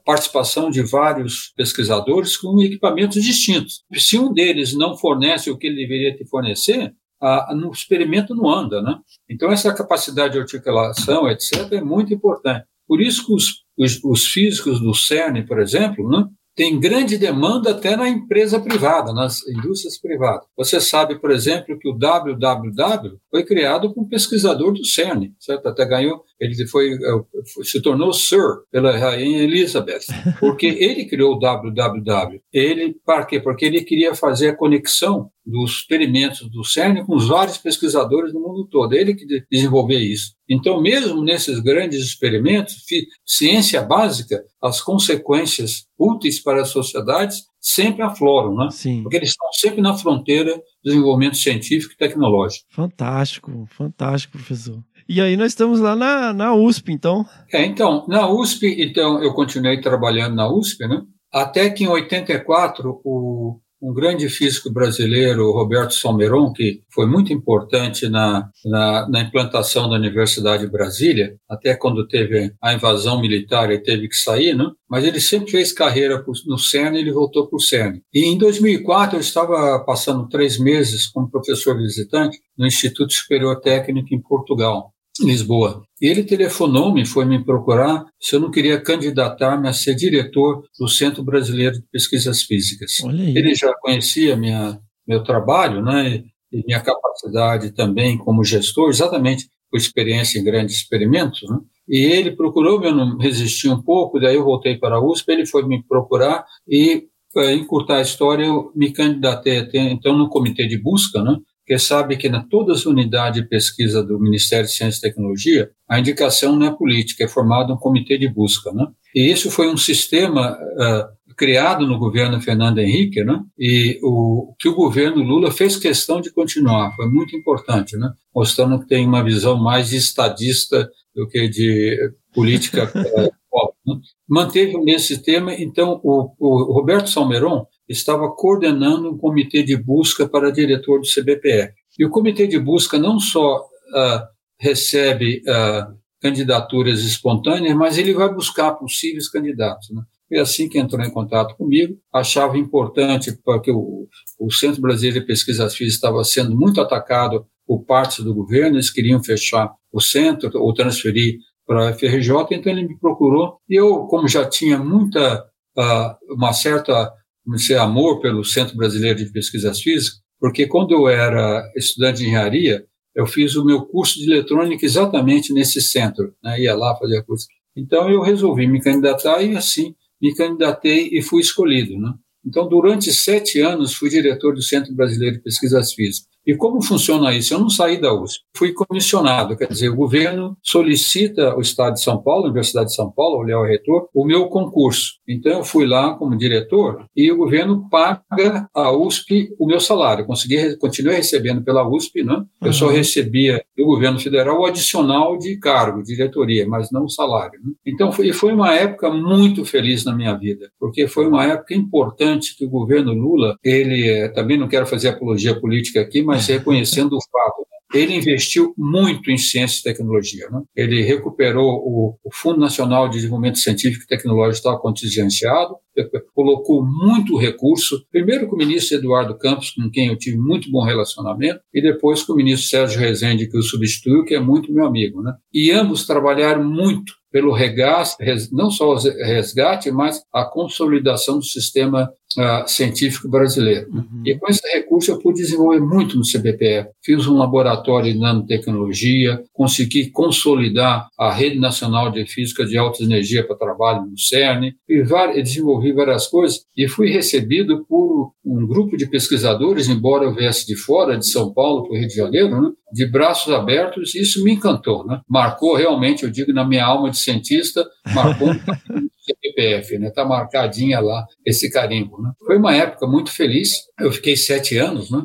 participação 0.06 0.70
de 0.70 0.82
vários 0.84 1.52
pesquisadores 1.56 2.38
com 2.38 2.62
equipamentos 2.62 3.22
distintos. 3.24 3.84
Se 3.96 4.18
um 4.18 4.32
deles 4.32 4.74
não 4.74 4.98
fornece 4.98 5.50
o 5.50 5.58
que 5.58 5.68
ele 5.68 5.76
deveria 5.76 6.16
te 6.16 6.26
fornecer, 6.26 6.94
a, 7.20 7.56
no 7.56 7.72
experimento 7.72 8.36
não 8.36 8.48
anda, 8.48 8.82
né? 8.82 8.96
Então 9.30 9.52
essa 9.52 9.74
capacidade 9.74 10.34
de 10.34 10.40
articulação, 10.40 11.28
etc, 11.30 11.72
é 11.72 11.82
muito 11.82 12.14
importante. 12.14 12.66
Por 12.88 13.02
isso 13.02 13.26
que 13.26 13.34
os, 13.34 13.64
os, 13.78 14.04
os 14.04 14.28
físicos 14.28 14.80
do 14.80 14.94
CERN, 14.94 15.46
por 15.46 15.60
exemplo, 15.60 16.08
né, 16.10 16.26
tem 16.58 16.80
grande 16.80 17.20
demanda 17.20 17.70
até 17.70 17.96
na 17.96 18.10
empresa 18.10 18.60
privada, 18.60 19.14
nas 19.14 19.48
indústrias 19.48 20.00
privadas. 20.02 20.48
Você 20.58 20.82
sabe, 20.82 21.20
por 21.20 21.30
exemplo, 21.30 21.78
que 21.78 21.88
o 21.88 21.94
www 21.94 23.20
foi 23.30 23.46
criado 23.46 23.94
por 23.94 24.02
um 24.02 24.10
pesquisador 24.10 24.74
do 24.74 24.84
CERN, 24.84 25.32
certo? 25.40 25.68
Até 25.68 25.86
ganhou, 25.86 26.24
ele 26.40 26.68
foi, 26.68 26.94
é, 26.94 27.64
se 27.64 27.82
tornou 27.82 28.14
Sir 28.14 28.62
pela 28.72 28.98
rainha 28.98 29.44
Elizabeth, 29.44 30.06
porque 30.40 30.68
ele 30.68 31.06
criou 31.06 31.36
o 31.36 31.40
www. 31.40 32.42
Ele, 32.54 32.96
para 33.06 33.26
quê? 33.26 33.40
Porque 33.40 33.66
ele 33.66 33.82
queria 33.82 34.14
fazer 34.14 34.50
a 34.50 34.56
conexão 34.56 35.30
dos 35.46 35.78
experimentos 35.78 36.50
do 36.50 36.64
CERN 36.64 37.06
com 37.06 37.16
os 37.16 37.28
vários 37.28 37.58
pesquisadores 37.58 38.34
do 38.34 38.40
mundo 38.40 38.68
todo. 38.70 38.94
Ele 38.94 39.16
que 39.16 39.26
desenvolveu 39.50 40.00
isso. 40.00 40.34
Então, 40.50 40.82
mesmo 40.82 41.24
nesses 41.24 41.60
grandes 41.60 42.02
experimentos, 42.02 42.84
ciência 43.26 43.82
básica, 43.82 44.44
as 44.62 44.82
consequências 44.82 45.86
úteis 45.98 46.42
para 46.42 46.62
as 46.62 46.70
sociedades 46.70 47.44
sempre 47.60 48.02
afloram, 48.02 48.56
né? 48.56 48.70
Sim. 48.72 49.04
Porque 49.04 49.18
eles 49.18 49.30
estão 49.30 49.52
sempre 49.54 49.82
na 49.82 49.98
fronteira 49.98 50.56
do 50.56 50.92
desenvolvimento 50.92 51.38
científico 51.38 51.94
e 51.94 51.98
tecnológico. 51.98 52.66
Fantástico, 52.70 53.68
fantástico, 53.72 54.38
professor. 54.38 54.84
E 55.08 55.22
aí 55.22 55.38
nós 55.38 55.48
estamos 55.48 55.80
lá 55.80 55.96
na, 55.96 56.34
na 56.34 56.54
USP, 56.54 56.92
então? 56.92 57.26
É, 57.54 57.66
então, 57.66 58.06
na 58.08 58.30
USP, 58.30 58.76
então, 58.80 59.24
eu 59.24 59.34
continuei 59.34 59.80
trabalhando 59.80 60.36
na 60.36 60.52
USP, 60.52 60.88
né? 60.88 61.02
Até 61.32 61.70
que 61.70 61.84
em 61.84 61.88
84, 61.88 63.02
o 63.04 63.60
um 63.82 63.94
grande 63.94 64.28
físico 64.30 64.72
brasileiro, 64.72 65.52
Roberto 65.52 65.94
Salmeron, 65.94 66.52
que 66.52 66.82
foi 66.92 67.06
muito 67.06 67.32
importante 67.32 68.10
na, 68.10 68.50
na, 68.66 69.08
na, 69.10 69.22
implantação 69.22 69.90
da 69.90 69.96
Universidade 69.96 70.66
de 70.66 70.72
Brasília, 70.72 71.36
até 71.50 71.76
quando 71.76 72.08
teve 72.08 72.54
a 72.62 72.74
invasão 72.74 73.22
militar 73.22 73.72
e 73.72 73.82
teve 73.82 74.08
que 74.08 74.16
sair, 74.16 74.56
né? 74.56 74.66
mas 74.90 75.06
ele 75.06 75.22
sempre 75.22 75.52
fez 75.52 75.72
carreira 75.72 76.24
no 76.48 76.58
CERN 76.58 76.96
e 76.96 77.02
ele 77.02 77.12
voltou 77.12 77.48
para 77.48 77.58
o 77.58 77.62
CERN. 77.62 78.02
E 78.14 78.26
em 78.26 78.38
2004 78.38 79.18
eu 79.18 79.22
estava 79.22 79.84
passando 79.86 80.28
três 80.28 80.58
meses 80.58 81.08
como 81.08 81.30
professor 81.30 81.78
visitante 81.78 82.40
no 82.58 82.66
Instituto 82.66 83.14
Superior 83.14 83.60
Técnico 83.60 84.14
em 84.14 84.22
Portugal. 84.22 84.92
Lisboa. 85.26 85.84
E 86.02 86.08
ele 86.08 86.24
telefonou-me, 86.24 87.06
foi 87.06 87.26
me 87.26 87.44
procurar 87.44 88.06
se 88.20 88.36
eu 88.36 88.40
não 88.40 88.52
queria 88.52 88.80
candidatar-me 88.80 89.68
a 89.68 89.74
ser 89.74 89.96
diretor 89.96 90.64
do 90.80 90.88
Centro 90.88 91.24
Brasileiro 91.24 91.76
de 91.76 91.84
Pesquisas 91.92 92.44
Físicas. 92.44 93.00
Ele 93.38 93.56
já 93.56 93.74
conhecia 93.82 94.36
minha, 94.36 94.80
meu 95.08 95.24
trabalho, 95.24 95.82
né, 95.82 96.24
e 96.52 96.64
minha 96.66 96.80
capacidade 96.80 97.72
também 97.72 98.18
como 98.18 98.44
gestor, 98.44 98.90
exatamente 98.90 99.50
por 99.70 99.78
experiência 99.78 100.40
em 100.40 100.44
grandes 100.44 100.76
experimentos, 100.76 101.42
né? 101.50 101.58
E 101.90 102.06
ele 102.06 102.36
procurou, 102.36 102.84
eu 102.84 102.94
não 102.94 103.18
resisti 103.18 103.70
um 103.70 103.82
pouco, 103.82 104.20
daí 104.20 104.36
eu 104.36 104.44
voltei 104.44 104.78
para 104.78 104.96
a 104.96 105.02
USP, 105.04 105.32
ele 105.32 105.46
foi 105.46 105.66
me 105.66 105.84
procurar 105.84 106.46
e, 106.68 107.06
para 107.34 107.54
encurtar 107.54 107.98
a 107.98 108.02
história, 108.02 108.46
eu 108.46 108.72
me 108.76 108.92
candidatei 108.92 109.60
até, 109.60 109.80
então 109.80 110.18
no 110.18 110.30
comitê 110.30 110.68
de 110.68 110.78
busca, 110.78 111.22
né? 111.22 111.38
Porque 111.68 111.80
sabe 111.80 112.16
que 112.16 112.30
na 112.30 112.42
todas 112.42 112.80
as 112.80 112.86
unidades 112.86 113.42
de 113.42 113.50
pesquisa 113.50 114.02
do 114.02 114.18
Ministério 114.18 114.66
de 114.66 114.72
Ciência 114.72 115.00
e 115.00 115.02
Tecnologia, 115.02 115.70
a 115.90 116.00
indicação 116.00 116.56
não 116.56 116.66
é 116.66 116.72
política, 116.72 117.26
é 117.26 117.28
formado 117.28 117.74
um 117.74 117.78
comitê 117.78 118.18
de 118.18 118.30
busca, 118.30 118.72
né? 118.72 118.88
E 119.14 119.30
isso 119.30 119.52
foi 119.52 119.68
um 119.68 119.76
sistema 119.76 120.54
uh, 120.54 121.36
criado 121.36 121.86
no 121.86 122.00
governo 122.00 122.40
Fernando 122.40 122.80
Henrique, 122.80 123.22
né? 123.22 123.42
E 123.60 124.00
o 124.02 124.56
que 124.58 124.70
o 124.70 124.76
governo 124.76 125.22
Lula 125.22 125.52
fez 125.52 125.76
questão 125.76 126.22
de 126.22 126.32
continuar, 126.32 126.96
foi 126.96 127.10
muito 127.10 127.36
importante, 127.36 127.98
né? 127.98 128.14
Mostrando 128.34 128.80
que 128.80 128.88
tem 128.88 129.06
uma 129.06 129.22
visão 129.22 129.62
mais 129.62 129.92
estadista 129.92 130.90
do 131.14 131.28
que 131.28 131.50
de 131.50 132.00
política 132.34 132.90
uh, 132.96 133.30
né? 133.86 134.00
Manteve 134.26 134.78
o 134.78 134.84
mesmo 134.86 135.02
sistema, 135.02 135.54
então 135.54 136.00
o, 136.02 136.32
o 136.40 136.74
Roberto 136.74 137.10
Salmeron 137.10 137.66
estava 137.88 138.30
coordenando 138.32 139.10
um 139.10 139.18
comitê 139.18 139.64
de 139.64 139.76
busca 139.76 140.28
para 140.28 140.52
diretor 140.52 141.00
do 141.00 141.08
CBPE. 141.08 141.72
E 141.98 142.06
o 142.06 142.10
comitê 142.10 142.48
de 142.48 142.60
busca 142.60 142.98
não 142.98 143.20
só 143.20 143.60
uh, 143.60 144.22
recebe 144.60 145.42
uh, 145.48 145.98
candidaturas 146.22 147.02
espontâneas, 147.02 147.76
mas 147.76 147.98
ele 147.98 148.14
vai 148.14 148.34
buscar 148.34 148.72
possíveis 148.74 149.30
candidatos. 149.30 149.90
Né? 149.92 150.02
Foi 150.28 150.40
assim 150.40 150.68
que 150.68 150.78
entrou 150.78 151.04
em 151.04 151.12
contato 151.12 151.56
comigo, 151.56 151.98
achava 152.14 152.58
importante, 152.58 153.32
porque 153.44 153.72
o, 153.72 154.08
o 154.40 154.52
Centro 154.52 154.82
Brasileiro 154.82 155.22
de 155.22 155.26
Pesquisas 155.26 155.74
Físicas 155.74 155.96
estava 155.96 156.24
sendo 156.24 156.56
muito 156.56 156.82
atacado 156.82 157.46
por 157.66 157.84
partes 157.84 158.24
do 158.24 158.34
governo, 158.34 158.78
eles 158.78 158.90
queriam 158.90 159.24
fechar 159.24 159.72
o 159.92 160.02
centro 160.02 160.50
ou 160.56 160.74
transferir 160.74 161.38
para 161.66 161.90
a 161.90 161.94
FRJ, 161.94 162.32
então 162.52 162.72
ele 162.72 162.88
me 162.88 162.98
procurou, 162.98 163.58
e 163.70 163.76
eu, 163.76 164.06
como 164.06 164.28
já 164.28 164.46
tinha 164.46 164.78
muita, 164.78 165.46
uh, 165.78 166.34
uma 166.34 166.54
certa 166.54 167.12
comecei 167.48 167.78
amor 167.78 168.20
pelo 168.20 168.44
Centro 168.44 168.76
Brasileiro 168.76 169.20
de 169.20 169.32
Pesquisas 169.32 169.80
Físicas, 169.80 170.20
porque 170.38 170.68
quando 170.68 170.94
eu 170.94 171.08
era 171.08 171.64
estudante 171.78 172.18
de 172.18 172.26
engenharia, 172.26 172.86
eu 173.16 173.26
fiz 173.26 173.56
o 173.56 173.64
meu 173.64 173.86
curso 173.86 174.20
de 174.20 174.30
eletrônica 174.30 174.86
exatamente 174.86 175.54
nesse 175.54 175.82
centro, 175.82 176.36
né? 176.44 176.60
ia 176.60 176.76
lá 176.76 176.94
fazer 176.98 177.24
curso. 177.24 177.48
Então 177.76 178.10
eu 178.10 178.22
resolvi 178.22 178.68
me 178.68 178.82
candidatar 178.82 179.42
e 179.42 179.56
assim 179.56 179.96
me 180.22 180.36
candidatei 180.36 181.10
e 181.14 181.22
fui 181.22 181.40
escolhido. 181.40 181.98
Né? 181.98 182.12
Então, 182.46 182.68
durante 182.68 183.14
sete 183.14 183.62
anos, 183.62 183.94
fui 183.94 184.10
diretor 184.10 184.54
do 184.54 184.62
Centro 184.62 184.94
Brasileiro 184.94 185.38
de 185.38 185.44
Pesquisas 185.44 185.94
Físicas. 185.94 186.28
E 186.48 186.56
como 186.56 186.82
funciona 186.82 187.36
isso? 187.36 187.54
Eu 187.54 187.60
não 187.60 187.70
saí 187.70 188.00
da 188.00 188.14
USP, 188.14 188.40
fui 188.56 188.72
comissionado, 188.72 189.58
quer 189.58 189.68
dizer, 189.68 189.90
o 189.90 189.96
governo 189.98 190.56
solicita 190.64 191.52
ao 191.52 191.60
Estado 191.60 191.96
de 191.96 192.02
São 192.02 192.24
Paulo, 192.24 192.44
a 192.44 192.46
Universidade 192.46 192.88
de 192.88 192.96
São 192.96 193.12
Paulo, 193.12 193.40
o 193.40 193.44
Léo 193.44 193.64
Reitor, 193.64 194.08
o 194.16 194.24
meu 194.24 194.48
concurso. 194.48 195.16
Então 195.28 195.52
eu 195.52 195.64
fui 195.66 195.86
lá 195.86 196.16
como 196.16 196.38
diretor 196.38 197.06
e 197.14 197.30
o 197.30 197.36
governo 197.36 197.90
paga 197.90 198.70
a 198.74 198.92
USP 198.92 199.50
o 199.60 199.68
meu 199.68 199.82
salário. 199.82 200.26
consegui, 200.26 200.78
continuei 200.78 201.18
recebendo 201.18 201.62
pela 201.64 201.86
USP, 201.86 202.24
né? 202.24 202.46
Eu 202.62 202.68
uhum. 202.68 202.74
só 202.74 202.88
recebia 202.88 203.62
do 203.78 203.84
governo 203.84 204.18
federal 204.18 204.62
o 204.62 204.66
adicional 204.66 205.38
de 205.38 205.58
cargo, 205.58 206.02
diretoria, 206.02 206.66
mas 206.66 206.92
não 206.92 207.04
o 207.04 207.10
salário. 207.10 207.60
Né? 207.62 207.74
Então 207.86 208.12
foi, 208.14 208.32
foi 208.32 208.54
uma 208.54 208.74
época 208.74 209.10
muito 209.10 209.66
feliz 209.66 210.06
na 210.06 210.16
minha 210.16 210.34
vida, 210.34 210.70
porque 210.80 211.08
foi 211.08 211.28
uma 211.28 211.44
época 211.44 211.76
importante 211.76 212.56
que 212.56 212.66
o 212.66 212.70
governo 212.70 213.12
Lula, 213.12 213.58
ele 213.62 214.08
eh, 214.08 214.30
também 214.30 214.58
não 214.58 214.70
quero 214.70 214.88
fazer 214.88 215.10
apologia 215.10 215.60
política 215.60 216.00
aqui, 216.00 216.22
mas 216.22 216.37
mas 216.38 216.48
reconhecendo 216.48 217.14
o 217.14 217.20
fato. 217.32 217.60
Né? 217.60 218.02
Ele 218.02 218.16
investiu 218.16 218.74
muito 218.78 219.32
em 219.32 219.38
ciência 219.38 219.80
e 219.80 219.84
tecnologia. 219.84 220.50
Né? 220.50 220.62
Ele 220.76 221.02
recuperou 221.02 221.66
o, 221.66 222.18
o, 222.24 222.34
Fundo 222.34 222.60
Nacional 222.60 223.08
de 223.08 223.16
Desenvolvimento 223.16 223.60
Científico 223.60 224.04
e 224.04 224.08
Tecnológico 224.08 224.58
estava 224.58 224.80
contingenciado, 224.80 225.76
colocou 226.34 226.86
muito 226.86 227.38
recurso, 227.38 228.04
primeiro 228.12 228.48
com 228.48 228.56
o 228.56 228.58
ministro 228.58 228.98
Eduardo 228.98 229.38
Campos, 229.38 229.72
com 229.72 229.90
quem 229.90 230.08
eu 230.08 230.18
tive 230.18 230.38
muito 230.38 230.70
bom 230.72 230.84
relacionamento, 230.84 231.60
e 231.74 231.82
depois 231.82 232.24
com 232.24 232.34
o 232.34 232.36
ministro 232.36 232.70
Sérgio 232.70 233.00
Rezende, 233.00 233.50
que 233.50 233.58
o 233.58 233.62
substituiu, 233.62 234.24
que 234.24 234.36
é 234.36 234.40
muito 234.40 234.72
meu 234.72 234.86
amigo. 234.86 235.22
Né? 235.22 235.34
E 235.54 235.72
ambos 235.72 236.06
trabalharam 236.06 236.64
muito 236.64 237.14
pelo 237.32 237.52
resgate, 237.52 238.16
não 238.52 238.72
só 238.72 238.94
o 238.94 238.98
resgate, 238.98 239.92
mas 239.92 240.22
a 240.34 240.46
consolidação 240.46 241.38
do 241.38 241.44
sistema 241.44 242.10
uh, 242.38 242.68
científico 242.68 243.30
brasileiro. 243.30 243.88
Uhum. 243.92 244.24
E 244.26 244.36
com 244.38 244.48
esse 244.48 244.66
recurso 244.74 245.12
eu 245.12 245.20
pude 245.20 245.42
desenvolver 245.42 245.80
muito 245.80 246.18
no 246.18 246.24
CBPF. 246.24 246.90
Fiz 247.04 247.28
um 247.28 247.38
laboratório 247.38 248.12
de 248.12 248.20
nanotecnologia, 248.20 249.44
consegui 249.54 250.10
consolidar 250.10 251.08
a 251.20 251.32
Rede 251.32 251.60
Nacional 251.60 252.12
de 252.12 252.26
Física 252.26 252.66
de 252.66 252.78
Alta 252.78 253.04
Energia 253.04 253.46
para 253.46 253.56
trabalho 253.56 254.06
no 254.06 254.18
CERN, 254.18 254.74
e 254.90 255.44
desenvolvi 255.44 255.87
várias 255.94 256.28
coisas 256.28 256.62
e 256.76 256.88
fui 256.88 257.10
recebido 257.10 257.86
por 257.86 258.32
um 258.46 258.68
grupo 258.68 258.96
de 258.96 259.10
pesquisadores, 259.10 259.88
embora 259.88 260.26
eu 260.26 260.34
viesse 260.34 260.66
de 260.66 260.76
fora, 260.76 261.18
de 261.18 261.28
São 261.28 261.54
Paulo 261.54 261.84
para 261.84 261.94
o 261.94 262.00
Rio 262.00 262.08
de 262.08 262.16
Janeiro, 262.16 262.62
né? 262.62 262.70
de 262.94 263.06
braços 263.06 263.54
abertos, 263.54 264.16
e 264.16 264.22
isso 264.22 264.44
me 264.44 264.54
encantou. 264.54 265.06
Né? 265.06 265.20
Marcou 265.30 265.76
realmente, 265.76 266.24
eu 266.24 266.32
digo, 266.32 266.54
na 266.54 266.66
minha 266.66 266.86
alma 266.86 267.10
de 267.10 267.18
cientista, 267.18 267.86
marcou 268.14 268.50
CPF, 269.28 269.98
né? 270.00 270.08
Está 270.08 270.24
marcadinha 270.24 271.00
lá 271.00 271.26
esse 271.46 271.70
carimbo. 271.70 272.22
Né? 272.22 272.32
Foi 272.46 272.58
uma 272.58 272.76
época 272.76 273.06
muito 273.06 273.32
feliz. 273.32 273.84
Eu 274.00 274.12
fiquei 274.12 274.36
sete 274.36 274.78
anos, 274.78 275.12
né? 275.12 275.22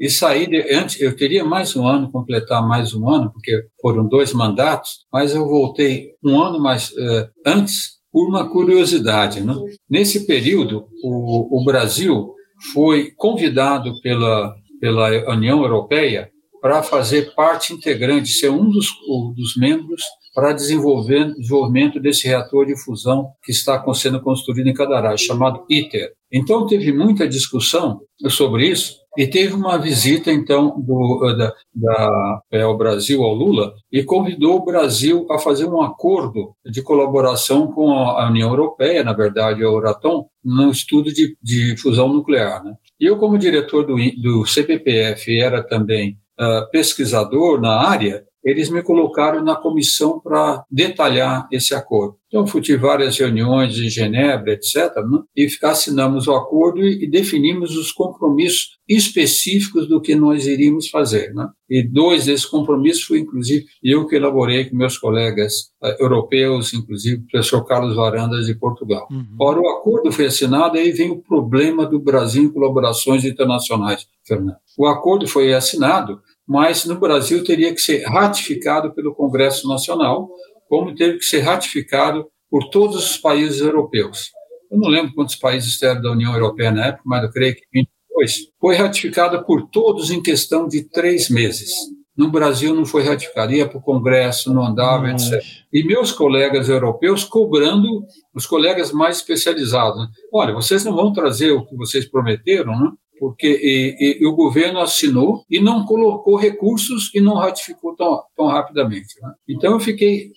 E 0.00 0.10
saí 0.10 0.48
de, 0.48 0.74
antes, 0.74 1.00
eu 1.00 1.14
teria 1.14 1.44
mais 1.44 1.76
um 1.76 1.86
ano, 1.86 2.10
completar 2.10 2.66
mais 2.66 2.92
um 2.94 3.08
ano, 3.08 3.30
porque 3.32 3.64
foram 3.80 4.08
dois 4.08 4.32
mandatos, 4.32 5.06
mas 5.12 5.34
eu 5.34 5.46
voltei 5.46 6.10
um 6.22 6.40
ano 6.42 6.60
mais 6.60 6.90
uh, 6.90 7.28
antes 7.46 7.94
por 8.14 8.28
uma 8.28 8.48
curiosidade. 8.48 9.40
Né? 9.40 9.52
Nesse 9.90 10.24
período, 10.24 10.86
o, 11.02 11.60
o 11.60 11.64
Brasil 11.64 12.32
foi 12.72 13.10
convidado 13.16 14.00
pela, 14.00 14.54
pela 14.80 15.34
União 15.34 15.60
Europeia 15.60 16.30
para 16.62 16.80
fazer 16.80 17.34
parte 17.34 17.72
integrante, 17.72 18.28
ser 18.28 18.50
um 18.50 18.70
dos, 18.70 18.86
dos 19.34 19.56
membros 19.56 20.00
para 20.32 20.52
desenvolver, 20.52 21.34
desenvolvimento 21.34 21.98
desse 21.98 22.28
reator 22.28 22.66
de 22.66 22.80
fusão 22.84 23.32
que 23.42 23.50
está 23.50 23.84
sendo 23.92 24.20
construído 24.22 24.68
em 24.68 24.74
Cadarache, 24.74 25.26
chamado 25.26 25.64
ITER. 25.68 26.12
Então, 26.34 26.66
teve 26.66 26.92
muita 26.92 27.28
discussão 27.28 28.00
sobre 28.28 28.66
isso, 28.68 29.04
e 29.16 29.26
teve 29.28 29.54
uma 29.54 29.78
visita, 29.78 30.32
então, 30.32 30.80
do, 30.80 31.32
da, 31.36 31.54
da 31.72 32.40
é, 32.50 32.62
ao 32.62 32.76
Brasil, 32.76 33.22
ao 33.22 33.32
Lula, 33.32 33.72
e 33.92 34.02
convidou 34.02 34.56
o 34.56 34.64
Brasil 34.64 35.24
a 35.30 35.38
fazer 35.38 35.66
um 35.66 35.80
acordo 35.80 36.52
de 36.64 36.82
colaboração 36.82 37.70
com 37.70 37.92
a 37.92 38.28
União 38.28 38.50
Europeia, 38.50 39.04
na 39.04 39.12
verdade, 39.12 39.62
a 39.62 39.66
Euratom, 39.66 40.26
no 40.44 40.70
estudo 40.70 41.12
de, 41.12 41.36
de 41.40 41.76
fusão 41.76 42.12
nuclear. 42.12 42.64
Né? 42.64 42.74
Eu, 42.98 43.16
como 43.16 43.38
diretor 43.38 43.86
do, 43.86 43.94
do 44.20 44.44
CPPF, 44.44 45.40
era 45.40 45.62
também 45.62 46.18
uh, 46.40 46.68
pesquisador 46.72 47.60
na 47.60 47.76
área, 47.88 48.24
eles 48.44 48.68
me 48.68 48.82
colocaram 48.82 49.42
na 49.42 49.56
comissão 49.56 50.20
para 50.20 50.64
detalhar 50.70 51.48
esse 51.50 51.74
acordo. 51.74 52.16
Então, 52.34 52.48
fui 52.48 52.60
várias 52.76 53.16
reuniões 53.16 53.78
em 53.78 53.88
Genebra, 53.88 54.54
etc., 54.54 54.92
né? 55.08 55.20
e 55.36 55.46
assinamos 55.62 56.26
o 56.26 56.34
acordo 56.34 56.82
e, 56.82 57.08
definimos 57.08 57.76
os 57.76 57.92
compromissos 57.92 58.70
específicos 58.88 59.88
do 59.88 60.00
que 60.00 60.16
nós 60.16 60.44
iríamos 60.44 60.88
fazer. 60.88 61.32
Né? 61.32 61.48
E 61.70 61.82
dois 61.82 62.26
desses 62.26 62.44
compromissos 62.44 63.04
foi, 63.04 63.20
inclusive, 63.20 63.64
eu 63.80 64.04
que 64.06 64.16
elaborei 64.16 64.64
com 64.64 64.76
meus 64.76 64.98
colegas 64.98 65.70
uh, 65.80 65.94
europeus, 66.00 66.74
inclusive 66.74 67.22
o 67.22 67.26
professor 67.28 67.64
Carlos 67.64 67.94
Varandas 67.94 68.46
de 68.46 68.54
Portugal. 68.56 69.06
Uhum. 69.12 69.36
Ora, 69.40 69.60
o 69.60 69.68
acordo 69.68 70.10
foi 70.10 70.26
assinado, 70.26 70.76
aí 70.76 70.90
vem 70.90 71.12
o 71.12 71.22
problema 71.22 71.86
do 71.86 72.00
Brasil 72.00 72.42
em 72.42 72.52
colaborações 72.52 73.24
internacionais, 73.24 74.08
Fernando. 74.26 74.56
O 74.76 74.86
acordo 74.86 75.28
foi 75.28 75.54
assinado, 75.54 76.20
mas 76.46 76.84
no 76.84 76.98
Brasil 76.98 77.42
teria 77.42 77.72
que 77.74 77.80
ser 77.80 78.04
ratificado 78.04 78.94
pelo 78.94 79.14
Congresso 79.14 79.66
Nacional, 79.66 80.28
como 80.68 80.94
teve 80.94 81.18
que 81.18 81.24
ser 81.24 81.40
ratificado 81.40 82.26
por 82.50 82.68
todos 82.70 82.96
os 82.96 83.16
países 83.16 83.60
europeus. 83.60 84.30
Eu 84.70 84.78
não 84.78 84.88
lembro 84.88 85.14
quantos 85.14 85.36
países 85.36 85.80
eram 85.82 86.02
da 86.02 86.12
União 86.12 86.32
Europeia 86.32 86.70
na 86.70 86.86
época, 86.86 87.02
mas 87.06 87.22
eu 87.22 87.30
creio 87.30 87.54
que 87.54 87.62
22. 87.72 88.52
Foi 88.60 88.74
ratificado 88.76 89.44
por 89.44 89.68
todos 89.68 90.10
em 90.10 90.22
questão 90.22 90.66
de 90.68 90.88
três 90.88 91.28
meses. 91.28 91.72
No 92.16 92.30
Brasil 92.30 92.72
não 92.72 92.86
foi 92.86 93.02
ratificado, 93.02 93.52
ia 93.52 93.68
para 93.68 93.78
o 93.78 93.82
Congresso, 93.82 94.54
não 94.54 94.64
andava, 94.64 95.10
etc. 95.10 95.42
E 95.72 95.82
meus 95.84 96.12
colegas 96.12 96.68
europeus 96.68 97.24
cobrando, 97.24 98.04
os 98.32 98.46
colegas 98.46 98.92
mais 98.92 99.16
especializados. 99.16 100.00
Né? 100.00 100.08
Olha, 100.32 100.54
vocês 100.54 100.84
não 100.84 100.94
vão 100.94 101.12
trazer 101.12 101.50
o 101.50 101.66
que 101.66 101.74
vocês 101.76 102.08
prometeram, 102.08 102.78
né? 102.78 102.92
Porque 103.18 103.46
e, 103.46 104.22
e, 104.22 104.26
o 104.26 104.34
governo 104.34 104.80
assinou 104.80 105.44
e 105.50 105.60
não 105.60 105.84
colocou 105.84 106.36
recursos 106.36 107.10
e 107.14 107.20
não 107.20 107.34
ratificou 107.34 107.94
tão, 107.94 108.22
tão 108.36 108.46
rapidamente. 108.46 109.20
Né? 109.20 109.32
Então 109.48 109.72
eu 109.72 109.80
fiquei, 109.80 110.32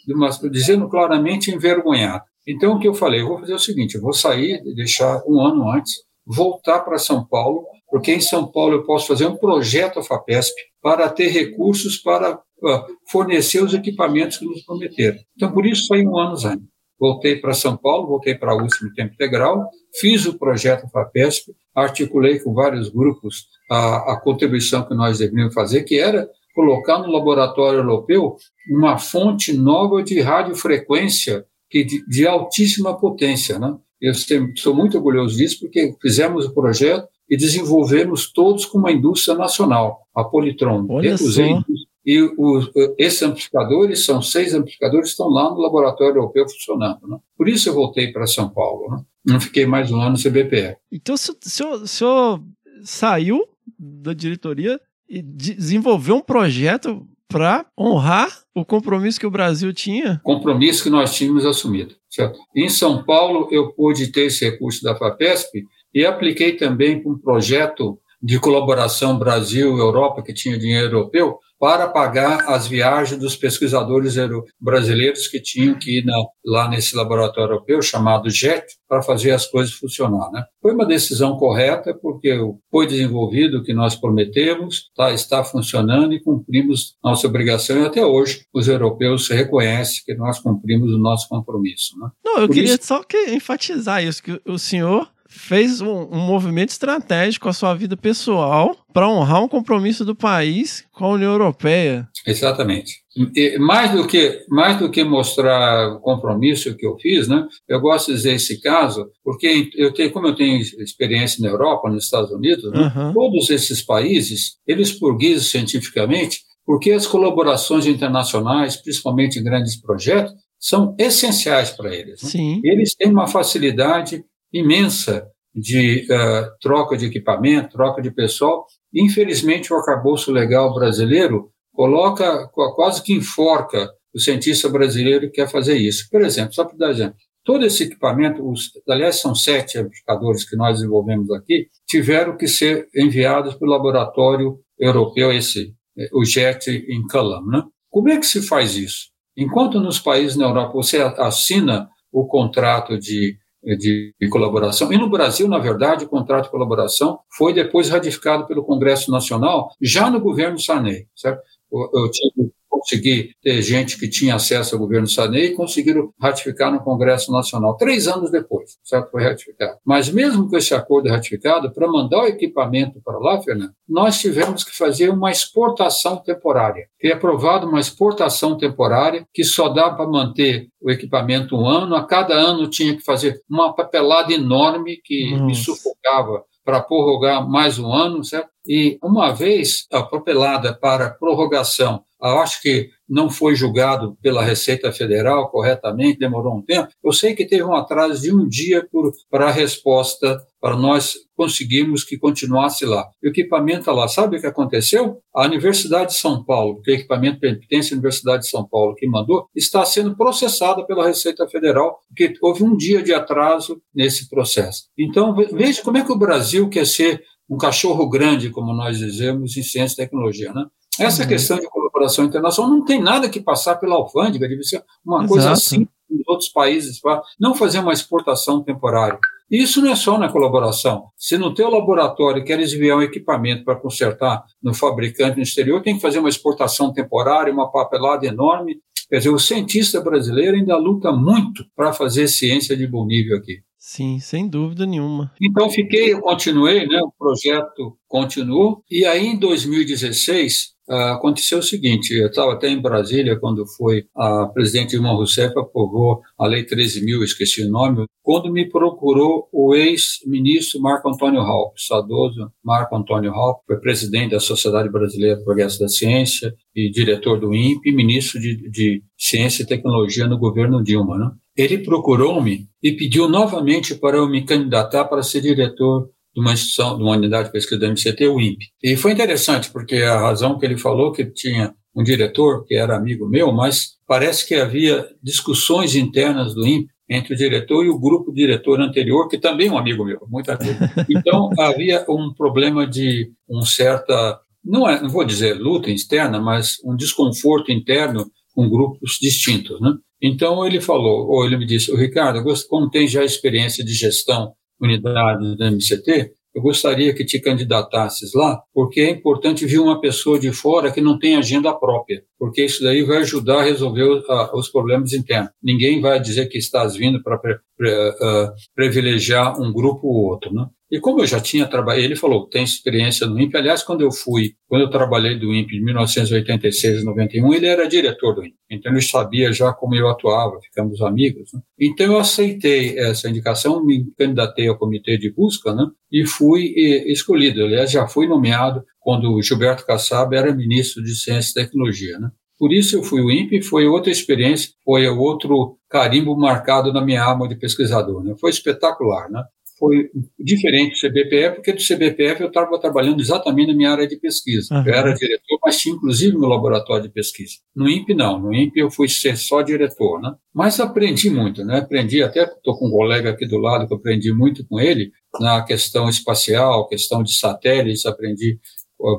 dizendo 0.51 0.87
claramente, 0.89 1.51
envergonhado. 1.51 2.23
Então 2.47 2.75
o 2.75 2.79
que 2.79 2.87
eu 2.87 2.93
falei, 2.93 3.21
eu 3.21 3.27
vou 3.27 3.39
fazer 3.39 3.53
o 3.53 3.59
seguinte, 3.59 3.95
eu 3.95 4.01
vou 4.01 4.13
sair, 4.13 4.61
deixar 4.75 5.21
um 5.27 5.41
ano 5.41 5.69
antes, 5.69 5.95
voltar 6.25 6.79
para 6.79 6.97
São 6.97 7.25
Paulo, 7.25 7.65
porque 7.89 8.13
em 8.13 8.21
São 8.21 8.49
Paulo 8.51 8.75
eu 8.75 8.83
posso 8.83 9.07
fazer 9.07 9.25
um 9.25 9.35
projeto 9.35 10.03
FAPESP 10.03 10.55
para 10.81 11.09
ter 11.09 11.27
recursos 11.27 11.97
para 11.97 12.35
uh, 12.35 12.81
fornecer 13.09 13.63
os 13.63 13.73
equipamentos 13.73 14.37
que 14.37 14.45
nos 14.45 14.63
prometeram. 14.63 15.17
Então 15.35 15.51
por 15.51 15.65
isso 15.65 15.87
saí 15.87 16.05
um 16.05 16.17
ano 16.17 16.33
antes. 16.33 16.67
Voltei 16.99 17.35
para 17.35 17.53
São 17.53 17.77
Paulo, 17.77 18.07
voltei 18.07 18.35
para 18.35 18.51
a 18.51 18.63
USP 18.63 18.85
no 18.85 18.93
tempo 18.93 19.13
integral, 19.13 19.69
fiz 19.99 20.25
o 20.25 20.37
projeto 20.37 20.89
FAPESP, 20.89 21.53
articulei 21.75 22.39
com 22.39 22.53
vários 22.53 22.89
grupos 22.89 23.45
a, 23.69 24.13
a 24.13 24.21
contribuição 24.21 24.83
que 24.83 24.95
nós 24.95 25.19
devíamos 25.19 25.53
fazer, 25.53 25.83
que 25.83 25.99
era 25.99 26.27
colocar 26.55 26.97
no 26.97 27.11
laboratório 27.11 27.79
europeu 27.79 28.35
uma 28.71 28.97
fonte 28.97 29.53
nova 29.53 30.01
de 30.01 30.19
radiofrequência 30.19 31.45
que 31.69 31.83
de, 31.83 32.03
de 32.07 32.25
altíssima 32.25 32.97
potência. 32.97 33.59
Né? 33.59 33.75
Eu 34.01 34.13
sou 34.55 34.75
muito 34.75 34.97
orgulhoso 34.97 35.37
disso, 35.37 35.59
porque 35.59 35.93
fizemos 36.01 36.45
o 36.45 36.53
projeto 36.53 37.07
e 37.29 37.37
desenvolvemos 37.37 38.31
todos 38.31 38.65
com 38.65 38.79
uma 38.79 38.91
indústria 38.91 39.37
nacional, 39.37 39.99
a 40.15 40.23
Politron. 40.23 40.85
Olha 40.89 41.17
só. 41.17 41.61
E 42.07 42.21
os, 42.21 42.71
esses 42.97 43.21
amplificadores, 43.21 44.05
são 44.05 44.21
seis 44.21 44.53
amplificadores, 44.53 45.09
estão 45.09 45.27
lá 45.27 45.49
no 45.49 45.59
laboratório 45.59 46.15
europeu 46.15 46.47
funcionando. 46.47 47.05
Né? 47.05 47.17
Por 47.37 47.49
isso 47.49 47.67
eu 47.67 47.73
voltei 47.73 48.13
para 48.13 48.25
São 48.25 48.47
Paulo. 48.47 48.89
Né? 48.89 49.03
Não 49.25 49.41
fiquei 49.41 49.65
mais 49.65 49.91
um 49.91 49.99
ano 49.99 50.11
no 50.11 50.17
CBPE. 50.17 50.77
Então 50.89 51.15
o 51.15 51.17
senhor, 51.17 51.81
o 51.81 51.87
senhor 51.87 52.41
saiu 52.81 53.43
da 53.77 54.13
diretoria 54.13 54.79
e 55.09 55.21
desenvolveu 55.21 56.15
um 56.15 56.21
projeto 56.21 57.05
para 57.27 57.65
honrar 57.77 58.29
o 58.55 58.63
compromisso 58.63 59.19
que 59.19 59.27
o 59.27 59.31
Brasil 59.31 59.73
tinha? 59.73 60.21
Compromisso 60.23 60.83
que 60.83 60.89
nós 60.89 61.13
tínhamos 61.13 61.45
assumido. 61.45 61.93
Certo? 62.09 62.39
Em 62.55 62.69
São 62.69 63.03
Paulo, 63.03 63.49
eu 63.51 63.73
pude 63.73 64.13
ter 64.13 64.27
esse 64.27 64.45
recurso 64.45 64.81
da 64.81 64.95
FAPESP 64.95 65.65
e 65.93 66.05
apliquei 66.05 66.53
também 66.53 67.03
para 67.03 67.11
um 67.11 67.17
projeto 67.17 67.99
de 68.21 68.39
colaboração 68.39 69.19
Brasil-Europa, 69.19 70.23
que 70.23 70.33
tinha 70.33 70.57
dinheiro 70.57 70.87
europeu, 70.87 71.37
para 71.59 71.87
pagar 71.87 72.49
as 72.49 72.67
viagens 72.67 73.19
dos 73.19 73.35
pesquisadores 73.35 74.15
brasileiros 74.59 75.27
que 75.27 75.41
tinham 75.41 75.77
que 75.77 75.99
ir 75.99 76.05
na, 76.05 76.13
lá 76.45 76.69
nesse 76.69 76.95
laboratório 76.95 77.53
europeu 77.53 77.81
chamado 77.81 78.29
JET 78.29 78.65
para 78.87 79.01
fazer 79.01 79.31
as 79.31 79.45
coisas 79.45 79.73
funcionar. 79.73 80.31
Né? 80.31 80.43
Foi 80.61 80.73
uma 80.73 80.85
decisão 80.85 81.37
correta 81.37 81.93
porque 81.93 82.37
foi 82.71 82.87
desenvolvido 82.87 83.57
o 83.57 83.63
que 83.63 83.73
nós 83.73 83.95
prometemos, 83.95 84.89
tá, 84.95 85.11
está 85.11 85.43
funcionando 85.43 86.13
e 86.13 86.21
cumprimos 86.21 86.95
nossa 87.03 87.27
obrigação 87.27 87.81
e 87.81 87.85
até 87.85 88.05
hoje 88.05 88.45
os 88.53 88.67
europeus 88.67 89.27
reconhecem 89.29 90.01
que 90.05 90.15
nós 90.15 90.39
cumprimos 90.39 90.93
o 90.93 90.97
nosso 90.97 91.27
compromisso. 91.27 91.97
Né? 91.99 92.09
Não, 92.23 92.39
eu 92.39 92.47
Por 92.47 92.53
queria 92.53 92.75
isso... 92.75 92.85
só 92.85 93.03
que 93.03 93.17
enfatizar 93.31 94.03
isso, 94.03 94.21
que 94.21 94.39
o 94.45 94.57
senhor 94.57 95.09
fez 95.37 95.79
um, 95.81 96.07
um 96.11 96.19
movimento 96.19 96.69
estratégico 96.69 97.47
a 97.47 97.53
sua 97.53 97.73
vida 97.73 97.95
pessoal 97.95 98.75
para 98.93 99.07
honrar 99.07 99.43
um 99.43 99.47
compromisso 99.47 100.03
do 100.03 100.15
país 100.15 100.85
com 100.91 101.05
a 101.05 101.09
União 101.09 101.31
Europeia. 101.31 102.09
Exatamente. 102.25 102.95
E 103.35 103.57
mais 103.57 103.91
do 103.91 104.05
que 104.05 104.43
mais 104.49 104.77
do 104.77 104.91
que 104.91 105.03
mostrar 105.03 105.93
o 105.93 105.99
compromisso 105.99 106.75
que 106.75 106.85
eu 106.85 106.97
fiz, 106.99 107.27
né? 107.27 107.47
Eu 107.67 107.79
gosto 107.79 108.07
de 108.07 108.17
dizer 108.17 108.33
esse 108.33 108.61
caso 108.61 109.07
porque 109.23 109.69
eu 109.75 109.93
tenho, 109.93 110.11
como 110.11 110.27
eu 110.27 110.35
tenho 110.35 110.59
experiência 110.59 111.41
na 111.41 111.49
Europa, 111.49 111.89
nos 111.89 112.05
Estados 112.05 112.31
Unidos, 112.31 112.71
né? 112.71 112.91
uhum. 112.95 113.13
todos 113.13 113.49
esses 113.49 113.81
países 113.81 114.57
eles 114.67 114.91
burguesam 114.99 115.43
cientificamente 115.43 116.41
porque 116.65 116.91
as 116.91 117.07
colaborações 117.07 117.85
internacionais, 117.85 118.75
principalmente 118.75 119.39
em 119.39 119.43
grandes 119.43 119.79
projetos, 119.79 120.33
são 120.59 120.95
essenciais 120.99 121.71
para 121.71 121.95
eles. 121.95 122.21
Né? 122.21 122.59
Eles 122.63 122.93
têm 122.93 123.09
uma 123.09 123.27
facilidade 123.27 124.23
imensa 124.53 125.27
de 125.53 126.05
uh, 126.11 126.57
troca 126.61 126.95
de 126.95 127.07
equipamento, 127.07 127.75
troca 127.75 128.01
de 128.01 128.11
pessoal. 128.11 128.65
Infelizmente, 128.93 129.73
o 129.73 129.75
arcabouço 129.75 130.31
legal 130.31 130.73
brasileiro 130.73 131.51
coloca, 131.73 132.47
quase 132.75 133.01
que 133.03 133.13
enforca 133.13 133.89
o 134.13 134.19
cientista 134.19 134.69
brasileiro 134.69 135.27
que 135.27 135.41
quer 135.41 135.49
fazer 135.49 135.77
isso. 135.77 136.07
Por 136.11 136.21
exemplo, 136.21 136.53
só 136.53 136.65
para 136.65 136.77
dar 136.77 136.91
exemplo, 136.91 137.15
todo 137.43 137.65
esse 137.65 137.83
equipamento, 137.83 138.47
os, 138.47 138.71
aliás, 138.89 139.19
são 139.21 139.33
sete 139.33 139.77
amplificadores 139.77 140.47
que 140.47 140.55
nós 140.55 140.75
desenvolvemos 140.77 141.31
aqui, 141.31 141.67
tiveram 141.87 142.35
que 142.35 142.47
ser 142.47 142.87
enviados 142.95 143.55
para 143.55 143.67
o 143.67 143.71
laboratório 143.71 144.59
europeu, 144.79 145.31
esse, 145.31 145.73
o 146.13 146.25
JET 146.25 146.67
em 146.67 147.05
Culham. 147.07 147.45
Né? 147.45 147.63
Como 147.89 148.09
é 148.09 148.17
que 148.17 148.25
se 148.25 148.41
faz 148.41 148.75
isso? 148.75 149.07
Enquanto 149.35 149.79
nos 149.79 149.99
países 149.99 150.35
na 150.35 150.45
Europa 150.45 150.73
você 150.73 150.97
assina 150.97 151.87
o 152.11 152.25
contrato 152.27 152.97
de, 152.97 153.37
de, 153.75 154.13
de, 154.19 154.29
colaboração, 154.29 154.93
e 154.93 154.97
no 154.97 155.09
Brasil, 155.09 155.47
na 155.47 155.59
verdade, 155.59 156.05
o 156.05 156.09
contrato 156.09 156.45
de 156.45 156.51
colaboração 156.51 157.19
foi 157.35 157.53
depois 157.53 157.89
ratificado 157.89 158.45
pelo 158.47 158.63
Congresso 158.63 159.11
Nacional, 159.11 159.69
já 159.81 160.09
no 160.09 160.19
governo 160.19 160.59
Sarney, 160.59 161.07
certo? 161.15 161.41
Eu, 161.71 161.89
eu 161.93 162.11
tive 162.11 162.51
consegui 162.79 163.31
ter 163.41 163.61
gente 163.61 163.97
que 163.97 164.07
tinha 164.07 164.35
acesso 164.35 164.75
ao 164.75 164.79
governo 164.79 165.07
Sarney 165.07 165.45
e 165.45 165.55
conseguiram 165.55 166.13
ratificar 166.19 166.71
no 166.71 166.79
Congresso 166.79 167.31
Nacional. 167.31 167.75
Três 167.75 168.07
anos 168.07 168.31
depois, 168.31 168.77
certo? 168.83 169.11
Foi 169.11 169.23
ratificado. 169.23 169.77
Mas 169.85 170.09
mesmo 170.09 170.49
com 170.49 170.57
esse 170.57 170.73
acordo 170.73 171.09
ratificado, 171.09 171.71
para 171.73 171.87
mandar 171.87 172.23
o 172.23 172.27
equipamento 172.27 173.01
para 173.03 173.17
lá, 173.17 173.41
Fernando, 173.41 173.71
nós 173.87 174.19
tivemos 174.19 174.63
que 174.63 174.75
fazer 174.75 175.09
uma 175.09 175.31
exportação 175.31 176.17
temporária. 176.17 176.87
Foi 176.99 177.11
aprovada 177.11 177.65
uma 177.65 177.79
exportação 177.79 178.57
temporária 178.57 179.25
que 179.33 179.43
só 179.43 179.69
dá 179.69 179.89
para 179.89 180.07
manter 180.07 180.67
o 180.81 180.91
equipamento 180.91 181.55
um 181.55 181.67
ano. 181.67 181.95
A 181.95 182.05
cada 182.05 182.33
ano 182.33 182.69
tinha 182.69 182.95
que 182.95 183.03
fazer 183.03 183.41
uma 183.49 183.73
papelada 183.73 184.33
enorme 184.33 184.99
que 185.03 185.31
Nossa. 185.31 185.43
me 185.45 185.55
sufocava 185.55 186.43
para 186.67 186.81
prorrogar 186.81 187.47
mais 187.49 187.79
um 187.79 187.93
ano, 187.93 188.23
certo? 188.25 188.49
E 188.67 188.97
uma 189.01 189.31
vez 189.31 189.85
a 189.91 190.03
papelada 190.03 190.73
para 190.73 191.09
prorrogação 191.09 192.03
eu 192.21 192.39
acho 192.39 192.61
que 192.61 192.89
não 193.07 193.29
foi 193.29 193.55
julgado 193.55 194.17
pela 194.21 194.43
Receita 194.43 194.91
Federal 194.91 195.49
corretamente, 195.49 196.19
demorou 196.19 196.57
um 196.57 196.61
tempo. 196.61 196.89
Eu 197.03 197.13
sei 197.13 197.35
que 197.35 197.45
teve 197.45 197.63
um 197.63 197.75
atraso 197.75 198.21
de 198.21 198.33
um 198.33 198.47
dia 198.47 198.85
para 199.29 199.47
a 199.47 199.51
resposta, 199.51 200.41
para 200.59 200.75
nós 200.75 201.13
conseguirmos 201.35 202.03
que 202.03 202.17
continuasse 202.17 202.85
lá. 202.85 203.07
O 203.23 203.27
equipamento 203.27 203.81
está 203.81 203.91
lá. 203.91 204.07
Sabe 204.07 204.37
o 204.37 204.41
que 204.41 204.47
aconteceu? 204.47 205.19
A 205.33 205.45
Universidade 205.45 206.11
de 206.11 206.17
São 206.17 206.43
Paulo, 206.43 206.81
que 206.81 206.91
é 206.91 206.95
o 206.95 206.97
equipamento 206.97 207.39
pertence 207.39 207.93
à 207.93 207.95
Universidade 207.95 208.43
de 208.43 208.49
São 208.49 208.67
Paulo 208.67 208.95
que 208.95 209.07
mandou, 209.07 209.47
está 209.55 209.85
sendo 209.85 210.17
processada 210.17 210.85
pela 210.85 211.07
Receita 211.07 211.47
Federal, 211.47 211.99
porque 212.09 212.33
houve 212.41 212.63
um 212.63 212.75
dia 212.75 213.03
de 213.03 213.13
atraso 213.13 213.79
nesse 213.93 214.27
processo. 214.27 214.85
Então, 214.97 215.35
veja 215.35 215.83
como 215.83 215.99
é 215.99 216.03
que 216.03 216.11
o 216.11 216.17
Brasil 216.17 216.67
quer 216.67 216.85
ser 216.85 217.23
um 217.49 217.57
cachorro 217.57 218.09
grande, 218.09 218.49
como 218.49 218.73
nós 218.73 218.97
dizemos, 218.97 219.55
em 219.57 219.63
ciência 219.63 219.93
e 219.95 220.05
tecnologia. 220.05 220.51
Né? 220.53 220.65
Essa 220.99 221.23
uhum. 221.23 221.29
questão 221.29 221.59
de 221.59 221.69
colaboração 221.69 222.25
internacional 222.25 222.71
não 222.71 222.83
tem 222.83 223.01
nada 223.01 223.29
que 223.29 223.39
passar 223.39 223.75
pela 223.75 223.95
alfândega, 223.95 224.47
deve 224.47 224.63
ser 224.63 224.83
uma 225.05 225.19
Exato. 225.19 225.29
coisa 225.29 225.51
assim 225.51 225.87
em 226.09 226.23
outros 226.25 226.49
países, 226.49 227.01
não 227.39 227.53
fazer 227.53 227.79
uma 227.79 227.93
exportação 227.93 228.63
temporária. 228.63 229.19
Isso 229.49 229.81
não 229.81 229.91
é 229.91 229.95
só 229.95 230.17
na 230.17 230.29
colaboração. 230.29 231.05
Se 231.15 231.37
no 231.37 231.53
teu 231.53 231.69
laboratório 231.69 232.43
queres 232.43 232.73
enviar 232.73 232.97
um 232.97 233.01
equipamento 233.01 233.63
para 233.63 233.75
consertar 233.75 234.43
no 234.61 234.73
fabricante 234.73 235.37
no 235.37 235.43
exterior, 235.43 235.81
tem 235.81 235.95
que 235.95 236.01
fazer 236.01 236.19
uma 236.19 236.29
exportação 236.29 236.91
temporária, 236.91 237.53
uma 237.53 237.71
papelada 237.71 238.25
enorme. 238.25 238.79
Quer 239.09 239.19
dizer, 239.19 239.29
o 239.29 239.39
cientista 239.39 240.01
brasileiro 240.01 240.57
ainda 240.57 240.75
luta 240.77 241.13
muito 241.13 241.65
para 241.75 241.93
fazer 241.93 242.27
ciência 242.27 242.75
de 242.75 242.85
bom 242.85 243.05
nível 243.05 243.37
aqui. 243.37 243.61
Sim, 243.89 244.19
sem 244.19 244.49
dúvida 244.49 244.85
nenhuma. 244.85 245.31
Então 245.41 245.69
fiquei, 245.69 246.11
eu 246.11 246.19
continuei, 246.19 246.85
né, 246.85 246.99
o 247.01 247.09
projeto 247.17 247.97
continuou, 248.05 248.83
e 248.91 249.05
aí 249.05 249.25
em 249.25 249.39
2016 249.39 250.75
Uh, 250.89 251.11
aconteceu 251.11 251.59
o 251.59 251.63
seguinte, 251.63 252.13
eu 252.13 252.27
estava 252.27 252.53
até 252.53 252.69
em 252.69 252.81
Brasília 252.81 253.37
quando 253.37 253.67
foi 253.75 254.05
a 254.15 254.45
presidente 254.45 254.91
Dilma 254.91 255.11
Rousseff 255.11 255.53
aprovou 255.59 256.21
a 256.39 256.47
Lei 256.47 256.65
13.000, 256.65 257.23
esqueci 257.23 257.65
o 257.65 257.69
nome, 257.69 258.05
quando 258.23 258.49
me 258.49 258.69
procurou 258.69 259.49
o 259.51 259.75
ex-ministro 259.75 260.79
Marco 260.79 261.09
Antônio 261.09 261.41
Raup, 261.41 261.73
saudoso 261.77 262.49
Marco 262.63 262.95
Antônio 262.95 263.33
Raup, 263.33 263.59
foi 263.67 263.81
presidente 263.81 264.31
da 264.31 264.39
Sociedade 264.39 264.89
Brasileira 264.89 265.35
de 265.35 265.43
Progresso 265.43 265.77
da 265.77 265.89
Ciência 265.89 266.55
e 266.73 266.89
diretor 266.89 267.37
do 267.37 267.53
INPE, 267.53 267.91
ministro 267.91 268.39
de, 268.39 268.69
de 268.69 269.03
Ciência 269.17 269.63
e 269.63 269.67
Tecnologia 269.67 270.25
no 270.25 270.39
governo 270.39 270.81
Dilma. 270.81 271.17
Né? 271.17 271.31
Ele 271.57 271.79
procurou-me 271.79 272.67
e 272.83 272.91
pediu 272.91 273.27
novamente 273.27 273.95
para 273.95 274.17
eu 274.17 274.29
me 274.29 274.45
candidatar 274.45 275.05
para 275.05 275.23
ser 275.23 275.41
diretor 275.41 276.09
de 276.35 276.41
uma 276.41 276.53
instituição, 276.53 276.95
de 276.95 277.03
uma 277.03 277.13
unidade 277.13 277.47
de 277.47 277.51
pesquisa 277.51 277.79
do 277.79 277.87
MCT, 277.87 278.27
o 278.27 278.39
INPE. 278.39 278.67
E 278.83 278.95
foi 278.95 279.11
interessante, 279.11 279.71
porque 279.71 279.95
a 279.95 280.19
razão 280.19 280.59
que 280.59 280.65
ele 280.65 280.77
falou 280.77 281.11
que 281.11 281.25
tinha 281.25 281.73
um 281.95 282.03
diretor 282.03 282.63
que 282.63 282.75
era 282.75 282.95
amigo 282.95 283.27
meu, 283.27 283.51
mas 283.51 283.97
parece 284.07 284.47
que 284.47 284.53
havia 284.53 285.09
discussões 285.21 285.95
internas 285.95 286.53
do 286.53 286.65
INPE 286.65 286.87
entre 287.09 287.33
o 287.33 287.37
diretor 287.37 287.83
e 287.85 287.89
o 287.89 287.99
grupo 287.99 288.31
diretor 288.31 288.79
anterior, 288.79 289.27
que 289.27 289.39
também 289.39 289.67
é 289.67 289.71
um 289.71 289.77
amigo 289.77 290.05
meu, 290.05 290.19
muito 290.29 290.51
amigo. 290.51 290.77
Então, 291.09 291.49
havia 291.57 292.05
um 292.07 292.33
problema 292.33 292.85
de 292.85 293.31
um 293.49 293.61
certa, 293.61 294.39
não, 294.63 294.87
é, 294.87 295.01
não 295.01 295.09
vou 295.09 295.23
dizer 295.23 295.53
luta 295.53 295.89
externa, 295.89 296.39
mas 296.39 296.75
um 296.85 296.95
desconforto 296.95 297.71
interno 297.71 298.29
com 298.53 298.69
grupos 298.69 299.17
distintos, 299.19 299.79
né? 299.81 299.93
Então, 300.21 300.65
ele 300.65 300.81
falou, 300.81 301.27
ou 301.27 301.45
ele 301.45 301.57
me 301.57 301.65
disse, 301.65 301.95
Ricardo, 301.95 302.43
como 302.67 302.89
tem 302.89 303.07
já 303.07 303.23
experiência 303.23 303.83
de 303.83 303.93
gestão 303.93 304.53
unidade 304.79 305.57
da 305.57 305.71
MCT, 305.71 306.31
eu 306.57 306.61
gostaria 306.61 307.13
que 307.13 307.23
te 307.23 307.39
candidatasses 307.39 308.33
lá, 308.33 308.59
porque 308.73 309.01
é 309.01 309.11
importante 309.11 309.65
vir 309.65 309.79
uma 309.79 310.01
pessoa 310.01 310.39
de 310.39 310.51
fora 310.51 310.91
que 310.91 310.99
não 310.99 311.19
tem 311.19 311.35
agenda 311.35 311.71
própria, 311.71 312.23
porque 312.39 312.65
isso 312.65 312.83
daí 312.83 313.03
vai 313.03 313.17
ajudar 313.17 313.59
a 313.59 313.63
resolver 313.63 314.23
os 314.53 314.67
problemas 314.69 315.13
internos. 315.13 315.51
Ninguém 315.61 316.01
vai 316.01 316.19
dizer 316.19 316.47
que 316.47 316.57
estás 316.57 316.95
vindo 316.95 317.21
para 317.21 317.37
pre, 317.37 317.53
uh, 317.53 318.51
privilegiar 318.73 319.61
um 319.61 319.71
grupo 319.71 320.07
ou 320.07 320.31
outro, 320.31 320.51
né? 320.51 320.65
E 320.89 321.01
como 321.01 321.19
eu 321.19 321.27
já 321.27 321.39
tinha 321.39 321.67
trabalhado, 321.67 322.05
ele 322.05 322.15
falou, 322.15 322.47
tem 322.47 322.63
experiência 322.63 323.27
no 323.27 323.37
INPE. 323.39 323.57
Aliás, 323.57 323.83
quando 323.83 324.01
eu 324.01 324.11
fui, 324.11 324.53
quando 324.67 324.83
eu 324.83 324.89
trabalhei 324.89 325.37
do 325.37 325.53
INPE 325.53 325.77
de 325.77 325.83
1986 325.83 327.01
a 327.01 327.03
91, 327.03 327.53
ele 327.53 327.67
era 327.67 327.87
diretor 327.87 328.33
do 328.33 328.45
INPE. 328.45 328.55
Então 328.71 328.91
ele 328.93 329.01
sabia 329.01 329.51
já 329.51 329.73
como 329.73 329.95
eu 329.95 330.07
atuava, 330.07 330.57
ficamos 330.61 331.01
amigos. 331.01 331.51
Né? 331.53 331.59
Então 331.77 332.05
eu 332.05 332.17
aceitei 332.17 332.97
essa 332.97 333.29
indicação, 333.29 333.85
me 333.85 334.05
candidatei 334.17 334.69
ao 334.69 334.77
comitê 334.77 335.17
de 335.17 335.29
busca 335.29 335.73
né? 335.75 335.85
e 336.09 336.25
fui 336.25 336.73
escolhido. 337.07 337.63
Aliás, 337.63 337.91
já 337.91 338.07
fui 338.07 338.25
nomeado 338.25 338.81
quando 338.99 339.33
o 339.33 339.41
Gilberto 339.41 339.85
Kassab 339.85 340.33
era 340.35 340.55
ministro 340.55 341.03
de 341.03 341.15
Ciência 341.15 341.51
e 341.51 341.65
Tecnologia. 341.65 342.17
Né? 342.17 342.29
Por 342.57 342.71
isso 342.71 342.95
eu 342.95 343.03
fui 343.03 343.21
o 343.21 343.29
INPE, 343.29 343.61
foi 343.61 343.87
outra 343.87 344.09
experiência, 344.09 344.71
foi 344.85 345.05
outro 345.07 345.77
carimbo 345.89 346.35
marcado 346.37 346.93
na 346.93 347.01
minha 347.01 347.21
alma 347.21 347.45
de 347.47 347.55
pesquisador. 347.55 348.23
Né? 348.23 348.35
Foi 348.39 348.49
espetacular, 348.49 349.29
né? 349.29 349.43
Foi 349.77 350.09
diferente 350.39 350.93
do 350.93 351.07
CBPF, 351.07 351.55
porque 351.55 351.73
do 351.73 351.81
CBPF 351.81 352.41
eu 352.41 352.47
estava 352.47 352.79
trabalhando 352.79 353.21
exatamente 353.21 353.69
na 353.69 353.75
minha 353.75 353.91
área 353.91 354.07
de 354.07 354.17
pesquisa. 354.17 354.73
Uhum. 354.73 354.83
Eu 354.85 354.93
era 354.93 355.13
diretor, 355.13 355.59
mas 355.63 355.77
tinha 355.77 355.95
inclusive 355.95 356.37
meu 356.37 356.49
laboratório 356.49 357.03
de 357.03 357.09
pesquisa. 357.09 357.55
No 357.75 357.87
INPE, 357.89 358.13
não. 358.13 358.39
No 358.39 358.53
INPE 358.53 358.79
eu 358.79 358.91
fui 358.91 359.07
ser 359.07 359.37
só 359.37 359.61
diretor, 359.61 360.21
né? 360.21 360.33
Mas 360.53 360.79
aprendi 360.79 361.29
muito, 361.29 361.63
né? 361.63 361.79
Aprendi, 361.79 362.23
até 362.23 362.43
estou 362.43 362.77
com 362.77 362.87
um 362.87 362.91
colega 362.91 363.31
aqui 363.31 363.47
do 363.47 363.57
lado 363.57 363.87
que 363.87 363.93
eu 363.93 363.97
aprendi 363.97 364.33
muito 364.33 364.65
com 364.67 364.79
ele 364.79 365.11
na 365.39 365.63
questão 365.63 366.09
espacial, 366.09 366.87
questão 366.87 367.23
de 367.23 367.33
satélites, 367.37 368.05
aprendi 368.05 368.59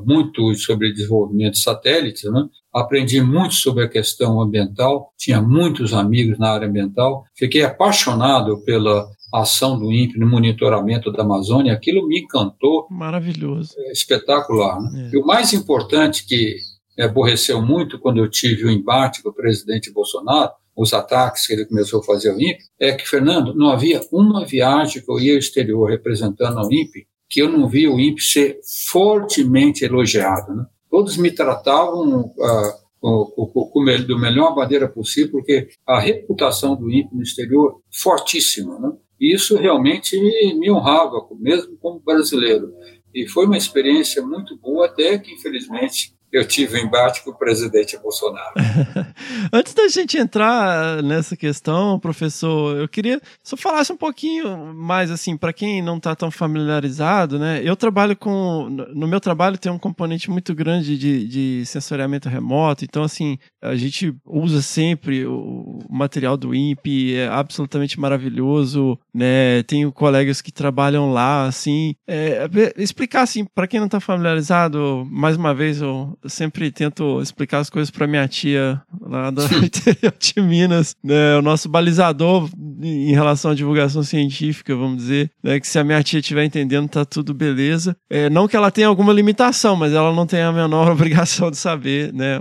muito 0.05 0.53
sobre 0.55 0.91
desenvolvimento 0.91 1.53
de 1.53 1.61
satélites, 1.61 2.29
né? 2.29 2.43
aprendi 2.73 3.21
muito 3.21 3.55
sobre 3.55 3.83
a 3.83 3.89
questão 3.89 4.39
ambiental, 4.41 5.13
tinha 5.17 5.41
muitos 5.41 5.93
amigos 5.93 6.37
na 6.37 6.51
área 6.51 6.67
ambiental, 6.67 7.23
fiquei 7.35 7.63
apaixonado 7.63 8.63
pela 8.63 9.07
ação 9.33 9.77
do 9.77 9.91
INPE 9.91 10.19
no 10.19 10.27
monitoramento 10.27 11.11
da 11.11 11.23
Amazônia, 11.23 11.73
aquilo 11.73 12.07
me 12.07 12.21
encantou. 12.21 12.87
Maravilhoso. 12.89 13.73
É 13.77 13.91
espetacular. 13.91 14.81
Né? 14.81 15.09
É. 15.11 15.15
E 15.15 15.19
o 15.19 15.25
mais 15.25 15.53
importante 15.53 16.25
que 16.25 16.57
me 16.97 17.03
aborreceu 17.03 17.61
muito 17.61 17.99
quando 17.99 18.17
eu 18.17 18.29
tive 18.29 18.65
o 18.65 18.71
embate 18.71 19.21
com 19.21 19.29
o 19.29 19.33
presidente 19.33 19.91
Bolsonaro, 19.91 20.51
os 20.75 20.93
ataques 20.93 21.45
que 21.45 21.53
ele 21.53 21.65
começou 21.65 21.99
a 21.99 22.03
fazer 22.03 22.29
ao 22.29 22.39
INPE, 22.39 22.63
é 22.79 22.93
que, 22.93 23.07
Fernando, 23.07 23.53
não 23.53 23.69
havia 23.69 24.01
uma 24.11 24.45
viagem 24.45 25.03
que 25.03 25.11
eu 25.11 25.19
ia 25.19 25.33
ao 25.33 25.39
exterior 25.39 25.89
representando 25.89 26.57
ao 26.57 26.71
INPE 26.71 27.07
que 27.29 27.41
eu 27.41 27.49
não 27.49 27.69
via 27.69 27.91
o 27.91 27.99
INPE 27.99 28.21
ser 28.21 28.59
fortemente 28.89 29.85
elogiado. 29.85 30.55
Né? 30.55 30.65
Todos 30.89 31.15
me 31.15 31.29
tratavam 31.29 32.33
ah, 32.41 32.73
com, 32.99 33.71
do 34.07 34.19
melhor 34.19 34.55
maneira 34.55 34.87
possível, 34.89 35.33
porque 35.33 35.69
a 35.87 35.99
reputação 35.99 36.75
do 36.75 36.89
INPE 36.89 37.15
no 37.15 37.21
exterior 37.21 37.81
fortíssima. 37.91 38.79
Né? 38.79 38.91
E 39.19 39.35
isso 39.35 39.57
realmente 39.57 40.17
me 40.55 40.71
honrava, 40.71 41.27
mesmo 41.39 41.77
como 41.77 41.99
brasileiro. 41.99 42.73
E 43.13 43.27
foi 43.27 43.45
uma 43.45 43.57
experiência 43.57 44.21
muito 44.25 44.55
boa, 44.57 44.85
até 44.85 45.17
que, 45.17 45.33
infelizmente, 45.33 46.13
eu 46.31 46.47
tive 46.47 46.77
um 46.77 46.85
embate 46.85 47.23
com 47.23 47.31
o 47.31 47.37
presidente 47.37 47.97
Bolsonaro. 47.97 48.53
Antes 49.51 49.73
da 49.73 49.87
gente 49.87 50.17
entrar 50.17 51.01
nessa 51.01 51.35
questão, 51.35 51.99
professor, 51.99 52.77
eu 52.77 52.87
queria 52.87 53.19
só 53.43 53.57
falasse 53.57 53.91
um 53.91 53.97
pouquinho 53.97 54.73
mais 54.73 55.09
assim 55.09 55.35
para 55.35 55.51
quem 55.51 55.81
não 55.81 55.97
está 55.97 56.15
tão 56.15 56.29
familiarizado, 56.29 57.39
né? 57.39 57.61
Eu 57.63 57.75
trabalho 57.75 58.15
com 58.15 58.69
no 58.69 59.07
meu 59.07 59.19
trabalho 59.19 59.57
tem 59.57 59.71
um 59.71 59.79
componente 59.79 60.29
muito 60.29 60.53
grande 60.53 60.97
de, 60.97 61.27
de 61.27 61.65
sensoriamento 61.65 62.29
remoto, 62.29 62.85
então 62.85 63.03
assim 63.03 63.39
a 63.61 63.75
gente 63.75 64.13
usa 64.25 64.61
sempre 64.61 65.25
o 65.25 65.79
material 65.89 66.37
do 66.37 66.55
INPE, 66.55 67.15
é 67.15 67.27
absolutamente 67.27 67.99
maravilhoso, 67.99 68.97
né? 69.13 69.63
Tenho 69.63 69.91
colegas 69.91 70.41
que 70.41 70.51
trabalham 70.51 71.11
lá, 71.11 71.45
assim, 71.45 71.95
é, 72.07 72.49
explicar 72.77 73.21
assim 73.21 73.45
para 73.45 73.67
quem 73.67 73.79
não 73.79 73.87
está 73.87 73.99
familiarizado, 73.99 75.07
mais 75.09 75.35
uma 75.35 75.53
vez 75.53 75.81
eu 75.81 76.17
sempre 76.25 76.71
tento 76.71 77.21
explicar 77.21 77.59
as 77.59 77.69
coisas 77.69 77.91
para 77.91 78.07
minha 78.07 78.27
tia 78.27 78.81
lá 79.01 79.29
do 79.29 79.43
interior 79.63 80.13
de 80.17 80.41
Minas, 80.41 80.95
né? 81.03 81.37
O 81.37 81.41
nosso 81.41 81.67
balizador 81.67 82.49
em 82.81 83.11
relação 83.11 83.51
à 83.51 83.55
divulgação 83.55 84.03
científica, 84.03 84.75
vamos 84.75 84.97
dizer, 84.97 85.31
né? 85.43 85.59
Que 85.59 85.67
se 85.67 85.77
a 85.77 85.83
minha 85.83 86.01
tia 86.01 86.19
estiver 86.19 86.45
entendendo, 86.45 86.87
tá 86.87 87.03
tudo 87.03 87.33
beleza. 87.33 87.95
É, 88.09 88.29
não 88.29 88.47
que 88.47 88.55
ela 88.55 88.71
tenha 88.71 88.87
alguma 88.87 89.11
limitação, 89.11 89.75
mas 89.75 89.93
ela 89.93 90.13
não 90.13 90.25
tem 90.25 90.41
a 90.41 90.51
menor 90.51 90.89
obrigação 90.91 91.51
de 91.51 91.57
saber, 91.57 92.13
né? 92.13 92.39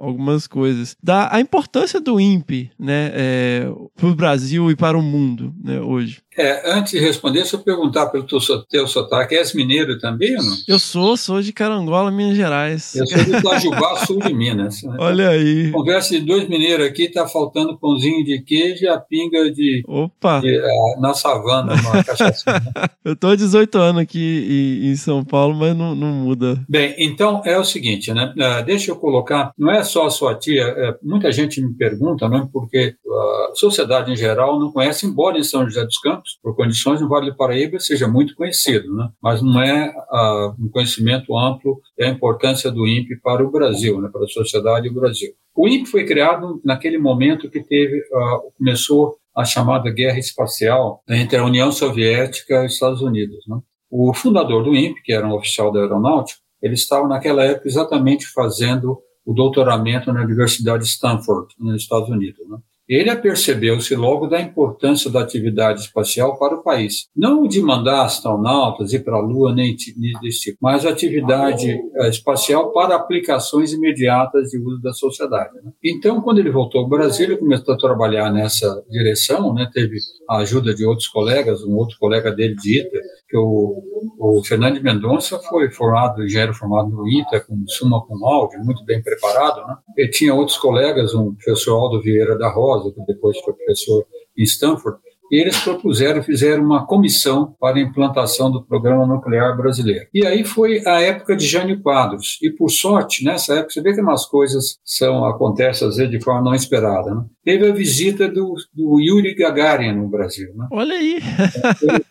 Algumas 0.00 0.46
coisas. 0.46 0.96
Da 1.02 1.32
a 1.32 1.40
importância 1.40 2.00
do 2.00 2.18
INPE, 2.18 2.70
né, 2.78 3.10
é, 3.12 3.72
para 3.96 4.08
o 4.08 4.14
Brasil 4.14 4.70
e 4.70 4.76
para 4.76 4.98
o 4.98 5.02
mundo, 5.02 5.54
né, 5.62 5.80
hoje. 5.80 6.22
É, 6.40 6.72
antes 6.72 6.92
de 6.92 6.98
responder, 6.98 7.44
se 7.44 7.54
eu 7.54 7.60
perguntar 7.60 8.06
pelo 8.06 8.24
teu, 8.24 8.38
teu 8.70 8.86
sotaque, 8.86 9.34
és 9.34 9.52
mineiro 9.52 9.98
também 9.98 10.34
ou 10.38 10.42
não? 10.42 10.56
Eu 10.66 10.78
sou, 10.78 11.14
sou 11.14 11.42
de 11.42 11.52
Carangola, 11.52 12.10
Minas 12.10 12.34
Gerais. 12.34 12.94
Eu 12.94 13.06
sou 13.06 13.22
de 13.22 13.36
Itajubá, 13.36 13.96
sul 14.06 14.18
de 14.20 14.32
Minas. 14.32 14.82
Né? 14.82 14.96
Olha 14.98 15.28
aí. 15.28 15.70
Conversa 15.70 16.18
de 16.18 16.24
dois 16.24 16.48
mineiros 16.48 16.86
aqui, 16.86 17.10
tá 17.10 17.26
faltando 17.26 17.78
pãozinho 17.78 18.24
de 18.24 18.40
queijo 18.40 18.84
e 18.84 18.88
a 18.88 18.98
pinga 18.98 19.50
de... 19.52 19.82
Opa! 19.86 20.40
De, 20.40 20.62
na 20.98 21.12
savana, 21.12 21.74
cachaça. 22.04 22.52
Né? 22.52 22.88
eu 23.04 23.14
tô 23.14 23.28
há 23.28 23.36
18 23.36 23.76
anos 23.76 24.02
aqui 24.02 24.80
em, 24.80 24.90
em, 24.90 24.96
São 24.96 25.22
Paulo, 25.22 25.54
mas 25.54 25.76
não, 25.76 25.94
não 25.94 26.08
muda. 26.08 26.64
Bem, 26.66 26.94
então 26.98 27.42
é 27.44 27.58
o 27.58 27.64
seguinte, 27.64 28.14
né? 28.14 28.32
Uh, 28.34 28.64
deixa 28.64 28.90
eu 28.90 28.96
colocar, 28.96 29.52
não 29.58 29.70
é 29.70 29.84
só 29.84 30.06
a 30.06 30.10
sua 30.10 30.34
tia, 30.34 30.62
é, 30.62 30.96
muita 31.02 31.30
gente 31.30 31.60
me 31.60 31.74
pergunta, 31.74 32.30
né? 32.30 32.48
Porque 32.50 32.94
a 33.06 33.52
sociedade 33.54 34.10
em 34.10 34.16
geral 34.16 34.58
não 34.58 34.72
conhece, 34.72 35.06
embora 35.06 35.38
em 35.38 35.44
São 35.44 35.64
José 35.64 35.84
dos 35.84 35.98
Campos, 35.98 36.29
por 36.42 36.54
condições, 36.56 37.00
no 37.00 37.08
Vale 37.08 37.30
do 37.30 37.36
Paraíba 37.36 37.78
seja 37.78 38.06
muito 38.06 38.34
conhecido, 38.34 38.94
né? 38.94 39.08
mas 39.22 39.42
não 39.42 39.60
é 39.60 39.88
uh, 39.88 40.54
um 40.58 40.68
conhecimento 40.68 41.36
amplo 41.36 41.80
da 41.98 42.08
importância 42.08 42.70
do 42.70 42.86
INPE 42.86 43.20
para 43.20 43.44
o 43.44 43.50
Brasil, 43.50 44.00
né? 44.00 44.08
para 44.12 44.24
a 44.24 44.28
sociedade 44.28 44.88
do 44.88 44.94
Brasil. 44.94 45.30
O 45.54 45.68
INPE 45.68 45.90
foi 45.90 46.04
criado 46.04 46.60
naquele 46.64 46.98
momento 46.98 47.50
que 47.50 47.62
teve, 47.62 47.98
uh, 47.98 48.52
começou 48.56 49.16
a 49.36 49.44
chamada 49.44 49.90
guerra 49.90 50.18
espacial 50.18 51.02
entre 51.08 51.38
a 51.38 51.44
União 51.44 51.70
Soviética 51.70 52.62
e 52.62 52.66
os 52.66 52.74
Estados 52.74 53.00
Unidos. 53.00 53.44
Né? 53.46 53.58
O 53.90 54.12
fundador 54.14 54.64
do 54.64 54.74
INPE, 54.74 55.02
que 55.02 55.12
era 55.12 55.26
um 55.26 55.34
oficial 55.34 55.72
da 55.72 55.80
aeronáutica, 55.80 56.40
ele 56.62 56.74
estava 56.74 57.08
naquela 57.08 57.44
época 57.44 57.68
exatamente 57.68 58.26
fazendo 58.26 58.98
o 59.24 59.32
doutoramento 59.32 60.12
na 60.12 60.22
Universidade 60.22 60.82
de 60.82 60.88
Stanford, 60.88 61.54
nos 61.58 61.82
Estados 61.82 62.08
Unidos. 62.08 62.40
Né? 62.48 62.58
Ele 62.90 63.08
apercebeu-se 63.08 63.94
logo 63.94 64.26
da 64.26 64.40
importância 64.40 65.08
da 65.08 65.20
atividade 65.20 65.82
espacial 65.82 66.36
para 66.36 66.56
o 66.56 66.62
país. 66.64 67.06
Não 67.16 67.46
de 67.46 67.62
mandar 67.62 68.04
astronautas 68.04 68.92
ir 68.92 69.04
para 69.04 69.16
a 69.16 69.20
Lua, 69.20 69.54
nem 69.54 69.76
desse 70.20 70.40
tipo, 70.40 70.58
mas 70.60 70.84
atividade 70.84 71.70
eh, 71.70 72.08
espacial 72.08 72.72
para 72.72 72.96
aplicações 72.96 73.72
imediatas 73.72 74.50
de 74.50 74.58
uso 74.58 74.82
da 74.82 74.92
sociedade. 74.92 75.54
Né? 75.62 75.70
Então, 75.84 76.20
quando 76.20 76.38
ele 76.38 76.50
voltou 76.50 76.80
ao 76.80 76.88
Brasil, 76.88 77.26
ele 77.26 77.36
começou 77.36 77.74
a 77.74 77.78
trabalhar 77.78 78.32
nessa 78.32 78.82
direção, 78.90 79.54
né? 79.54 79.70
teve 79.72 79.96
a 80.28 80.38
ajuda 80.38 80.74
de 80.74 80.84
outros 80.84 81.06
colegas, 81.06 81.62
um 81.62 81.76
outro 81.76 81.96
colega 81.96 82.32
dele 82.32 82.56
de 82.56 82.80
ITA, 82.80 82.98
que 83.30 83.36
o, 83.36 83.80
o 84.18 84.42
Fernando 84.44 84.82
Mendonça 84.82 85.38
foi 85.38 85.70
formado, 85.70 86.28
já 86.28 86.40
era 86.40 86.52
formado 86.52 86.88
no 86.88 87.08
ITA, 87.08 87.40
com 87.40 87.64
suma 87.68 88.04
com 88.04 88.26
áudio, 88.26 88.58
muito 88.64 88.84
bem 88.84 89.00
preparado. 89.00 89.64
Né? 89.68 89.76
Ele 89.96 90.08
tinha 90.08 90.34
outros 90.34 90.58
colegas, 90.58 91.14
um 91.14 91.32
professor 91.36 91.76
Aldo 91.76 92.02
Vieira 92.02 92.36
da 92.36 92.50
Rosa, 92.50 92.92
que 92.92 93.00
depois 93.06 93.38
foi 93.38 93.54
professor 93.54 94.04
em 94.36 94.42
Stanford, 94.42 94.98
eles 95.30 95.58
propuseram, 95.60 96.22
fizeram 96.22 96.64
uma 96.64 96.86
comissão 96.86 97.54
para 97.60 97.78
a 97.78 97.80
implantação 97.80 98.50
do 98.50 98.64
programa 98.64 99.06
nuclear 99.06 99.56
brasileiro. 99.56 100.06
E 100.12 100.26
aí 100.26 100.44
foi 100.44 100.86
a 100.86 101.00
época 101.00 101.36
de 101.36 101.46
Jânio 101.46 101.80
Quadros. 101.80 102.38
E 102.42 102.50
por 102.50 102.68
sorte, 102.70 103.24
nessa 103.24 103.54
época, 103.54 103.70
você 103.70 103.80
vê 103.80 103.94
que 103.94 104.00
umas 104.00 104.26
coisas 104.26 104.78
são 104.84 105.24
acontecem 105.24 105.88
às 105.88 105.96
vezes 105.96 106.10
de 106.10 106.22
forma 106.22 106.42
não 106.42 106.54
esperada. 106.54 107.14
Né? 107.14 107.24
Teve 107.44 107.68
a 107.68 107.72
visita 107.72 108.28
do, 108.28 108.54
do 108.74 109.00
Yuri 109.00 109.34
Gagarin 109.34 109.92
no 109.92 110.08
Brasil. 110.08 110.52
Né? 110.54 110.66
Olha 110.72 110.94
aí! 110.94 111.18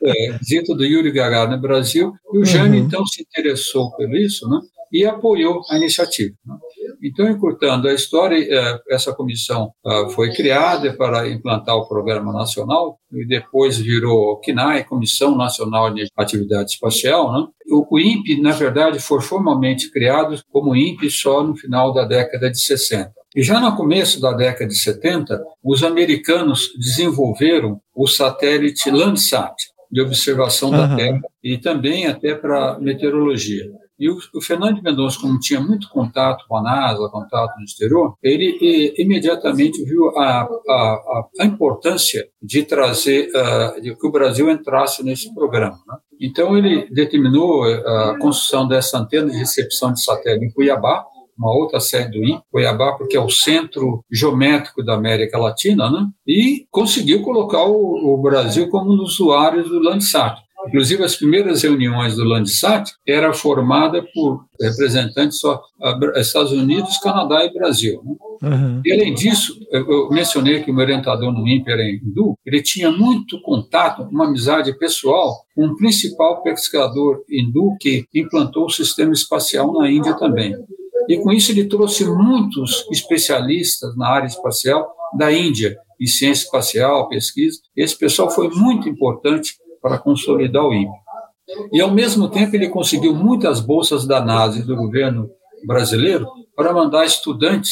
é, 0.03 0.38
visita 0.38 0.76
do 0.76 0.84
Yuri 0.84 1.11
Gagarin 1.11 1.55
no 1.55 1.61
Brasil. 1.61 2.13
E 2.34 2.38
o 2.38 2.45
Jânio, 2.45 2.80
uhum. 2.80 2.86
então, 2.86 3.05
se 3.05 3.22
interessou 3.22 3.91
por 3.91 4.13
isso, 4.15 4.47
né? 4.49 4.59
E 4.92 5.06
apoiou 5.06 5.62
a 5.70 5.78
iniciativa. 5.78 6.36
Né? 6.46 6.56
Então, 7.02 7.30
encurtando 7.30 7.88
a 7.88 7.94
história, 7.94 8.38
é, 8.38 8.80
essa 8.94 9.14
comissão 9.14 9.72
ah, 9.86 10.10
foi 10.14 10.34
criada 10.34 10.94
para 10.94 11.30
implantar 11.30 11.76
o 11.76 11.88
Programa 11.88 12.34
Nacional 12.34 13.00
e 13.14 13.26
depois 13.26 13.78
virou 13.78 14.40
CNAE, 14.42 14.84
Comissão 14.84 15.36
Nacional 15.36 15.94
de 15.94 16.08
Atividade 16.18 16.72
Espacial. 16.72 17.32
Né? 17.32 17.48
O 17.72 18.00
INPE, 18.00 18.42
na 18.42 18.52
verdade, 18.52 19.00
foi 19.00 19.22
formalmente 19.22 19.90
criado 19.92 20.42
como 20.52 20.76
INPE 20.76 21.10
só 21.10 21.44
no 21.44 21.56
final 21.56 21.94
da 21.94 22.06
década 22.06 22.50
de 22.52 22.60
60. 22.60 23.12
E 23.36 23.44
já 23.44 23.60
no 23.60 23.76
começo 23.76 24.20
da 24.20 24.34
década 24.34 24.68
de 24.68 24.78
70, 24.78 25.42
os 25.64 25.84
americanos 25.84 26.70
desenvolveram 26.78 27.80
o 27.96 28.08
satélite 28.08 28.90
Landsat, 28.90 29.54
de 29.92 30.02
observação 30.02 30.70
uhum. 30.72 30.78
da 30.78 30.96
Terra, 30.96 31.22
e 31.44 31.58
também 31.58 32.08
até 32.08 32.36
para 32.36 32.78
meteorologia. 32.80 33.66
E 34.00 34.10
o, 34.10 34.18
o 34.34 34.41
Fernando 34.41 34.82
Mendonça, 34.82 35.20
como 35.20 35.39
tinha 35.39 35.60
muito 35.60 35.89
contato 35.89 36.45
com 36.47 36.58
a 36.58 36.62
NASA, 36.62 37.10
contato 37.10 37.58
no 37.58 37.64
exterior, 37.64 38.14
ele 38.24 38.58
e, 38.62 39.04
imediatamente 39.04 39.84
viu 39.84 40.10
a, 40.18 40.47
a, 40.70 41.24
a, 41.41 41.45
importância 41.45 42.26
de 42.41 42.64
trazer, 42.64 43.30
uh, 43.30 43.82
de 43.82 43.95
que 43.95 44.08
o 44.08 44.12
Brasil 44.12 44.50
entrasse 44.50 45.04
nesse 45.04 45.34
programa. 45.34 45.78
Né? 45.88 45.97
Então, 46.22 46.58
ele 46.58 46.88
determinou 46.91 47.64
a 47.64 48.18
construção 48.20 48.68
dessa 48.68 48.97
antena 48.97 49.30
de 49.30 49.38
recepção 49.38 49.93
de 49.93 50.04
satélite 50.04 50.45
em 50.45 50.52
Cuiabá, 50.52 51.06
uma 51.39 51.56
outra 51.56 51.80
sede 51.80 52.20
do 52.20 52.26
INPE, 52.26 52.43
Cuiabá, 52.52 52.97
porque 52.97 53.16
é 53.16 53.20
o 53.20 53.30
centro 53.30 54.04
geométrico 54.12 54.84
da 54.84 54.95
América 54.95 55.38
Latina, 55.38 55.89
né? 55.89 56.06
e 56.28 56.66
conseguiu 56.70 57.22
colocar 57.22 57.64
o, 57.64 58.14
o 58.14 58.22
Brasil 58.22 58.68
como 58.70 58.93
um 58.93 58.97
dos 58.97 59.14
usuários 59.14 59.70
do 59.70 59.80
Landsat. 59.80 60.38
Inclusive, 60.68 61.03
as 61.03 61.16
primeiras 61.16 61.64
reuniões 61.64 62.16
do 62.16 62.24
Landsat 62.24 62.91
era 63.07 63.34
formada 63.34 64.03
por 64.14 64.45
representantes 64.62 65.39
só 65.39 65.62
Estados 66.16 66.51
Unidos, 66.51 66.97
Canadá 66.97 67.45
e 67.45 67.53
Brasil. 67.53 68.01
Né? 68.03 68.16
Uhum. 68.41 68.82
E, 68.86 68.91
além 68.91 69.14
disso, 69.14 69.57
eu 69.72 70.10
mencionei 70.10 70.62
que 70.62 70.72
o 70.72 70.74
meu 70.74 70.84
orientador 70.84 71.32
no 71.32 71.47
INPE 71.47 71.72
era 71.72 71.84
hindu, 71.84 72.36
ele 72.45 72.62
tinha 72.62 72.91
muito 72.91 73.41
contato, 73.41 74.03
uma 74.03 74.28
amizade 74.28 74.78
pessoal 74.78 75.43
com 75.55 75.66
o 75.66 75.76
principal 75.76 76.41
pesquisador 76.43 77.22
hindu 77.30 77.76
que 77.80 78.05
implantou 78.14 78.66
o 78.66 78.70
sistema 78.70 79.14
espacial 79.14 79.74
na 79.74 79.89
Índia 79.89 80.14
também. 80.18 80.55
E 81.07 81.18
com 81.18 81.32
isso 81.32 81.51
ele 81.51 81.66
trouxe 81.66 82.05
muitos 82.05 82.86
especialistas 82.91 83.95
na 83.97 84.07
área 84.07 84.28
espacial 84.28 84.88
da 85.18 85.32
Índia, 85.32 85.76
em 85.99 86.05
ciência 86.05 86.43
espacial, 86.43 87.10
pesquisa. 87.10 87.60
Esse 87.76 87.97
pessoal 87.97 88.30
foi 88.30 88.49
muito 88.49 88.88
importante 88.88 89.53
para 89.82 89.97
consolidar 89.97 90.63
o 90.63 90.73
INPE. 90.73 90.91
E, 91.71 91.82
ao 91.82 91.91
mesmo 91.91 92.30
tempo, 92.30 92.55
ele 92.55 92.69
conseguiu 92.69 93.13
muitas 93.13 93.59
bolsas 93.59 94.05
da 94.05 94.23
NASA 94.23 94.59
e 94.59 94.63
do 94.63 94.75
governo 94.75 95.30
brasileiro 95.65 96.27
para 96.55 96.73
mandar 96.73 97.05
estudantes 97.05 97.71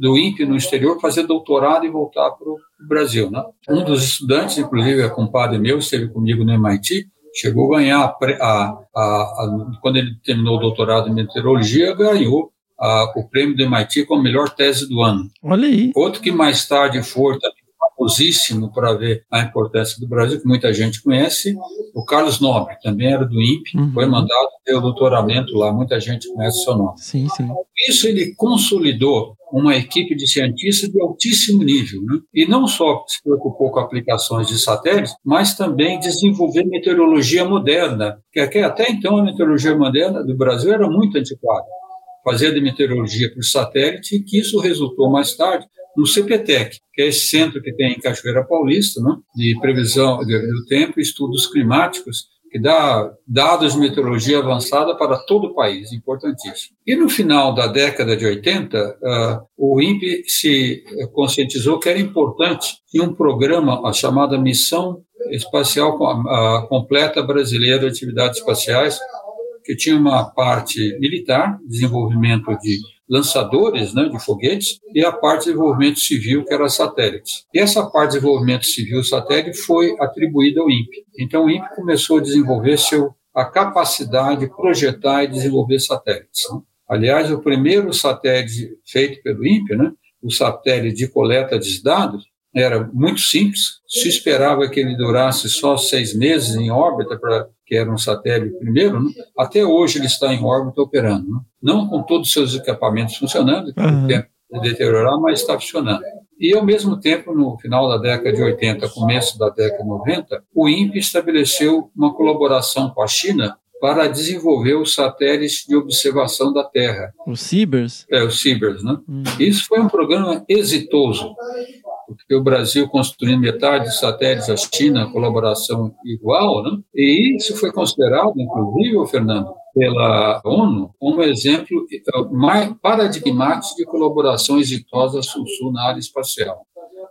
do 0.00 0.16
INPE 0.16 0.46
no 0.46 0.56
exterior 0.56 1.00
fazer 1.00 1.24
doutorado 1.24 1.84
e 1.84 1.90
voltar 1.90 2.30
para 2.30 2.48
o 2.48 2.56
Brasil. 2.88 3.30
Né? 3.30 3.42
Um 3.68 3.84
dos 3.84 4.02
estudantes, 4.02 4.58
inclusive, 4.58 5.02
é 5.02 5.08
compadre 5.08 5.58
meu, 5.58 5.78
esteve 5.78 6.08
comigo 6.08 6.44
no 6.44 6.52
MIT, 6.52 7.06
chegou 7.34 7.74
a 7.74 7.78
ganhar, 7.78 8.16
a, 8.40 8.78
a, 8.94 9.00
a, 9.00 9.78
quando 9.82 9.96
ele 9.96 10.16
terminou 10.24 10.56
o 10.56 10.60
doutorado 10.60 11.08
em 11.08 11.14
meteorologia, 11.14 11.94
ganhou 11.94 12.50
o 13.14 13.28
prêmio 13.28 13.56
do 13.56 13.62
MIT 13.62 14.04
como 14.06 14.22
melhor 14.22 14.50
tese 14.50 14.88
do 14.88 15.02
ano. 15.02 15.28
Olha 15.42 15.66
aí. 15.66 15.92
Outro 15.94 16.20
que 16.20 16.30
mais 16.30 16.66
tarde 16.66 17.02
foi 17.02 17.38
famosíssimo 17.96 18.70
para 18.72 18.94
ver 18.94 19.24
a 19.30 19.40
importância 19.40 19.98
do 19.98 20.06
Brasil, 20.06 20.40
que 20.40 20.46
muita 20.46 20.72
gente 20.72 21.02
conhece, 21.02 21.56
o 21.94 22.04
Carlos 22.04 22.40
Nobre, 22.40 22.76
também 22.82 23.12
era 23.12 23.24
do 23.24 23.40
INPE, 23.40 23.76
uhum. 23.76 23.92
foi 23.92 24.06
mandado 24.06 24.48
ter 24.64 24.74
o 24.74 24.80
doutoramento 24.80 25.56
lá, 25.56 25.72
muita 25.72 25.98
gente 25.98 26.32
conhece 26.32 26.60
o 26.60 26.64
seu 26.64 26.76
nome. 26.76 26.98
Sim, 26.98 27.28
sim. 27.30 27.48
Isso 27.88 28.06
ele 28.06 28.34
consolidou 28.36 29.34
uma 29.52 29.76
equipe 29.76 30.14
de 30.14 30.26
cientistas 30.26 30.90
de 30.90 31.00
altíssimo 31.00 31.62
nível, 31.62 32.02
né? 32.02 32.18
e 32.34 32.46
não 32.46 32.66
só 32.66 33.04
se 33.06 33.22
preocupou 33.22 33.70
com 33.70 33.80
aplicações 33.80 34.48
de 34.48 34.58
satélites, 34.58 35.14
mas 35.24 35.54
também 35.54 35.98
desenvolver 35.98 36.64
meteorologia 36.64 37.44
moderna, 37.44 38.18
que 38.32 38.40
até 38.40 38.90
então 38.90 39.16
a 39.16 39.22
meteorologia 39.22 39.76
moderna 39.76 40.24
do 40.24 40.36
Brasil 40.36 40.72
era 40.72 40.88
muito 40.88 41.16
antiquada. 41.16 41.64
Fazia 42.24 42.52
de 42.52 42.60
meteorologia 42.60 43.32
por 43.32 43.44
satélite, 43.44 44.16
e 44.16 44.22
que 44.22 44.40
isso 44.40 44.58
resultou 44.58 45.08
mais 45.08 45.36
tarde 45.36 45.64
no 45.96 46.06
CPTEC, 46.06 46.78
que 46.92 47.02
é 47.02 47.08
esse 47.08 47.26
centro 47.26 47.62
que 47.62 47.72
tem 47.72 47.92
em 47.92 48.00
Cachoeira 48.00 48.44
Paulista, 48.44 49.00
né, 49.00 49.16
de 49.34 49.58
previsão 49.60 50.18
do 50.18 50.66
tempo 50.66 50.98
e 50.98 51.02
estudos 51.02 51.46
climáticos, 51.46 52.26
que 52.50 52.58
dá 52.60 53.12
dados 53.26 53.74
de 53.74 53.80
meteorologia 53.80 54.38
avançada 54.38 54.96
para 54.96 55.18
todo 55.18 55.48
o 55.48 55.54
país, 55.54 55.92
importantíssimo. 55.92 56.76
E 56.86 56.96
no 56.96 57.08
final 57.08 57.54
da 57.54 57.66
década 57.66 58.16
de 58.16 58.24
80, 58.24 58.98
uh, 59.02 59.46
o 59.56 59.80
INPE 59.82 60.22
se 60.26 60.82
conscientizou 61.12 61.78
que 61.78 61.88
era 61.88 61.98
importante 61.98 62.78
em 62.94 63.00
um 63.00 63.12
programa 63.12 63.86
a 63.86 63.92
chamada 63.92 64.38
Missão 64.38 65.02
Espacial 65.30 65.96
uh, 65.96 66.66
Completa 66.68 67.22
Brasileira 67.22 67.80
de 67.80 67.86
Atividades 67.88 68.38
Espaciais, 68.38 68.98
que 69.66 69.74
tinha 69.74 69.96
uma 69.96 70.24
parte 70.30 70.96
militar, 71.00 71.58
desenvolvimento 71.66 72.56
de 72.58 72.78
lançadores 73.08 73.92
né, 73.92 74.08
de 74.08 74.18
foguetes, 74.24 74.78
e 74.94 75.04
a 75.04 75.10
parte 75.10 75.40
de 75.40 75.46
desenvolvimento 75.46 75.98
civil, 75.98 76.44
que 76.44 76.54
era 76.54 76.68
satélites. 76.68 77.44
E 77.52 77.58
essa 77.58 77.84
parte 77.84 78.12
de 78.12 78.20
desenvolvimento 78.20 78.64
civil 78.64 79.02
satélite 79.02 79.58
foi 79.58 79.96
atribuída 79.98 80.60
ao 80.60 80.70
INPE. 80.70 81.04
Então, 81.18 81.44
o 81.44 81.50
INPE 81.50 81.74
começou 81.74 82.18
a 82.18 82.22
desenvolver 82.22 82.78
seu, 82.78 83.12
a 83.34 83.44
capacidade 83.44 84.40
de 84.40 84.48
projetar 84.48 85.24
e 85.24 85.28
desenvolver 85.28 85.80
satélites. 85.80 86.42
Né? 86.50 86.60
Aliás, 86.88 87.30
o 87.32 87.40
primeiro 87.40 87.92
satélite 87.92 88.70
feito 88.86 89.20
pelo 89.22 89.44
INPE, 89.44 89.76
né, 89.76 89.92
o 90.22 90.30
satélite 90.30 90.96
de 90.96 91.08
coleta 91.08 91.58
de 91.58 91.82
dados, 91.82 92.24
era 92.56 92.88
muito 92.92 93.20
simples. 93.20 93.80
Se 93.86 94.08
esperava 94.08 94.68
que 94.68 94.80
ele 94.80 94.96
durasse 94.96 95.48
só 95.48 95.76
seis 95.76 96.14
meses 96.14 96.56
em 96.56 96.70
órbita, 96.70 97.18
para 97.18 97.48
que 97.66 97.76
era 97.76 97.92
um 97.92 97.98
satélite 97.98 98.58
primeiro, 98.58 99.02
né? 99.02 99.10
até 99.36 99.64
hoje 99.64 99.98
ele 99.98 100.06
está 100.06 100.32
em 100.32 100.42
órbita 100.42 100.80
operando. 100.80 101.28
Né? 101.28 101.40
Não 101.62 101.88
com 101.88 102.02
todos 102.02 102.28
os 102.28 102.32
seus 102.32 102.54
equipamentos 102.54 103.16
funcionando, 103.16 103.74
que 103.74 103.80
uhum. 103.80 104.06
tempo 104.06 104.28
de 104.52 104.60
deteriorar, 104.60 105.18
mas 105.20 105.40
está 105.40 105.54
funcionando. 105.54 106.02
E, 106.38 106.54
ao 106.54 106.64
mesmo 106.64 106.98
tempo, 107.00 107.34
no 107.34 107.58
final 107.58 107.88
da 107.88 107.96
década 107.98 108.32
de 108.32 108.42
80, 108.42 108.88
começo 108.90 109.38
da 109.38 109.48
década 109.48 109.82
de 109.82 109.88
90, 109.88 110.44
o 110.54 110.68
INPE 110.68 110.98
estabeleceu 110.98 111.90
uma 111.96 112.14
colaboração 112.14 112.90
com 112.90 113.02
a 113.02 113.06
China 113.06 113.56
para 113.80 114.08
desenvolver 114.08 114.74
os 114.74 114.94
satélites 114.94 115.64
de 115.66 115.76
observação 115.76 116.52
da 116.52 116.64
Terra. 116.64 117.12
Os 117.26 117.40
CIBERS? 117.40 118.06
É, 118.10 118.22
os 118.24 118.40
CIBERS, 118.40 118.82
né? 118.82 118.98
Hum. 119.08 119.22
Isso 119.38 119.66
foi 119.66 119.80
um 119.80 119.88
programa 119.88 120.44
exitoso 120.48 121.34
porque 122.06 122.34
o 122.34 122.42
Brasil 122.42 122.88
construindo 122.88 123.40
metade 123.40 123.86
dos 123.86 123.98
satélites, 123.98 124.48
a 124.48 124.56
China, 124.56 125.10
colaboração 125.10 125.92
igual, 126.04 126.62
né? 126.62 126.78
e 126.94 127.36
isso 127.36 127.56
foi 127.56 127.72
considerado, 127.72 128.32
inclusive, 128.36 129.06
Fernando, 129.08 129.52
pela 129.74 130.40
ONU, 130.44 130.94
como 130.98 131.22
exemplo 131.22 131.86
eh, 131.92 132.28
mais 132.32 132.72
paradigmático 132.80 133.76
de 133.76 133.84
colaboração 133.84 134.58
exitosa 134.58 135.20
sul-sul 135.20 135.72
na 135.72 135.88
área 135.88 135.98
espacial. 135.98 136.64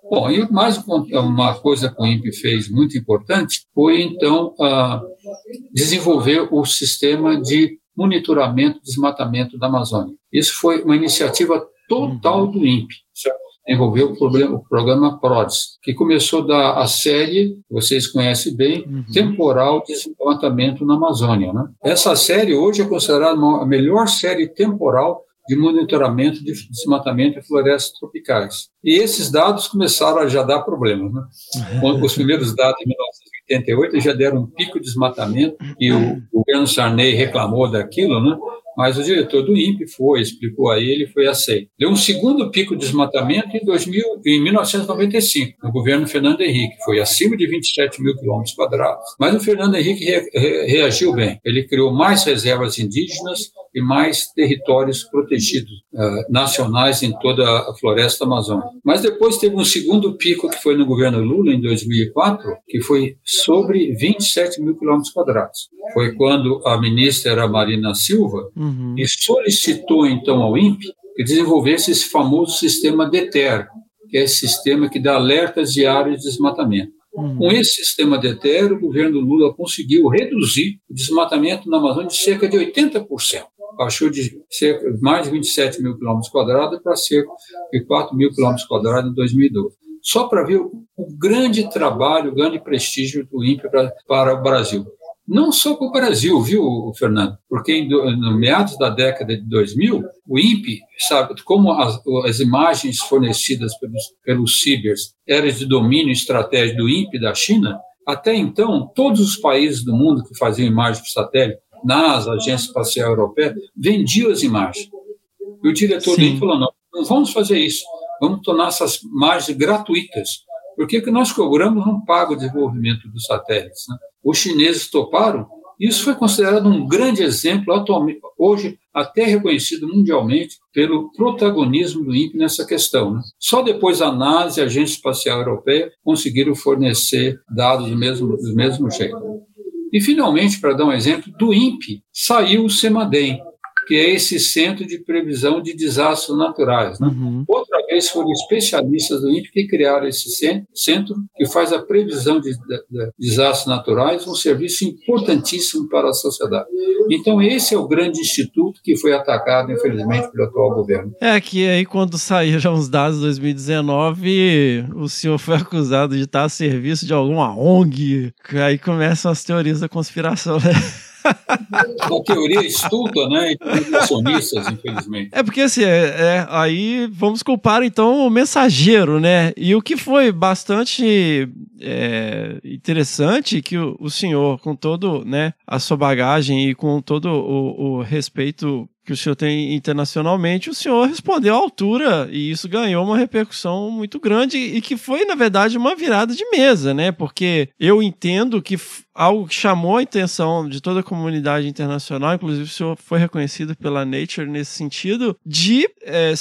Bom, 0.10 0.30
e 0.30 0.52
mais 0.52 0.78
uma 0.78 1.56
coisa 1.56 1.90
que 1.90 2.02
o 2.02 2.06
INPE 2.06 2.32
fez 2.34 2.70
muito 2.70 2.98
importante 2.98 3.66
foi, 3.74 4.02
então, 4.02 4.54
desenvolver 5.74 6.48
o 6.52 6.64
sistema 6.66 7.42
de 7.42 7.80
monitoramento 7.96 8.78
e 8.80 8.82
desmatamento 8.82 9.58
da 9.58 9.68
Amazônia. 9.68 10.14
Isso 10.32 10.54
foi 10.60 10.84
uma 10.84 10.96
iniciativa 10.96 11.66
total 11.88 12.48
do 12.48 12.66
INPE. 12.66 12.96
Envolveu 13.68 14.12
o, 14.12 14.16
problema, 14.16 14.56
o 14.58 14.64
programa 14.64 15.20
PRODES, 15.20 15.80
que 15.82 15.92
começou 15.92 16.46
da 16.46 16.78
a 16.78 16.88
série, 16.88 17.58
vocês 17.68 18.06
conhecem 18.06 18.56
bem, 18.56 18.86
uhum. 18.86 19.06
Temporal 19.12 19.84
de 19.84 19.94
Desmatamento 19.94 20.86
na 20.86 20.94
Amazônia. 20.94 21.52
Né? 21.52 21.66
Essa 21.84 22.16
série 22.16 22.54
hoje 22.54 22.84
é 22.84 22.88
considerada 22.88 23.34
a 23.34 23.66
melhor 23.66 24.08
série 24.08 24.48
temporal 24.48 25.25
de 25.48 25.56
monitoramento 25.56 26.44
de 26.44 26.54
desmatamento 26.70 27.40
de 27.40 27.48
florestas 27.48 27.98
tropicais. 28.00 28.70
E 28.84 28.98
esses 29.00 29.32
dados 29.32 29.68
começaram 29.68 30.20
a 30.20 30.28
já 30.28 30.44
dar 30.44 30.62
problemas. 30.62 31.14
Né? 31.14 31.22
Os 32.02 32.14
primeiros 32.14 32.56
dados 32.56 32.80
em 32.82 32.88
1988 32.88 34.00
já 34.02 34.14
deram 34.14 34.42
um 34.42 34.48
pico 34.48 34.80
de 34.80 34.86
desmatamento 34.86 35.58
e 35.80 35.92
o 35.92 36.22
governo 36.34 36.68
Sarney 36.68 37.14
reclamou 37.14 37.70
daquilo, 37.70 38.20
né? 38.22 38.38
mas 38.76 38.98
o 38.98 39.04
diretor 39.04 39.44
do 39.44 39.56
INPE 39.56 39.88
foi, 39.88 40.22
explicou 40.22 40.70
a 40.70 40.80
ele, 40.80 41.08
foi 41.08 41.28
aceito. 41.28 41.70
Deu 41.80 41.90
um 41.90 41.96
segundo 41.96 42.52
pico 42.52 42.76
de 42.76 42.86
desmatamento 42.86 43.56
em, 43.56 43.64
2000, 43.64 44.04
em 44.26 44.44
1995, 44.44 45.58
no 45.64 45.72
governo 45.72 46.08
Fernando 46.08 46.42
Henrique, 46.42 46.76
foi 46.84 47.00
acima 47.00 47.38
de 47.38 47.48
27 47.48 48.02
mil 48.02 48.16
quilômetros 48.18 48.54
quadrados. 48.54 49.06
Mas 49.20 49.34
o 49.34 49.40
Fernando 49.40 49.76
Henrique 49.76 50.04
re, 50.04 50.30
re, 50.34 50.66
reagiu 50.66 51.14
bem. 51.14 51.40
Ele 51.46 51.64
criou 51.64 51.94
mais 51.94 52.24
reservas 52.26 52.78
indígenas 52.78 53.52
e 53.76 53.82
mais 53.82 54.28
territórios 54.28 55.04
protegidos 55.04 55.84
uh, 55.94 56.32
nacionais 56.32 57.04
em 57.04 57.12
toda 57.20 57.44
a 57.44 57.74
floresta 57.78 58.24
amazônica. 58.24 58.70
Mas 58.84 59.02
depois 59.02 59.38
teve 59.38 59.54
um 59.54 59.66
segundo 59.66 60.16
pico 60.18 60.50
que 60.50 60.64
foi 60.64 60.78
no 60.78 60.86
governo 60.86 61.20
Lula, 61.20 61.52
em 61.52 61.60
2004, 61.60 62.56
que 62.66 62.82
foi 62.82 63.18
sobre 63.22 63.94
27 63.96 64.62
mil 64.62 64.78
quilômetros 64.78 65.12
quadrados. 65.12 65.68
Foi 65.94 66.16
quando 66.16 66.62
a 66.66 66.80
ministra 66.80 67.34
era 67.34 67.48
Marina 67.50 67.94
Silva 67.94 68.50
uhum. 68.56 68.96
e 68.98 69.06
solicitou 69.06 70.08
então 70.08 70.42
ao 70.42 70.58
INPE 70.58 70.94
que 71.18 71.24
desenvolvesse 71.24 71.92
esse 71.92 72.06
famoso 72.06 72.58
sistema 72.58 73.10
DETER, 73.10 73.68
que 74.10 74.18
é 74.18 74.24
esse 74.24 74.48
sistema 74.48 74.90
que 74.90 75.00
dá 75.00 75.16
alertas 75.16 75.74
diários 75.74 76.22
de 76.22 76.30
desmatamento. 76.30 76.94
Uhum. 77.14 77.38
Com 77.38 77.52
esse 77.52 77.76
sistema 77.76 78.18
DETER, 78.18 78.74
o 78.74 78.80
governo 78.80 79.20
Lula 79.20 79.54
conseguiu 79.54 80.08
reduzir 80.08 80.80
o 80.90 80.94
desmatamento 80.94 81.70
na 81.70 81.78
Amazônia 81.78 82.08
de 82.08 82.18
cerca 82.18 82.48
de 82.48 82.58
80% 82.58 83.08
baixou 83.78 84.10
de 84.10 84.40
cerca 84.50 84.86
mais 85.02 85.26
de 85.26 85.32
27 85.32 85.82
mil 85.82 85.98
quilômetros 85.98 86.30
quadrados 86.30 86.80
para 86.82 86.96
cerca 86.96 87.32
de 87.72 87.84
4 87.86 88.16
mil 88.16 88.32
quilômetros 88.32 88.68
quadrados 88.68 89.12
em 89.12 89.14
2012. 89.14 89.76
Só 90.02 90.28
para 90.28 90.44
ver 90.44 90.58
o, 90.58 90.86
grande 91.20 91.70
trabalho, 91.70 92.32
o 92.32 92.36
grande 92.36 92.60
prestígio 92.60 93.28
do 93.32 93.44
INPE 93.44 93.70
para, 93.70 93.92
para 94.08 94.34
o 94.36 94.44
Brasil. 94.44 94.86
Não 95.28 95.52
só 95.52 95.76
para 95.76 95.88
o 95.88 95.92
Brasil, 95.92 96.40
viu, 96.42 96.92
Fernando? 96.96 97.36
Porque 97.50 97.74
em, 97.74 97.90
no 97.90 98.38
meados 98.38 98.78
da 98.78 98.90
década 98.90 99.36
de 99.36 99.44
2000, 99.50 100.04
o 100.28 100.40
INPE, 100.40 100.82
sabe, 101.00 101.42
como 101.44 101.72
as, 101.72 102.00
as 102.26 102.40
imagens 102.40 103.00
fornecidas 103.00 103.76
pelos, 103.80 104.04
pelos 104.24 104.62
CIBERS 104.62 105.16
eram 105.28 105.50
de 105.50 105.66
domínio 105.66 106.12
estratégico 106.12 106.84
do 106.84 106.90
INPE 106.90 107.20
da 107.20 107.34
China, 107.34 107.80
até 108.08 108.36
então, 108.36 108.88
todos 108.94 109.20
os 109.20 109.36
países 109.36 109.84
do 109.84 109.96
mundo 109.96 110.24
que 110.24 110.38
faziam 110.38 110.68
imagens 110.68 111.00
por 111.00 111.10
satélite 111.10 111.60
NASA, 111.84 112.32
Agência 112.32 112.68
Espacial 112.68 113.10
Europeia, 113.10 113.56
vendiam 113.76 114.32
as 114.32 114.44
imagens. 114.44 114.90
E 115.64 115.70
o 115.70 115.74
diretor 115.74 116.16
dele 116.16 116.38
falou: 116.38 116.60
não, 116.60 116.72
não 116.94 117.04
vamos 117.04 117.32
fazer 117.32 117.60
isso, 117.60 117.84
vamos 118.22 118.42
tornar 118.42 118.68
essas 118.68 119.02
imagens 119.02 119.58
gratuitas, 119.58 120.44
porque 120.76 120.98
o 120.98 121.04
que 121.04 121.12
nós 121.12 121.32
cobramos 121.32 121.86
não 121.86 122.04
paga 122.04 122.34
o 122.34 122.36
desenvolvimento 122.36 123.08
dos 123.10 123.26
satélites. 123.26 123.84
Né? 123.90 123.98
Os 124.24 124.38
chineses 124.38 124.90
toparam, 124.90 125.48
e 125.80 125.88
isso 125.88 126.04
foi 126.04 126.16
considerado 126.16 126.68
um 126.68 126.88
grande 126.88 127.24
exemplo, 127.24 127.74
atualmente, 127.74 128.20
hoje 128.38 128.78
até 128.94 129.26
reconhecido 129.26 129.88
mundialmente 129.88 130.58
pelo 130.74 131.12
protagonismo 131.12 132.06
do 132.06 132.16
INPE 132.16 132.38
nessa 132.38 132.66
questão. 132.66 133.16
Né? 133.16 133.22
Só 133.38 133.62
depois 133.62 134.02
a 134.02 134.12
NASA 134.12 134.60
e 134.60 134.64
a 134.64 134.66
Agência 134.68 134.96
Espacial 134.96 135.40
Europeia 135.40 135.92
conseguiram 136.04 136.56
fornecer 136.56 137.40
dados 137.54 137.90
do 137.90 137.98
mesmo, 137.98 138.38
do 138.38 138.56
mesmo 138.56 138.90
jeito. 138.90 139.18
E, 139.96 140.02
finalmente, 140.02 140.60
para 140.60 140.74
dar 140.74 140.84
um 140.84 140.92
exemplo, 140.92 141.32
do 141.40 141.54
INPE 141.54 142.04
saiu 142.12 142.66
o 142.66 142.70
CEMADEM, 142.70 143.40
que 143.88 143.96
é 143.96 144.10
esse 144.10 144.38
Centro 144.42 144.86
de 144.86 144.98
Previsão 144.98 145.62
de 145.62 145.74
Desastres 145.74 146.38
Naturais. 146.38 147.00
Né? 147.00 147.08
Uhum. 147.08 147.46
Outra 147.48 147.75
vez 147.86 148.10
foram 148.10 148.32
especialistas 148.32 149.22
do 149.22 149.30
INPE 149.30 149.52
que 149.52 149.68
criaram 149.68 150.08
esse 150.08 150.30
centro, 150.74 151.16
que 151.36 151.46
faz 151.46 151.72
a 151.72 151.82
previsão 151.82 152.40
de, 152.40 152.52
de, 152.52 152.78
de, 152.90 153.12
desastres 153.18 153.68
naturais, 153.68 154.28
um 154.28 154.36
serviço 154.36 154.86
importantíssimo 154.86 155.88
para 155.90 156.10
a 156.10 156.14
sociedade. 156.14 156.68
Então, 157.10 157.42
esse 157.42 157.74
é 157.76 157.78
o 157.78 157.88
grande 157.88 158.20
instituto 158.20 158.80
que 158.84 158.98
foi 158.98 159.14
atacado, 159.14 159.72
infelizmente, 159.72 160.32
pelo 160.32 160.46
atual 160.46 160.74
governo. 160.74 161.14
É 161.22 161.40
que 161.40 161.68
aí, 161.68 161.86
quando 161.86 162.18
saíram 162.18 162.74
os 162.74 162.90
dados 162.90 163.18
de 163.18 163.24
2019, 163.24 164.86
o 164.96 165.08
senhor 165.08 165.38
foi 165.38 165.56
acusado 165.56 166.16
de 166.16 166.24
estar 166.24 166.44
a 166.44 166.50
serviço 166.50 167.06
de 167.06 167.14
alguma 167.14 167.56
ONG. 167.58 168.34
Aí 168.64 168.78
começam 168.78 169.32
as 169.32 169.44
teorias 169.44 169.80
da 169.80 169.90
conspiração, 169.90 170.58
né? 170.58 170.72
Uma 172.10 172.24
teoria 172.24 172.66
estuda, 172.66 173.28
né? 173.30 173.54
Informacionistas, 173.54 174.68
infelizmente. 174.68 175.30
É 175.32 175.44
porque 175.44 175.62
assim, 175.62 175.84
é, 175.84 175.88
é, 175.88 176.48
aí 176.50 177.08
vamos 177.12 177.44
culpar 177.44 177.84
então 177.84 178.26
o 178.26 178.30
mensageiro, 178.30 179.20
né? 179.20 179.54
E 179.58 179.76
o 179.76 179.82
que 179.82 179.98
foi 179.98 180.32
bastante 180.32 181.50
é, 181.80 182.58
interessante 182.64 183.62
que 183.62 183.78
o, 183.78 183.96
o, 184.00 184.10
senhor, 184.10 184.60
com 184.60 184.76
todo 184.76 185.24
né, 185.26 185.54
a 185.66 185.80
sua 185.80 185.98
bagagem 185.98 186.70
e 186.70 186.76
com 186.76 187.02
todo 187.02 187.26
o, 187.28 187.98
o 187.98 188.02
respeito 188.02 188.90
que 189.06 189.14
o 189.14 189.18
senhor 189.18 189.36
tem 189.36 189.74
internacionalmente, 189.76 190.70
o 190.70 190.74
senhor 190.74 191.08
respondeu 191.08 191.54
à 191.54 191.58
altura 191.58 192.28
e 192.32 192.50
isso 192.50 192.68
ganhou 192.68 193.06
uma 193.06 193.18
repercussão 193.18 193.92
muito 193.92 194.20
grande 194.20 194.58
e 194.58 194.82
que 194.82 194.98
foi, 194.98 195.26
na 195.26 195.36
verdade, 195.36 195.78
uma 195.78 195.96
virada 195.96 196.34
de 196.34 196.44
mesa, 196.50 196.94
né? 196.94 197.12
Porque 197.12 197.70
eu 197.80 198.02
entendo 198.02 198.62
que 198.62 198.78
algo 199.16 199.48
que 199.48 199.56
chamou 199.56 199.98
a 199.98 200.02
atenção 200.02 200.68
de 200.68 200.82
toda 200.82 201.00
a 201.00 201.04
comunidade 201.04 201.68
internacional, 201.68 202.36
inclusive 202.36 202.64
o 202.64 202.68
senhor 202.68 202.98
foi 202.98 203.18
reconhecido 203.18 203.76
pela 203.78 204.04
Nature 204.04 204.48
nesse 204.48 204.72
sentido, 204.72 205.38
de 205.46 205.90
é, 206.04 206.34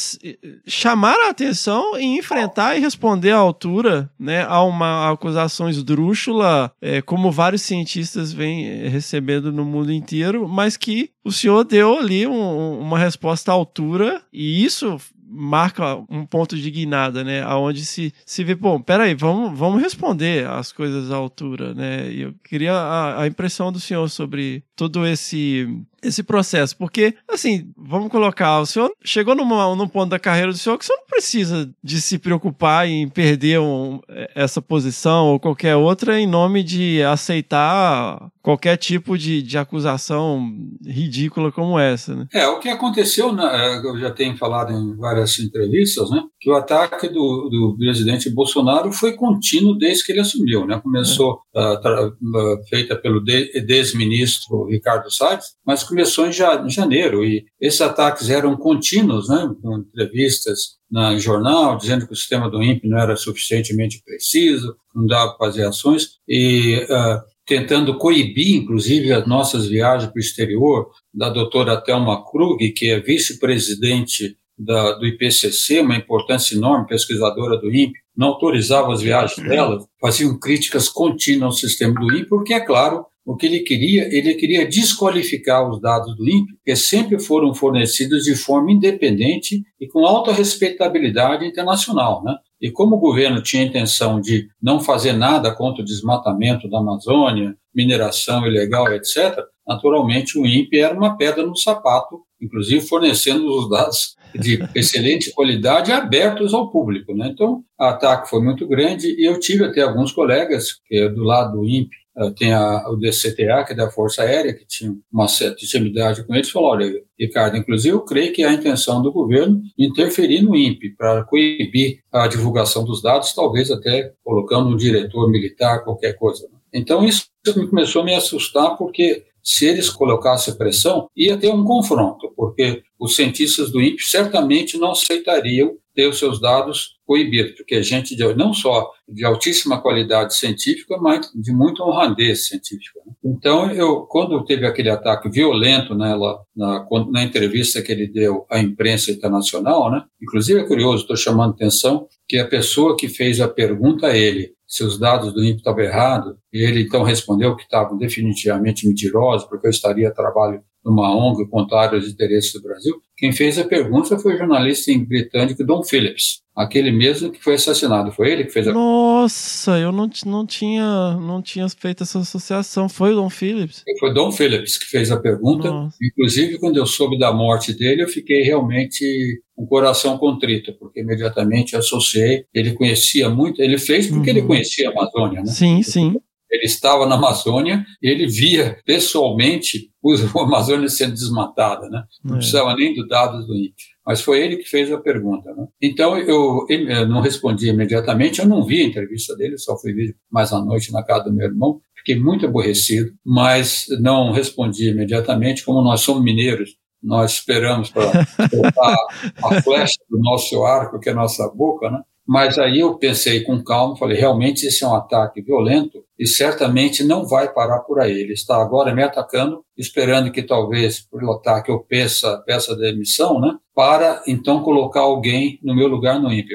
chamar 0.66 1.14
a 1.14 1.30
atenção 1.30 1.96
e 1.96 2.18
enfrentar 2.18 2.76
e 2.76 2.80
responder 2.80 3.30
à 3.30 3.36
altura 3.36 4.10
né, 4.18 4.44
a 4.48 4.62
uma 4.62 5.12
acusação 5.12 5.68
esdrúxula, 5.68 6.72
é, 6.82 7.00
como 7.00 7.30
vários 7.30 7.62
cientistas 7.62 8.32
vêm 8.32 8.88
recebendo 8.88 9.52
no 9.52 9.64
mundo 9.64 9.92
inteiro, 9.92 10.48
mas 10.48 10.76
que 10.76 11.10
o 11.24 11.32
senhor 11.32 11.64
deu 11.64 11.98
ali 11.98 12.26
um, 12.26 12.78
uma 12.78 12.98
resposta 12.98 13.50
à 13.50 13.54
altura, 13.54 14.22
e 14.32 14.62
isso 14.64 15.00
marca 15.26 15.96
um 16.08 16.24
ponto 16.24 16.56
de 16.56 16.70
guinada, 16.70 17.24
né? 17.24 17.42
Aonde 17.42 17.84
se, 17.84 18.14
se 18.24 18.44
vê, 18.44 18.54
bom, 18.54 18.80
peraí, 18.80 19.14
vamos, 19.14 19.58
vamos 19.58 19.82
responder 19.82 20.46
as 20.46 20.70
coisas 20.70 21.10
à 21.10 21.16
altura, 21.16 21.74
né? 21.74 22.12
E 22.12 22.20
eu 22.22 22.34
queria 22.44 22.72
a, 22.74 23.22
a 23.22 23.26
impressão 23.26 23.72
do 23.72 23.80
senhor 23.80 24.08
sobre 24.08 24.62
todo 24.76 25.04
esse 25.06 25.66
esse 26.04 26.22
processo, 26.22 26.76
porque, 26.76 27.14
assim, 27.28 27.72
vamos 27.76 28.10
colocar, 28.10 28.60
o 28.60 28.66
senhor 28.66 28.92
chegou 29.04 29.34
numa, 29.34 29.74
num 29.74 29.88
ponto 29.88 30.10
da 30.10 30.18
carreira 30.18 30.52
do 30.52 30.58
senhor 30.58 30.78
que 30.78 30.84
o 30.84 30.86
senhor 30.86 30.98
não 30.98 31.06
precisa 31.06 31.70
de 31.82 32.00
se 32.00 32.18
preocupar 32.18 32.88
em 32.88 33.08
perder 33.08 33.60
um, 33.60 34.00
essa 34.34 34.60
posição 34.60 35.28
ou 35.28 35.40
qualquer 35.40 35.76
outra 35.76 36.20
em 36.20 36.26
nome 36.26 36.62
de 36.62 37.02
aceitar 37.02 38.30
qualquer 38.44 38.76
tipo 38.76 39.16
de, 39.16 39.40
de 39.40 39.56
acusação 39.56 40.52
ridícula 40.86 41.50
como 41.50 41.78
essa, 41.78 42.14
né? 42.14 42.26
É, 42.30 42.46
o 42.46 42.58
que 42.58 42.68
aconteceu, 42.68 43.32
né, 43.32 43.80
eu 43.82 43.98
já 43.98 44.10
tenho 44.10 44.36
falado 44.36 44.70
em 44.70 44.94
várias 44.96 45.38
entrevistas, 45.38 46.10
né, 46.10 46.22
que 46.38 46.50
o 46.50 46.54
ataque 46.54 47.08
do, 47.08 47.48
do 47.48 47.74
presidente 47.78 48.28
Bolsonaro 48.28 48.92
foi 48.92 49.14
contínuo 49.14 49.78
desde 49.78 50.04
que 50.04 50.12
ele 50.12 50.20
assumiu, 50.20 50.66
né, 50.66 50.78
começou 50.78 51.40
é. 51.56 51.60
uh, 51.60 52.08
uh, 52.08 52.66
feita 52.68 52.94
pelo 52.96 53.24
ex-ministro 53.26 54.66
Ricardo 54.66 55.10
Salles, 55.10 55.54
mas 55.66 55.82
começou 55.94 56.26
em 56.26 56.32
janeiro 56.70 57.24
e 57.24 57.44
esses 57.60 57.80
ataques 57.80 58.28
eram 58.28 58.56
contínuos, 58.56 59.28
né, 59.28 59.48
com 59.62 59.78
entrevistas 59.78 60.74
na 60.90 61.16
jornal 61.16 61.78
dizendo 61.78 62.06
que 62.06 62.12
o 62.12 62.16
sistema 62.16 62.50
do 62.50 62.62
INPE 62.62 62.88
não 62.88 62.98
era 62.98 63.16
suficientemente 63.16 64.02
preciso, 64.04 64.76
não 64.94 65.06
dava 65.06 65.34
para 65.34 65.46
fazer 65.46 65.64
ações 65.64 66.18
e 66.28 66.84
uh, 66.90 67.22
tentando 67.46 67.96
coibir, 67.96 68.56
inclusive, 68.56 69.12
as 69.12 69.26
nossas 69.26 69.66
viagens 69.68 70.10
para 70.10 70.18
o 70.18 70.20
exterior, 70.20 70.90
da 71.12 71.28
doutora 71.28 71.76
Thelma 71.76 72.24
Krug, 72.24 72.72
que 72.72 72.90
é 72.90 73.00
vice-presidente 73.00 74.36
do 74.56 75.06
IPCC, 75.06 75.80
uma 75.80 75.96
importância 75.96 76.54
enorme, 76.54 76.86
pesquisadora 76.86 77.58
do 77.58 77.72
INPE, 77.72 77.98
não 78.16 78.28
autorizava 78.28 78.92
as 78.92 79.02
viagens 79.02 79.46
dela, 79.46 79.84
faziam 80.00 80.38
críticas 80.38 80.88
contínuas 80.88 81.42
ao 81.42 81.52
sistema 81.52 81.94
do 81.94 82.16
INPE, 82.16 82.28
porque, 82.28 82.54
é 82.54 82.60
claro, 82.60 83.04
o 83.24 83.36
que 83.36 83.46
ele 83.46 83.60
queria, 83.60 84.06
ele 84.14 84.34
queria 84.34 84.66
desqualificar 84.66 85.68
os 85.68 85.80
dados 85.80 86.14
do 86.14 86.28
INPE, 86.28 86.58
que 86.64 86.76
sempre 86.76 87.18
foram 87.18 87.54
fornecidos 87.54 88.24
de 88.24 88.34
forma 88.36 88.70
independente 88.70 89.62
e 89.80 89.88
com 89.88 90.04
alta 90.04 90.32
respeitabilidade 90.32 91.46
internacional, 91.46 92.22
né? 92.22 92.36
E 92.60 92.70
como 92.70 92.96
o 92.96 93.00
governo 93.00 93.42
tinha 93.42 93.62
a 93.62 93.66
intenção 93.66 94.20
de 94.20 94.48
não 94.62 94.80
fazer 94.80 95.12
nada 95.12 95.54
contra 95.54 95.82
o 95.82 95.84
desmatamento 95.84 96.68
da 96.68 96.78
Amazônia, 96.78 97.54
mineração 97.74 98.46
ilegal, 98.46 98.92
etc., 98.92 99.38
naturalmente 99.66 100.38
o 100.38 100.46
INPE 100.46 100.78
era 100.78 100.96
uma 100.96 101.16
pedra 101.16 101.44
no 101.44 101.56
sapato, 101.56 102.20
inclusive 102.40 102.86
fornecendo 102.86 103.46
os 103.46 103.68
dados 103.68 104.16
de 104.34 104.58
excelente 104.74 105.32
qualidade 105.32 105.92
abertos 105.92 106.52
ao 106.54 106.70
público. 106.70 107.14
Né? 107.14 107.30
Então, 107.32 107.62
o 107.78 107.84
ataque 107.84 108.28
foi 108.28 108.42
muito 108.42 108.66
grande 108.66 109.14
e 109.18 109.28
eu 109.28 109.38
tive 109.38 109.64
até 109.64 109.82
alguns 109.82 110.12
colegas 110.12 110.74
que 110.86 110.96
é 110.96 111.08
do 111.08 111.22
lado 111.22 111.58
do 111.58 111.68
INPE 111.68 112.03
tem 112.36 112.52
a, 112.52 112.88
o 112.88 112.96
DCTA, 112.96 113.64
que 113.64 113.72
é 113.72 113.76
da 113.76 113.90
Força 113.90 114.22
Aérea, 114.22 114.54
que 114.54 114.64
tinha 114.66 114.94
uma 115.12 115.26
certa 115.26 115.64
intimidade 115.64 116.24
com 116.24 116.34
eles, 116.34 116.50
falou, 116.50 116.70
olha, 116.70 117.02
Ricardo, 117.18 117.56
inclusive 117.56 117.94
eu 117.94 118.00
creio 118.02 118.32
que 118.32 118.42
há 118.42 118.50
a 118.50 118.54
intenção 118.54 119.02
do 119.02 119.12
governo 119.12 119.60
interferir 119.78 120.42
no 120.42 120.54
INPE 120.54 120.90
para 120.96 121.24
coibir 121.24 122.00
a 122.12 122.28
divulgação 122.28 122.84
dos 122.84 123.02
dados, 123.02 123.32
talvez 123.34 123.70
até 123.70 124.12
colocando 124.22 124.70
um 124.70 124.76
diretor 124.76 125.28
militar, 125.30 125.82
qualquer 125.82 126.14
coisa. 126.14 126.48
Então 126.72 127.04
isso 127.04 127.26
começou 127.68 128.02
a 128.02 128.04
me 128.04 128.14
assustar, 128.14 128.76
porque 128.76 129.24
se 129.42 129.66
eles 129.66 129.90
colocassem 129.90 130.56
pressão, 130.56 131.08
ia 131.14 131.36
ter 131.36 131.50
um 131.50 131.64
confronto, 131.64 132.32
porque 132.34 132.82
os 132.98 133.14
cientistas 133.14 133.70
do 133.70 133.80
INPE 133.80 134.02
certamente 134.02 134.78
não 134.78 134.92
aceitariam 134.92 135.76
ter 135.94 136.08
os 136.08 136.18
seus 136.18 136.40
dados 136.40 136.94
coibidos, 137.06 137.52
porque 137.52 137.76
é 137.76 137.82
gente 137.82 138.16
de, 138.16 138.34
não 138.34 138.52
só 138.52 138.90
de 139.08 139.24
altíssima 139.24 139.80
qualidade 139.80 140.34
científica, 140.34 140.96
mas 140.98 141.30
de 141.34 141.52
muita 141.52 141.82
honradez 141.84 142.46
científica. 142.46 143.00
Né? 143.06 143.12
Então, 143.24 143.70
eu, 143.70 144.00
quando 144.02 144.44
teve 144.44 144.66
aquele 144.66 144.90
ataque 144.90 145.28
violento 145.28 145.94
nela, 145.94 146.40
na, 146.56 146.86
na 147.10 147.22
entrevista 147.22 147.82
que 147.82 147.92
ele 147.92 148.06
deu 148.06 148.46
à 148.50 148.58
imprensa 148.58 149.10
internacional, 149.10 149.90
né? 149.90 150.02
inclusive 150.22 150.60
é 150.60 150.66
curioso, 150.66 151.02
estou 151.02 151.16
chamando 151.16 151.52
atenção, 151.52 152.08
que 152.28 152.38
a 152.38 152.46
pessoa 152.46 152.96
que 152.96 153.08
fez 153.08 153.40
a 153.40 153.48
pergunta 153.48 154.08
a 154.08 154.16
ele, 154.16 154.54
se 154.66 154.82
os 154.82 154.98
dados 154.98 155.32
do 155.32 155.44
INPE 155.44 155.58
estavam 155.58 155.84
errados, 155.84 156.34
e 156.52 156.58
ele 156.58 156.80
então 156.80 157.02
respondeu 157.02 157.54
que 157.54 157.62
estavam 157.62 157.96
definitivamente 157.96 158.88
mentirosos, 158.88 159.46
porque 159.46 159.66
eu 159.66 159.70
estaria 159.70 160.08
a 160.08 160.14
trabalho 160.14 160.62
numa 160.84 161.14
ONG 161.16 161.48
contrária 161.48 161.96
aos 161.96 162.06
interesses 162.06 162.52
do 162.52 162.62
Brasil, 162.62 162.94
quem 163.16 163.32
fez 163.32 163.58
a 163.58 163.64
pergunta 163.64 164.18
foi 164.18 164.34
o 164.34 164.38
jornalista 164.38 164.92
britânico 164.98 165.64
Don 165.64 165.82
Phillips, 165.82 166.42
aquele 166.54 166.90
mesmo 166.90 167.30
que 167.30 167.42
foi 167.42 167.54
assassinado. 167.54 168.12
Foi 168.12 168.30
ele 168.30 168.44
que 168.44 168.52
fez 168.52 168.68
a 168.68 168.72
Nossa, 168.72 169.78
eu 169.78 169.90
não, 169.90 170.10
não, 170.26 170.44
tinha, 170.44 171.16
não 171.16 171.40
tinha 171.40 171.66
feito 171.68 172.02
essa 172.02 172.18
associação. 172.18 172.88
Foi 172.88 173.12
o 173.12 173.16
Don 173.16 173.30
Phillips? 173.30 173.82
Foi 173.98 174.12
Don 174.12 174.30
Phillips 174.30 174.76
que 174.76 174.86
fez 174.86 175.10
a 175.10 175.16
pergunta. 175.16 175.70
Nossa. 175.70 175.96
Inclusive, 176.02 176.58
quando 176.58 176.76
eu 176.76 176.86
soube 176.86 177.18
da 177.18 177.32
morte 177.32 177.72
dele, 177.72 178.02
eu 178.02 178.08
fiquei 178.08 178.42
realmente 178.42 179.40
com 179.56 179.62
o 179.62 179.66
coração 179.66 180.18
contrito, 180.18 180.74
porque 180.78 181.00
imediatamente 181.00 181.76
associei. 181.76 182.44
Ele 182.52 182.72
conhecia 182.72 183.30
muito, 183.30 183.62
ele 183.62 183.78
fez 183.78 184.08
porque 184.08 184.30
uhum. 184.30 184.36
ele 184.36 184.46
conhecia 184.46 184.88
a 184.88 184.92
Amazônia, 184.92 185.40
né? 185.40 185.46
Sim, 185.46 185.82
sim. 185.82 186.14
Ele 186.54 186.64
estava 186.64 187.06
na 187.06 187.16
Amazônia 187.16 187.84
ele 188.00 188.26
via 188.26 188.78
pessoalmente 188.86 189.90
a 190.36 190.42
Amazônia 190.42 190.88
sendo 190.88 191.14
desmatada, 191.14 191.88
né? 191.88 192.04
Não 192.22 192.36
é. 192.36 192.38
precisava 192.38 192.74
nem 192.74 192.94
dos 192.94 193.08
dados 193.08 193.46
do 193.46 193.54
INPE. 193.54 193.94
Mas 194.06 194.20
foi 194.20 194.40
ele 194.40 194.58
que 194.58 194.68
fez 194.68 194.92
a 194.92 194.98
pergunta. 194.98 195.52
Né? 195.54 195.66
Então, 195.82 196.18
eu, 196.18 196.66
eu, 196.68 197.08
não 197.08 197.20
respondi 197.20 197.68
imediatamente, 197.68 198.40
eu 198.40 198.46
não 198.46 198.64
vi 198.64 198.82
a 198.82 198.86
entrevista 198.86 199.34
dele, 199.34 199.56
só 199.56 199.78
fui 199.78 199.94
ver 199.94 200.14
mais 200.30 200.52
à 200.52 200.62
noite 200.62 200.92
na 200.92 201.02
casa 201.02 201.24
do 201.24 201.32
meu 201.32 201.46
irmão. 201.46 201.80
Fiquei 201.96 202.20
muito 202.20 202.44
aborrecido, 202.44 203.10
mas 203.24 203.86
não 204.00 204.30
respondi 204.30 204.90
imediatamente. 204.90 205.64
Como 205.64 205.80
nós 205.82 206.02
somos 206.02 206.22
mineiros, 206.22 206.76
nós 207.02 207.32
esperamos 207.32 207.90
para 207.90 208.12
soltar 208.50 208.96
a 209.42 209.62
flecha 209.62 209.96
do 210.10 210.18
nosso 210.20 210.62
arco, 210.64 211.00
que 211.00 211.08
é 211.08 211.12
a 211.12 211.16
nossa 211.16 211.48
boca, 211.48 211.90
né? 211.90 212.00
Mas 212.26 212.58
aí 212.58 212.80
eu 212.80 212.96
pensei 212.96 213.42
com 213.42 213.62
calma, 213.62 213.96
falei, 213.96 214.16
realmente 214.16 214.66
esse 214.66 214.82
é 214.82 214.88
um 214.88 214.94
ataque 214.94 215.42
violento 215.42 216.02
e 216.18 216.26
certamente 216.26 217.04
não 217.04 217.26
vai 217.26 217.52
parar 217.52 217.80
por 217.80 218.00
aí. 218.00 218.12
Ele 218.12 218.32
está 218.32 218.56
agora 218.56 218.94
me 218.94 219.02
atacando, 219.02 219.62
esperando 219.76 220.32
que 220.32 220.42
talvez 220.42 221.00
por 221.00 221.22
ataque 221.30 221.70
eu 221.70 221.80
peça, 221.80 222.42
peça 222.46 222.74
demissão, 222.76 223.40
né? 223.40 223.56
Para 223.74 224.22
então 224.26 224.62
colocar 224.62 225.00
alguém 225.00 225.58
no 225.62 225.74
meu 225.74 225.88
lugar 225.88 226.20
no 226.20 226.32
INPE. 226.32 226.54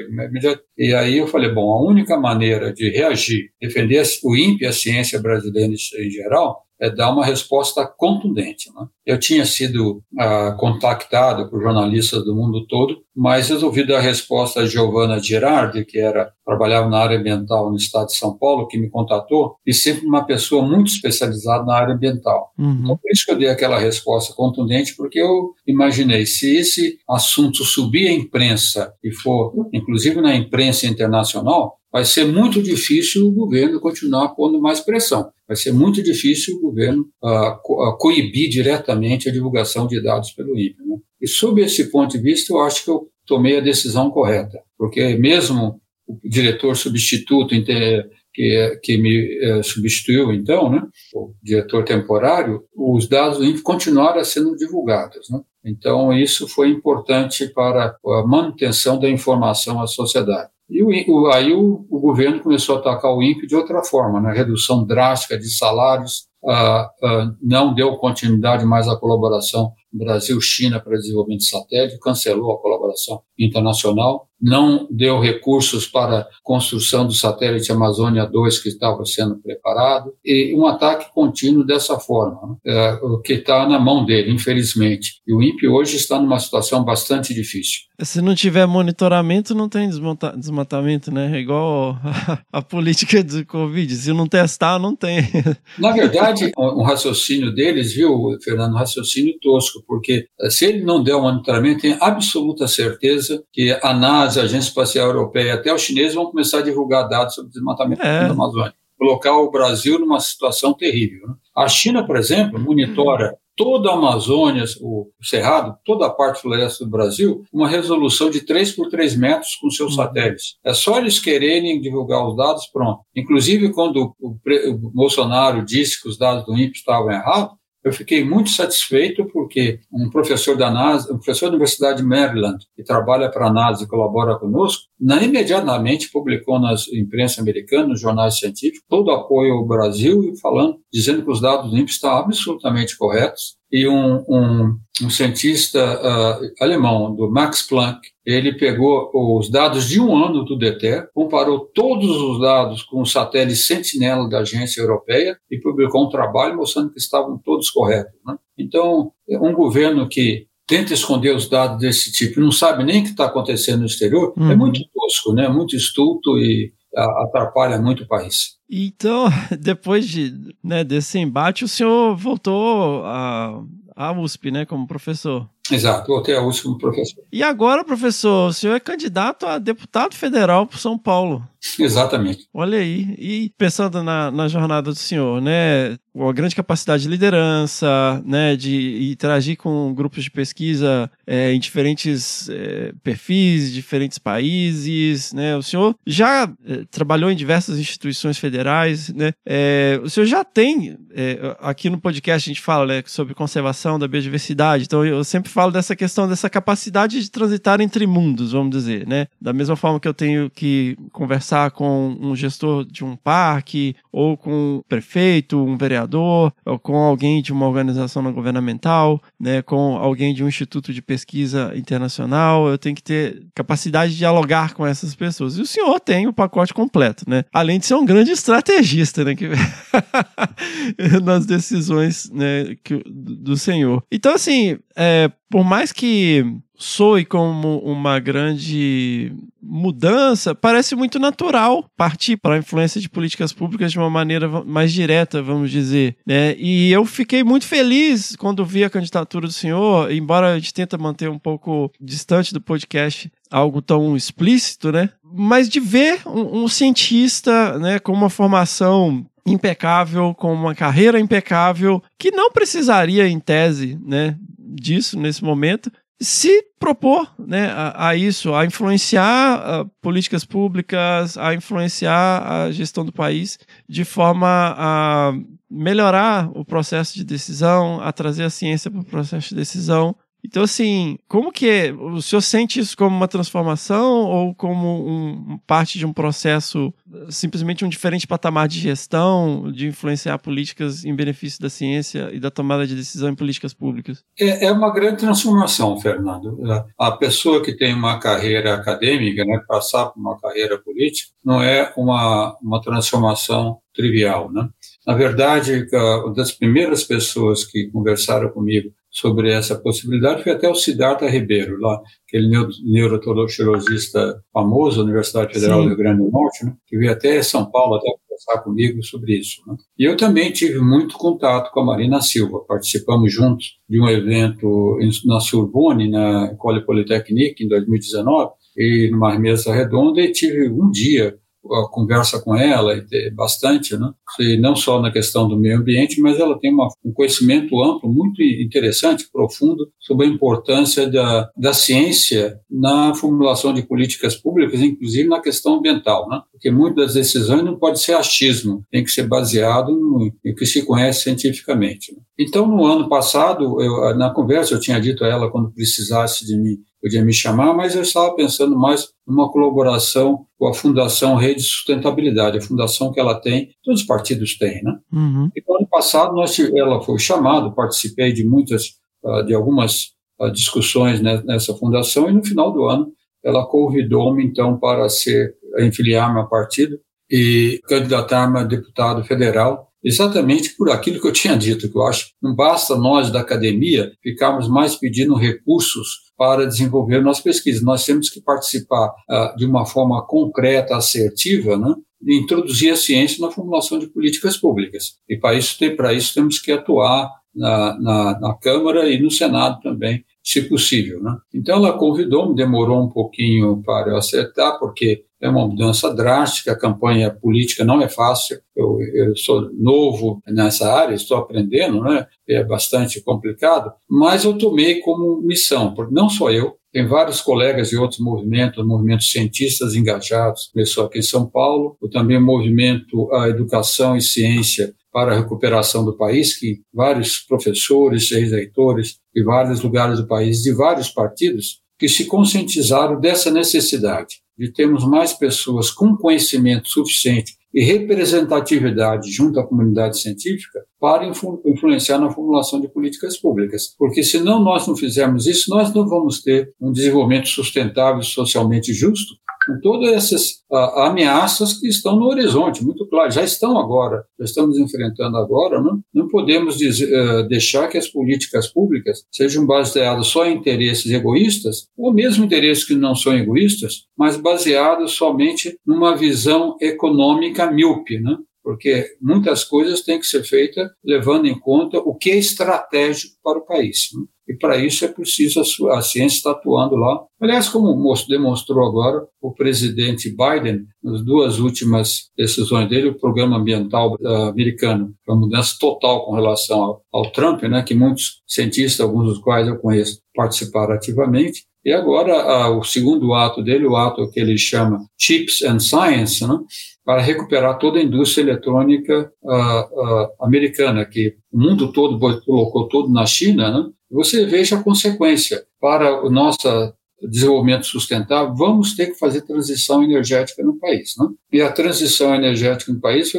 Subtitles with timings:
[0.76, 5.20] E aí eu falei, bom, a única maneira de reagir, defender o INPE, a ciência
[5.20, 8.70] brasileira em geral, é dar uma resposta contundente.
[8.74, 8.86] Né?
[9.04, 14.60] Eu tinha sido ah, contactado por jornalistas do mundo todo, mas resolvi dar a resposta
[14.60, 18.78] a Giovanna Girardi, que era trabalhava na área ambiental no estado de São Paulo, que
[18.78, 22.52] me contatou, e sempre uma pessoa muito especializada na área ambiental.
[22.58, 22.80] Uhum.
[22.82, 27.64] Então, por isso que eu dei aquela resposta contundente, porque eu imaginei, se esse assunto
[27.64, 33.80] subir à imprensa e for, inclusive na imprensa internacional, vai ser muito difícil o governo
[33.80, 35.30] continuar pondo mais pressão.
[35.50, 37.08] Vai ser muito difícil o governo
[37.64, 40.76] co uh, coibir diretamente a divulgação de dados pelo INPE.
[40.86, 40.96] Né?
[41.20, 45.16] E, sob esse ponto de vista, eu acho que eu tomei a decisão correta, porque
[45.16, 47.52] mesmo o diretor substituto
[48.32, 50.82] que que, me é, substituiu então, né,
[51.12, 55.28] o diretor temporário, os dados do INPE continuaram sendo divulgados.
[55.30, 55.40] Né?
[55.64, 60.48] Então, isso foi importante para a manutenção da informação à sociedade.
[60.70, 64.30] E o, aí o, o, governo começou a atacar o INPE de outra forma, na
[64.30, 64.36] né?
[64.36, 66.28] redução drástica de salários,
[67.42, 74.29] não deu continuidade mais à colaboração Brasil-China para desenvolvimento de satélite, cancelou a colaboração internacional,
[74.40, 80.54] não deu recursos para a construção do satélite Amazônia 2 que estava sendo preparado, e
[80.54, 82.72] um ataque contínuo dessa forma, né?
[82.72, 85.20] é, o que está na mão dele, infelizmente.
[85.26, 87.80] E o INPE hoje está numa situação bastante difícil.
[88.02, 89.90] Se não tiver monitoramento, não tem
[90.36, 91.36] desmatamento, né?
[91.36, 93.94] É igual a, a política do Covid.
[93.94, 95.28] Se não testar, não tem.
[95.78, 101.02] Na verdade, um raciocínio deles, viu, Fernando, um raciocínio tosco, porque eh, se ele não
[101.02, 105.82] der o monitoramento, tem absoluta certeza que a NASA, a Agência Espacial Europeia, até os
[105.82, 108.26] chineses vão começar a divulgar dados sobre o desmatamento é.
[108.26, 108.74] da Amazônia.
[108.98, 111.26] Colocar o Brasil numa situação terrível.
[111.26, 111.34] Né?
[111.56, 116.90] A China, por exemplo, monitora toda a Amazônia, o Cerrado, toda a parte floresta do
[116.90, 119.96] Brasil, uma resolução de 3 por 3 metros com seus uhum.
[119.96, 120.56] satélites.
[120.64, 123.00] É só eles quererem divulgar os dados, pronto.
[123.14, 128.24] Inclusive, quando o, o Bolsonaro disse que os dados do INPE estavam errados, eu fiquei
[128.24, 133.30] muito satisfeito porque um professor da NASA, um professor da Universidade de Maryland, que trabalha
[133.30, 138.84] para a NASA e colabora conosco, na, imediatamente publicou nas imprensa americana, nos jornais científicos,
[138.88, 143.58] todo apoio ao Brasil e falando, dizendo que os dados do INPE estão absolutamente corretos.
[143.72, 148.00] E um, um, um cientista uh, alemão, do Max Planck,
[148.32, 153.06] ele pegou os dados de um ano do DETER, comparou todos os dados com o
[153.06, 158.12] satélite Sentinela da agência europeia e publicou um trabalho mostrando que estavam todos corretos.
[158.26, 158.36] Né?
[158.58, 163.10] Então, um governo que tenta esconder os dados desse tipo não sabe nem o que
[163.10, 164.50] está acontecendo no exterior, é uhum.
[164.50, 165.48] é muito tosco, né?
[165.48, 168.58] muito estulto e atrapalha muito o país.
[168.68, 169.26] Então,
[169.58, 170.32] depois de,
[170.62, 173.62] né, desse embate, o senhor voltou a,
[173.96, 175.48] a USP, né, como professor.
[175.70, 177.24] Exato, voltei USP como professor.
[177.32, 181.42] E agora, professor, o senhor é candidato a deputado federal por São Paulo.
[181.78, 182.48] Exatamente.
[182.52, 183.14] Olha aí.
[183.18, 185.98] E pensando na, na jornada do senhor, né?
[186.14, 188.56] Uma grande capacidade de liderança, né?
[188.56, 195.56] De interagir com grupos de pesquisa é, em diferentes é, perfis, diferentes países, né?
[195.56, 199.32] O senhor já é, trabalhou em diversas instituições federais, né?
[199.46, 203.98] É, o senhor já tem, é, aqui no podcast a gente fala né, sobre conservação
[203.98, 208.70] da biodiversidade, então eu sempre falo dessa questão dessa capacidade de transitar entre mundos, vamos
[208.70, 209.26] dizer, né?
[209.40, 214.36] Da mesma forma que eu tenho que conversar com um gestor de um parque, ou
[214.36, 215.99] com um prefeito, um vereador,
[216.64, 219.62] ou com alguém de uma organização não governamental, né?
[219.62, 224.74] Com alguém de um instituto de pesquisa internacional, eu tenho que ter capacidade de dialogar
[224.74, 225.56] com essas pessoas.
[225.56, 227.44] E o senhor tem o pacote completo, né?
[227.52, 229.34] Além de ser um grande estrategista, né?
[229.34, 229.50] Que...
[231.22, 234.02] nas decisões né, que, do senhor.
[234.10, 236.44] Então, assim, é, por mais que
[236.76, 239.32] soe como uma grande
[239.70, 244.92] mudança, parece muito natural partir para a influência de políticas públicas de uma maneira mais
[244.92, 246.16] direta, vamos dizer.
[246.26, 246.56] Né?
[246.58, 250.98] E eu fiquei muito feliz quando vi a candidatura do senhor, embora a gente tenta
[250.98, 255.10] manter um pouco distante do podcast algo tão explícito, né?
[255.24, 262.02] Mas de ver um, um cientista, né, com uma formação impecável, com uma carreira impecável,
[262.18, 265.90] que não precisaria, em tese, né, disso nesse momento,
[266.20, 273.04] se propor né, a, a isso, a influenciar a, políticas públicas, a influenciar a gestão
[273.04, 275.32] do país de forma a
[275.70, 280.14] melhorar o processo de decisão, a trazer a ciência para o processo de decisão,
[280.44, 281.92] então, assim, como que é?
[281.92, 286.92] O senhor sente isso como uma transformação ou como um, parte de um processo,
[287.28, 292.50] simplesmente um diferente patamar de gestão, de influenciar políticas em benefício da ciência e da
[292.50, 294.24] tomada de decisão em políticas públicas?
[294.38, 296.58] É, é uma grande transformação, Fernando.
[296.98, 301.92] A pessoa que tem uma carreira acadêmica, né, passar por uma carreira política, não é
[301.96, 304.68] uma, uma transformação trivial, né?
[305.06, 310.74] Na verdade, uma das primeiras pessoas que conversaram comigo sobre essa possibilidade foi até o
[310.74, 312.48] Siddhartha Ribeiro, lá, aquele
[312.84, 315.82] neurotorologista famoso da Universidade Federal Sim.
[315.82, 319.38] do Rio Grande do Norte, né, que veio até São Paulo até conversar comigo sobre
[319.38, 319.62] isso.
[319.66, 319.74] Né.
[319.98, 324.96] E eu também tive muito contato com a Marina Silva, participamos juntos de um evento
[325.26, 331.36] na Sorbonne, na École Polytechnique, em 2019, e numa mesa redonda, e tive um dia
[331.90, 332.94] conversa com ela
[333.34, 334.10] bastante, né?
[334.38, 338.12] E não só na questão do meio ambiente, mas ela tem uma, um conhecimento amplo,
[338.12, 345.28] muito interessante, profundo, sobre a importância da, da ciência na formulação de políticas públicas, inclusive
[345.28, 346.40] na questão ambiental, né?
[346.52, 350.66] Porque muitas das decisões não pode ser achismo, tem que ser baseado no, no que
[350.66, 352.14] se conhece cientificamente.
[352.14, 352.20] Né?
[352.38, 356.56] Então, no ano passado, eu, na conversa, eu tinha dito a ela quando precisasse de
[356.56, 361.60] mim podia me chamar, mas eu estava pensando mais numa colaboração com a Fundação Rede
[361.60, 364.98] de Sustentabilidade, a fundação que ela tem, todos os partidos têm, né?
[365.12, 365.48] Uhum.
[365.56, 370.10] E no ano passado nós, ela foi chamada, participei de muitas, ah, de algumas
[370.40, 373.12] ah, discussões nessa fundação e no final do ano
[373.42, 376.98] ela convidou-me então para ser enfiliar-me ao partido
[377.30, 382.30] e candidatar-me a deputado federal exatamente por aquilo que eu tinha dito, que eu acho
[382.42, 387.82] não basta nós da academia ficarmos mais pedindo recursos para desenvolver nossas pesquisas.
[387.82, 391.94] Nós temos que participar uh, de uma forma concreta, assertiva, né?
[392.20, 395.14] de introduzir a ciência na formulação de políticas públicas.
[395.28, 399.80] E para isso, para isso temos que atuar na, na, na Câmara e no Senado
[399.80, 401.22] também, se possível.
[401.22, 401.36] Né?
[401.54, 406.78] Então ela convidou-me, demorou um pouquinho para eu acertar, porque é uma mudança drástica, a
[406.78, 412.26] campanha política não é fácil, eu, eu sou novo nessa área, estou aprendendo, né?
[412.48, 417.90] é bastante complicado, mas eu tomei como missão, porque não só eu, tem vários colegas
[417.90, 423.32] de outros movimentos, movimentos cientistas engajados, começou aqui em São Paulo, o também o movimento
[423.32, 429.80] a Educação e Ciência para a recuperação do país, que vários professores, ex-reitores de vários
[429.82, 435.90] lugares do país, de vários partidos, que se conscientizaram dessa necessidade de termos mais pessoas
[435.90, 442.86] com conhecimento suficiente e representatividade junto à comunidade científica para influ influenciar na formulação de
[442.86, 443.94] políticas públicas.
[443.96, 448.24] Porque se não nós não fizermos isso, nós não vamos ter um desenvolvimento sustentável e
[448.24, 449.34] socialmente justo
[449.70, 450.60] com todas essas
[450.96, 456.00] ameaças que estão no horizonte, muito claro, já estão agora, já estamos enfrentando agora, não,
[456.12, 461.86] não podemos dizer, uh, deixar que as políticas públicas sejam baseadas só em interesses egoístas,
[461.96, 468.36] ou mesmo interesses que não são egoístas, mas baseados somente numa visão econômica míope, né?
[468.62, 473.58] Porque muitas coisas têm que ser feitas levando em conta o que é estratégico para
[473.58, 474.08] o país.
[474.14, 474.24] Né?
[474.50, 477.22] E para isso é preciso a, a, ciência estar atuando lá.
[477.40, 477.94] Aliás, como
[478.28, 484.16] demonstrou agora o presidente Biden, nas duas últimas decisões dele, o programa ambiental
[484.48, 489.38] americano, uma mudança total com relação ao, ao Trump, né, que muitos cientistas, alguns dos
[489.38, 491.64] quais eu conheço, participaram ativamente.
[491.84, 496.46] E agora, uh, o segundo ato dele, o ato que ele chama Chips and Science,
[496.46, 496.58] né,
[497.10, 503.12] para recuperar toda a indústria eletrônica uh, uh, americana, que o mundo todo colocou tudo
[503.12, 503.90] na China, né?
[504.08, 506.68] você veja a consequência para o nosso
[507.20, 511.14] desenvolvimento sustentável, vamos ter que fazer transição energética no país.
[511.18, 511.26] Né?
[511.52, 513.32] E a transição energética no país,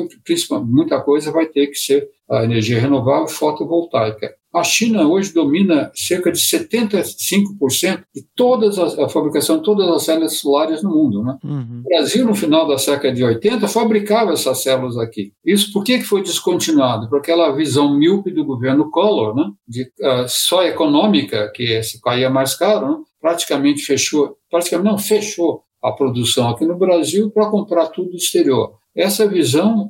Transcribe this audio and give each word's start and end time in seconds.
muita 0.66 1.00
coisa 1.00 1.32
vai 1.32 1.46
ter 1.46 1.68
que 1.68 1.76
ser 1.76 2.06
a 2.30 2.44
energia 2.44 2.78
renovável 2.78 3.30
fotovoltaica. 3.30 4.36
A 4.54 4.64
China 4.64 5.08
hoje 5.08 5.34
domina 5.34 5.92
cerca 5.96 6.30
de 6.30 6.38
75% 6.38 8.04
de 8.14 8.24
todas 8.36 8.78
as, 8.78 9.00
a 9.00 9.08
fabricação 9.08 9.58
de 9.58 9.64
todas 9.64 9.88
as 9.88 10.04
células 10.04 10.38
solares 10.38 10.84
no 10.84 10.90
mundo. 10.90 11.24
Né? 11.24 11.38
Uhum. 11.44 11.80
O 11.80 11.84
Brasil, 11.84 12.26
no 12.26 12.36
final 12.36 12.68
da 12.68 12.76
década 12.76 13.14
de 13.14 13.24
80, 13.24 13.68
fabricava 13.70 14.34
essas 14.34 14.62
células 14.62 14.98
aqui. 14.98 15.32
Isso 15.46 15.72
por 15.72 15.86
que 15.86 16.02
foi 16.02 16.22
descontinuado? 16.22 17.08
Por 17.10 17.20
aquela 17.20 17.52
visão 17.56 17.98
míope 17.98 18.32
do 18.32 18.44
governo 18.44 18.90
Collor, 18.92 19.34
né? 19.36 19.50
de 19.66 19.84
uh, 19.84 20.28
só 20.28 20.64
econômica, 20.64 21.50
que 21.56 21.82
se 21.82 22.02
caía 22.02 22.30
mais 22.30 22.54
caro, 22.54 22.88
né? 22.88 22.98
praticamente 23.22 23.84
fechou, 23.84 24.36
praticamente 24.50 24.92
não 24.92 24.98
fechou 24.98 25.64
a 25.82 25.94
produção 25.94 26.50
aqui 26.50 26.66
no 26.66 26.78
Brasil 26.78 27.32
para 27.32 27.50
comprar 27.50 27.88
tudo 27.88 28.12
do 28.12 28.18
exterior. 28.18 28.76
Essa 28.96 29.28
visão 29.28 29.90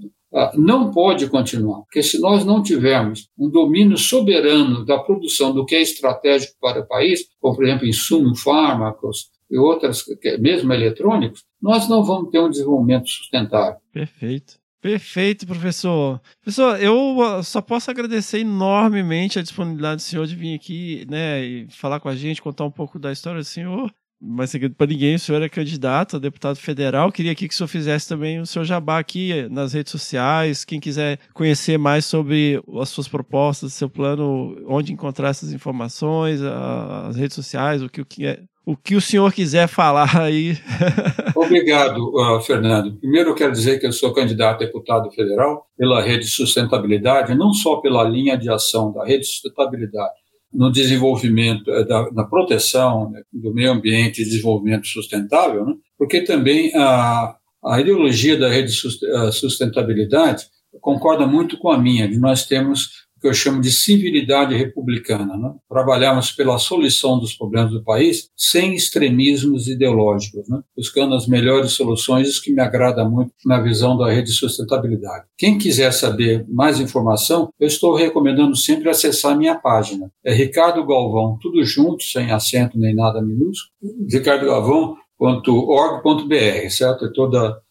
não 0.55 0.91
pode 0.91 1.27
continuar, 1.29 1.81
porque 1.81 2.01
se 2.01 2.19
nós 2.19 2.45
não 2.45 2.63
tivermos 2.63 3.27
um 3.37 3.49
domínio 3.49 3.97
soberano 3.97 4.85
da 4.85 4.97
produção 4.97 5.53
do 5.53 5.65
que 5.65 5.75
é 5.75 5.81
estratégico 5.81 6.53
para 6.61 6.81
o 6.81 6.87
país, 6.87 7.25
como 7.39 7.55
por 7.55 7.65
exemplo 7.65 7.85
insumos, 7.85 8.41
fármacos 8.41 9.29
e 9.49 9.57
outras, 9.57 10.05
mesmo 10.39 10.71
eletrônicos, 10.71 11.43
nós 11.61 11.89
não 11.89 12.03
vamos 12.03 12.29
ter 12.29 12.39
um 12.39 12.49
desenvolvimento 12.49 13.09
sustentável. 13.09 13.79
Perfeito. 13.91 14.61
Perfeito, 14.81 15.45
professor. 15.45 16.19
Professor, 16.41 16.81
eu 16.81 17.21
ah, 17.21 17.43
só 17.43 17.61
posso 17.61 17.91
agradecer 17.91 18.39
enormemente 18.39 19.37
a 19.37 19.43
disponibilidade 19.43 19.97
do 19.97 20.01
senhor 20.01 20.25
de 20.25 20.35
vir 20.35 20.55
aqui, 20.55 21.05
né, 21.07 21.45
e 21.45 21.67
falar 21.69 21.99
com 21.99 22.09
a 22.09 22.15
gente, 22.15 22.41
contar 22.41 22.65
um 22.65 22.71
pouco 22.71 22.97
da 22.97 23.11
história 23.11 23.41
do 23.41 23.45
senhor 23.45 23.93
mais 24.21 24.51
segredo 24.51 24.75
para 24.75 24.87
ninguém, 24.87 25.15
o 25.15 25.19
senhor 25.19 25.41
é 25.41 25.49
candidato 25.49 26.15
a 26.15 26.19
deputado 26.19 26.57
federal. 26.57 27.11
Queria 27.11 27.31
aqui 27.31 27.47
que 27.47 27.53
o 27.53 27.57
senhor 27.57 27.67
fizesse 27.67 28.07
também 28.07 28.39
o 28.39 28.45
seu 28.45 28.63
jabá 28.63 28.99
aqui 28.99 29.47
nas 29.49 29.73
redes 29.73 29.91
sociais. 29.91 30.63
Quem 30.63 30.79
quiser 30.79 31.17
conhecer 31.33 31.77
mais 31.77 32.05
sobre 32.05 32.61
as 32.79 32.89
suas 32.89 33.07
propostas, 33.07 33.73
seu 33.73 33.89
plano, 33.89 34.55
onde 34.67 34.93
encontrar 34.93 35.29
essas 35.29 35.51
informações, 35.51 36.39
as 36.41 37.15
redes 37.15 37.35
sociais, 37.35 37.81
o 37.81 37.89
que 37.89 38.01
o 38.01 38.05
que 38.05 38.27
é, 38.27 38.43
o 38.65 38.77
que 38.77 38.95
o 38.95 39.01
senhor 39.01 39.33
quiser 39.33 39.67
falar 39.67 40.15
aí. 40.17 40.55
Obrigado, 41.35 41.97
uh, 42.15 42.39
Fernando. 42.41 42.95
Primeiro, 42.97 43.31
eu 43.31 43.35
quero 43.35 43.51
dizer 43.51 43.79
que 43.79 43.87
eu 43.87 43.91
sou 43.91 44.13
candidato 44.13 44.63
a 44.63 44.65
deputado 44.67 45.09
federal 45.11 45.65
pela 45.75 46.01
Rede 46.01 46.27
Sustentabilidade, 46.27 47.33
não 47.33 47.53
só 47.53 47.77
pela 47.77 48.03
linha 48.03 48.37
de 48.37 48.51
ação 48.51 48.91
da 48.91 49.03
Rede 49.03 49.25
Sustentabilidade, 49.25 50.20
no 50.53 50.71
desenvolvimento, 50.71 51.71
eh, 51.71 51.85
da, 51.85 52.11
na 52.11 52.23
proteção 52.25 53.09
né, 53.09 53.21
do 53.31 53.53
meio 53.53 53.71
ambiente 53.71 54.21
e 54.21 54.25
desenvolvimento 54.25 54.87
sustentável, 54.87 55.65
né? 55.65 55.75
porque 55.97 56.21
também 56.21 56.71
a, 56.75 57.35
a 57.63 57.79
ideologia 57.79 58.37
da 58.37 58.49
rede 58.49 58.71
sustentabilidade 59.31 60.45
concorda 60.81 61.27
muito 61.27 61.57
com 61.57 61.69
a 61.69 61.77
minha, 61.77 62.07
de 62.07 62.17
nós 62.17 62.45
temos 62.45 63.01
que 63.21 63.27
eu 63.27 63.33
chamo 63.33 63.61
de 63.61 63.71
civilidade 63.71 64.55
republicana. 64.55 65.37
Né? 65.37 65.53
Trabalharmos 65.69 66.31
pela 66.31 66.57
solução 66.57 67.19
dos 67.19 67.33
problemas 67.33 67.71
do 67.71 67.83
país 67.83 68.29
sem 68.35 68.73
extremismos 68.73 69.67
ideológicos, 69.67 70.49
né? 70.49 70.59
buscando 70.75 71.13
as 71.13 71.27
melhores 71.27 71.73
soluções, 71.73 72.27
isso 72.27 72.41
que 72.41 72.51
me 72.51 72.61
agrada 72.61 73.07
muito 73.07 73.31
na 73.45 73.61
visão 73.61 73.95
da 73.95 74.09
rede 74.09 74.31
de 74.31 74.33
sustentabilidade. 74.33 75.25
Quem 75.37 75.55
quiser 75.57 75.93
saber 75.93 76.45
mais 76.49 76.79
informação, 76.79 77.49
eu 77.59 77.67
estou 77.67 77.93
recomendando 77.95 78.55
sempre 78.55 78.89
acessar 78.89 79.37
minha 79.37 79.53
página. 79.55 80.09
É 80.25 80.33
Ricardo 80.33 80.83
Galvão, 80.85 81.37
tudo 81.39 81.63
junto, 81.63 82.03
sem 82.03 82.31
acento 82.31 82.79
nem 82.79 82.95
nada 82.95 83.21
minúsculo, 83.21 83.71
ricardogalvão.org.br, 84.09 86.69
certo? 86.69 87.05
É 87.05 87.11
toda 87.13 87.61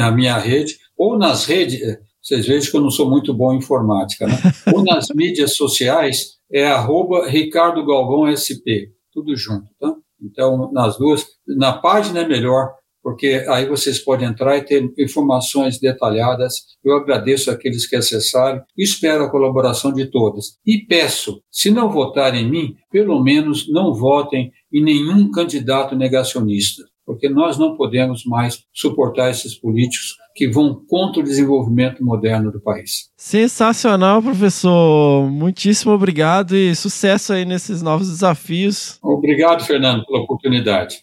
a 0.00 0.10
minha 0.10 0.36
rede, 0.38 0.78
ou 0.96 1.18
nas 1.18 1.44
redes, 1.44 1.80
vocês 2.26 2.44
vejam 2.44 2.70
que 2.72 2.76
eu 2.76 2.80
não 2.80 2.90
sou 2.90 3.08
muito 3.08 3.32
bom 3.32 3.54
em 3.54 3.58
informática, 3.58 4.26
né? 4.26 4.34
ou 4.74 4.82
nas 4.82 5.06
mídias 5.14 5.54
sociais, 5.54 6.32
é 6.50 6.66
arroba 6.66 7.28
Ricardo 7.28 7.86
Galvão 7.86 8.26
SP, 8.34 8.90
tudo 9.12 9.36
junto, 9.36 9.68
tá? 9.78 9.94
Então, 10.20 10.72
nas 10.72 10.98
duas, 10.98 11.24
na 11.46 11.74
página 11.74 12.22
é 12.22 12.26
melhor, 12.26 12.72
porque 13.00 13.44
aí 13.48 13.68
vocês 13.68 14.00
podem 14.00 14.26
entrar 14.26 14.56
e 14.56 14.64
ter 14.64 14.92
informações 14.98 15.78
detalhadas. 15.78 16.62
Eu 16.84 16.96
agradeço 16.96 17.48
aqueles 17.48 17.86
que 17.86 17.94
acessaram 17.94 18.60
e 18.76 18.82
espero 18.82 19.22
a 19.22 19.30
colaboração 19.30 19.92
de 19.92 20.06
todas. 20.06 20.58
E 20.66 20.78
peço, 20.78 21.40
se 21.48 21.70
não 21.70 21.88
votarem 21.88 22.44
em 22.44 22.50
mim, 22.50 22.74
pelo 22.90 23.22
menos 23.22 23.70
não 23.70 23.94
votem 23.94 24.50
em 24.72 24.82
nenhum 24.82 25.30
candidato 25.30 25.94
negacionista, 25.94 26.82
porque 27.04 27.28
nós 27.28 27.56
não 27.56 27.76
podemos 27.76 28.24
mais 28.24 28.64
suportar 28.72 29.30
esses 29.30 29.54
políticos 29.54 30.16
que 30.36 30.46
vão 30.46 30.84
contra 30.86 31.20
o 31.20 31.24
desenvolvimento 31.24 32.04
moderno 32.04 32.52
do 32.52 32.60
país. 32.60 33.10
Sensacional, 33.16 34.22
professor. 34.22 35.28
Muitíssimo 35.30 35.92
obrigado 35.92 36.54
e 36.54 36.76
sucesso 36.76 37.32
aí 37.32 37.46
nesses 37.46 37.80
novos 37.80 38.10
desafios. 38.10 38.98
Obrigado, 39.02 39.64
Fernando, 39.64 40.04
pela 40.04 40.20
oportunidade. 40.20 40.98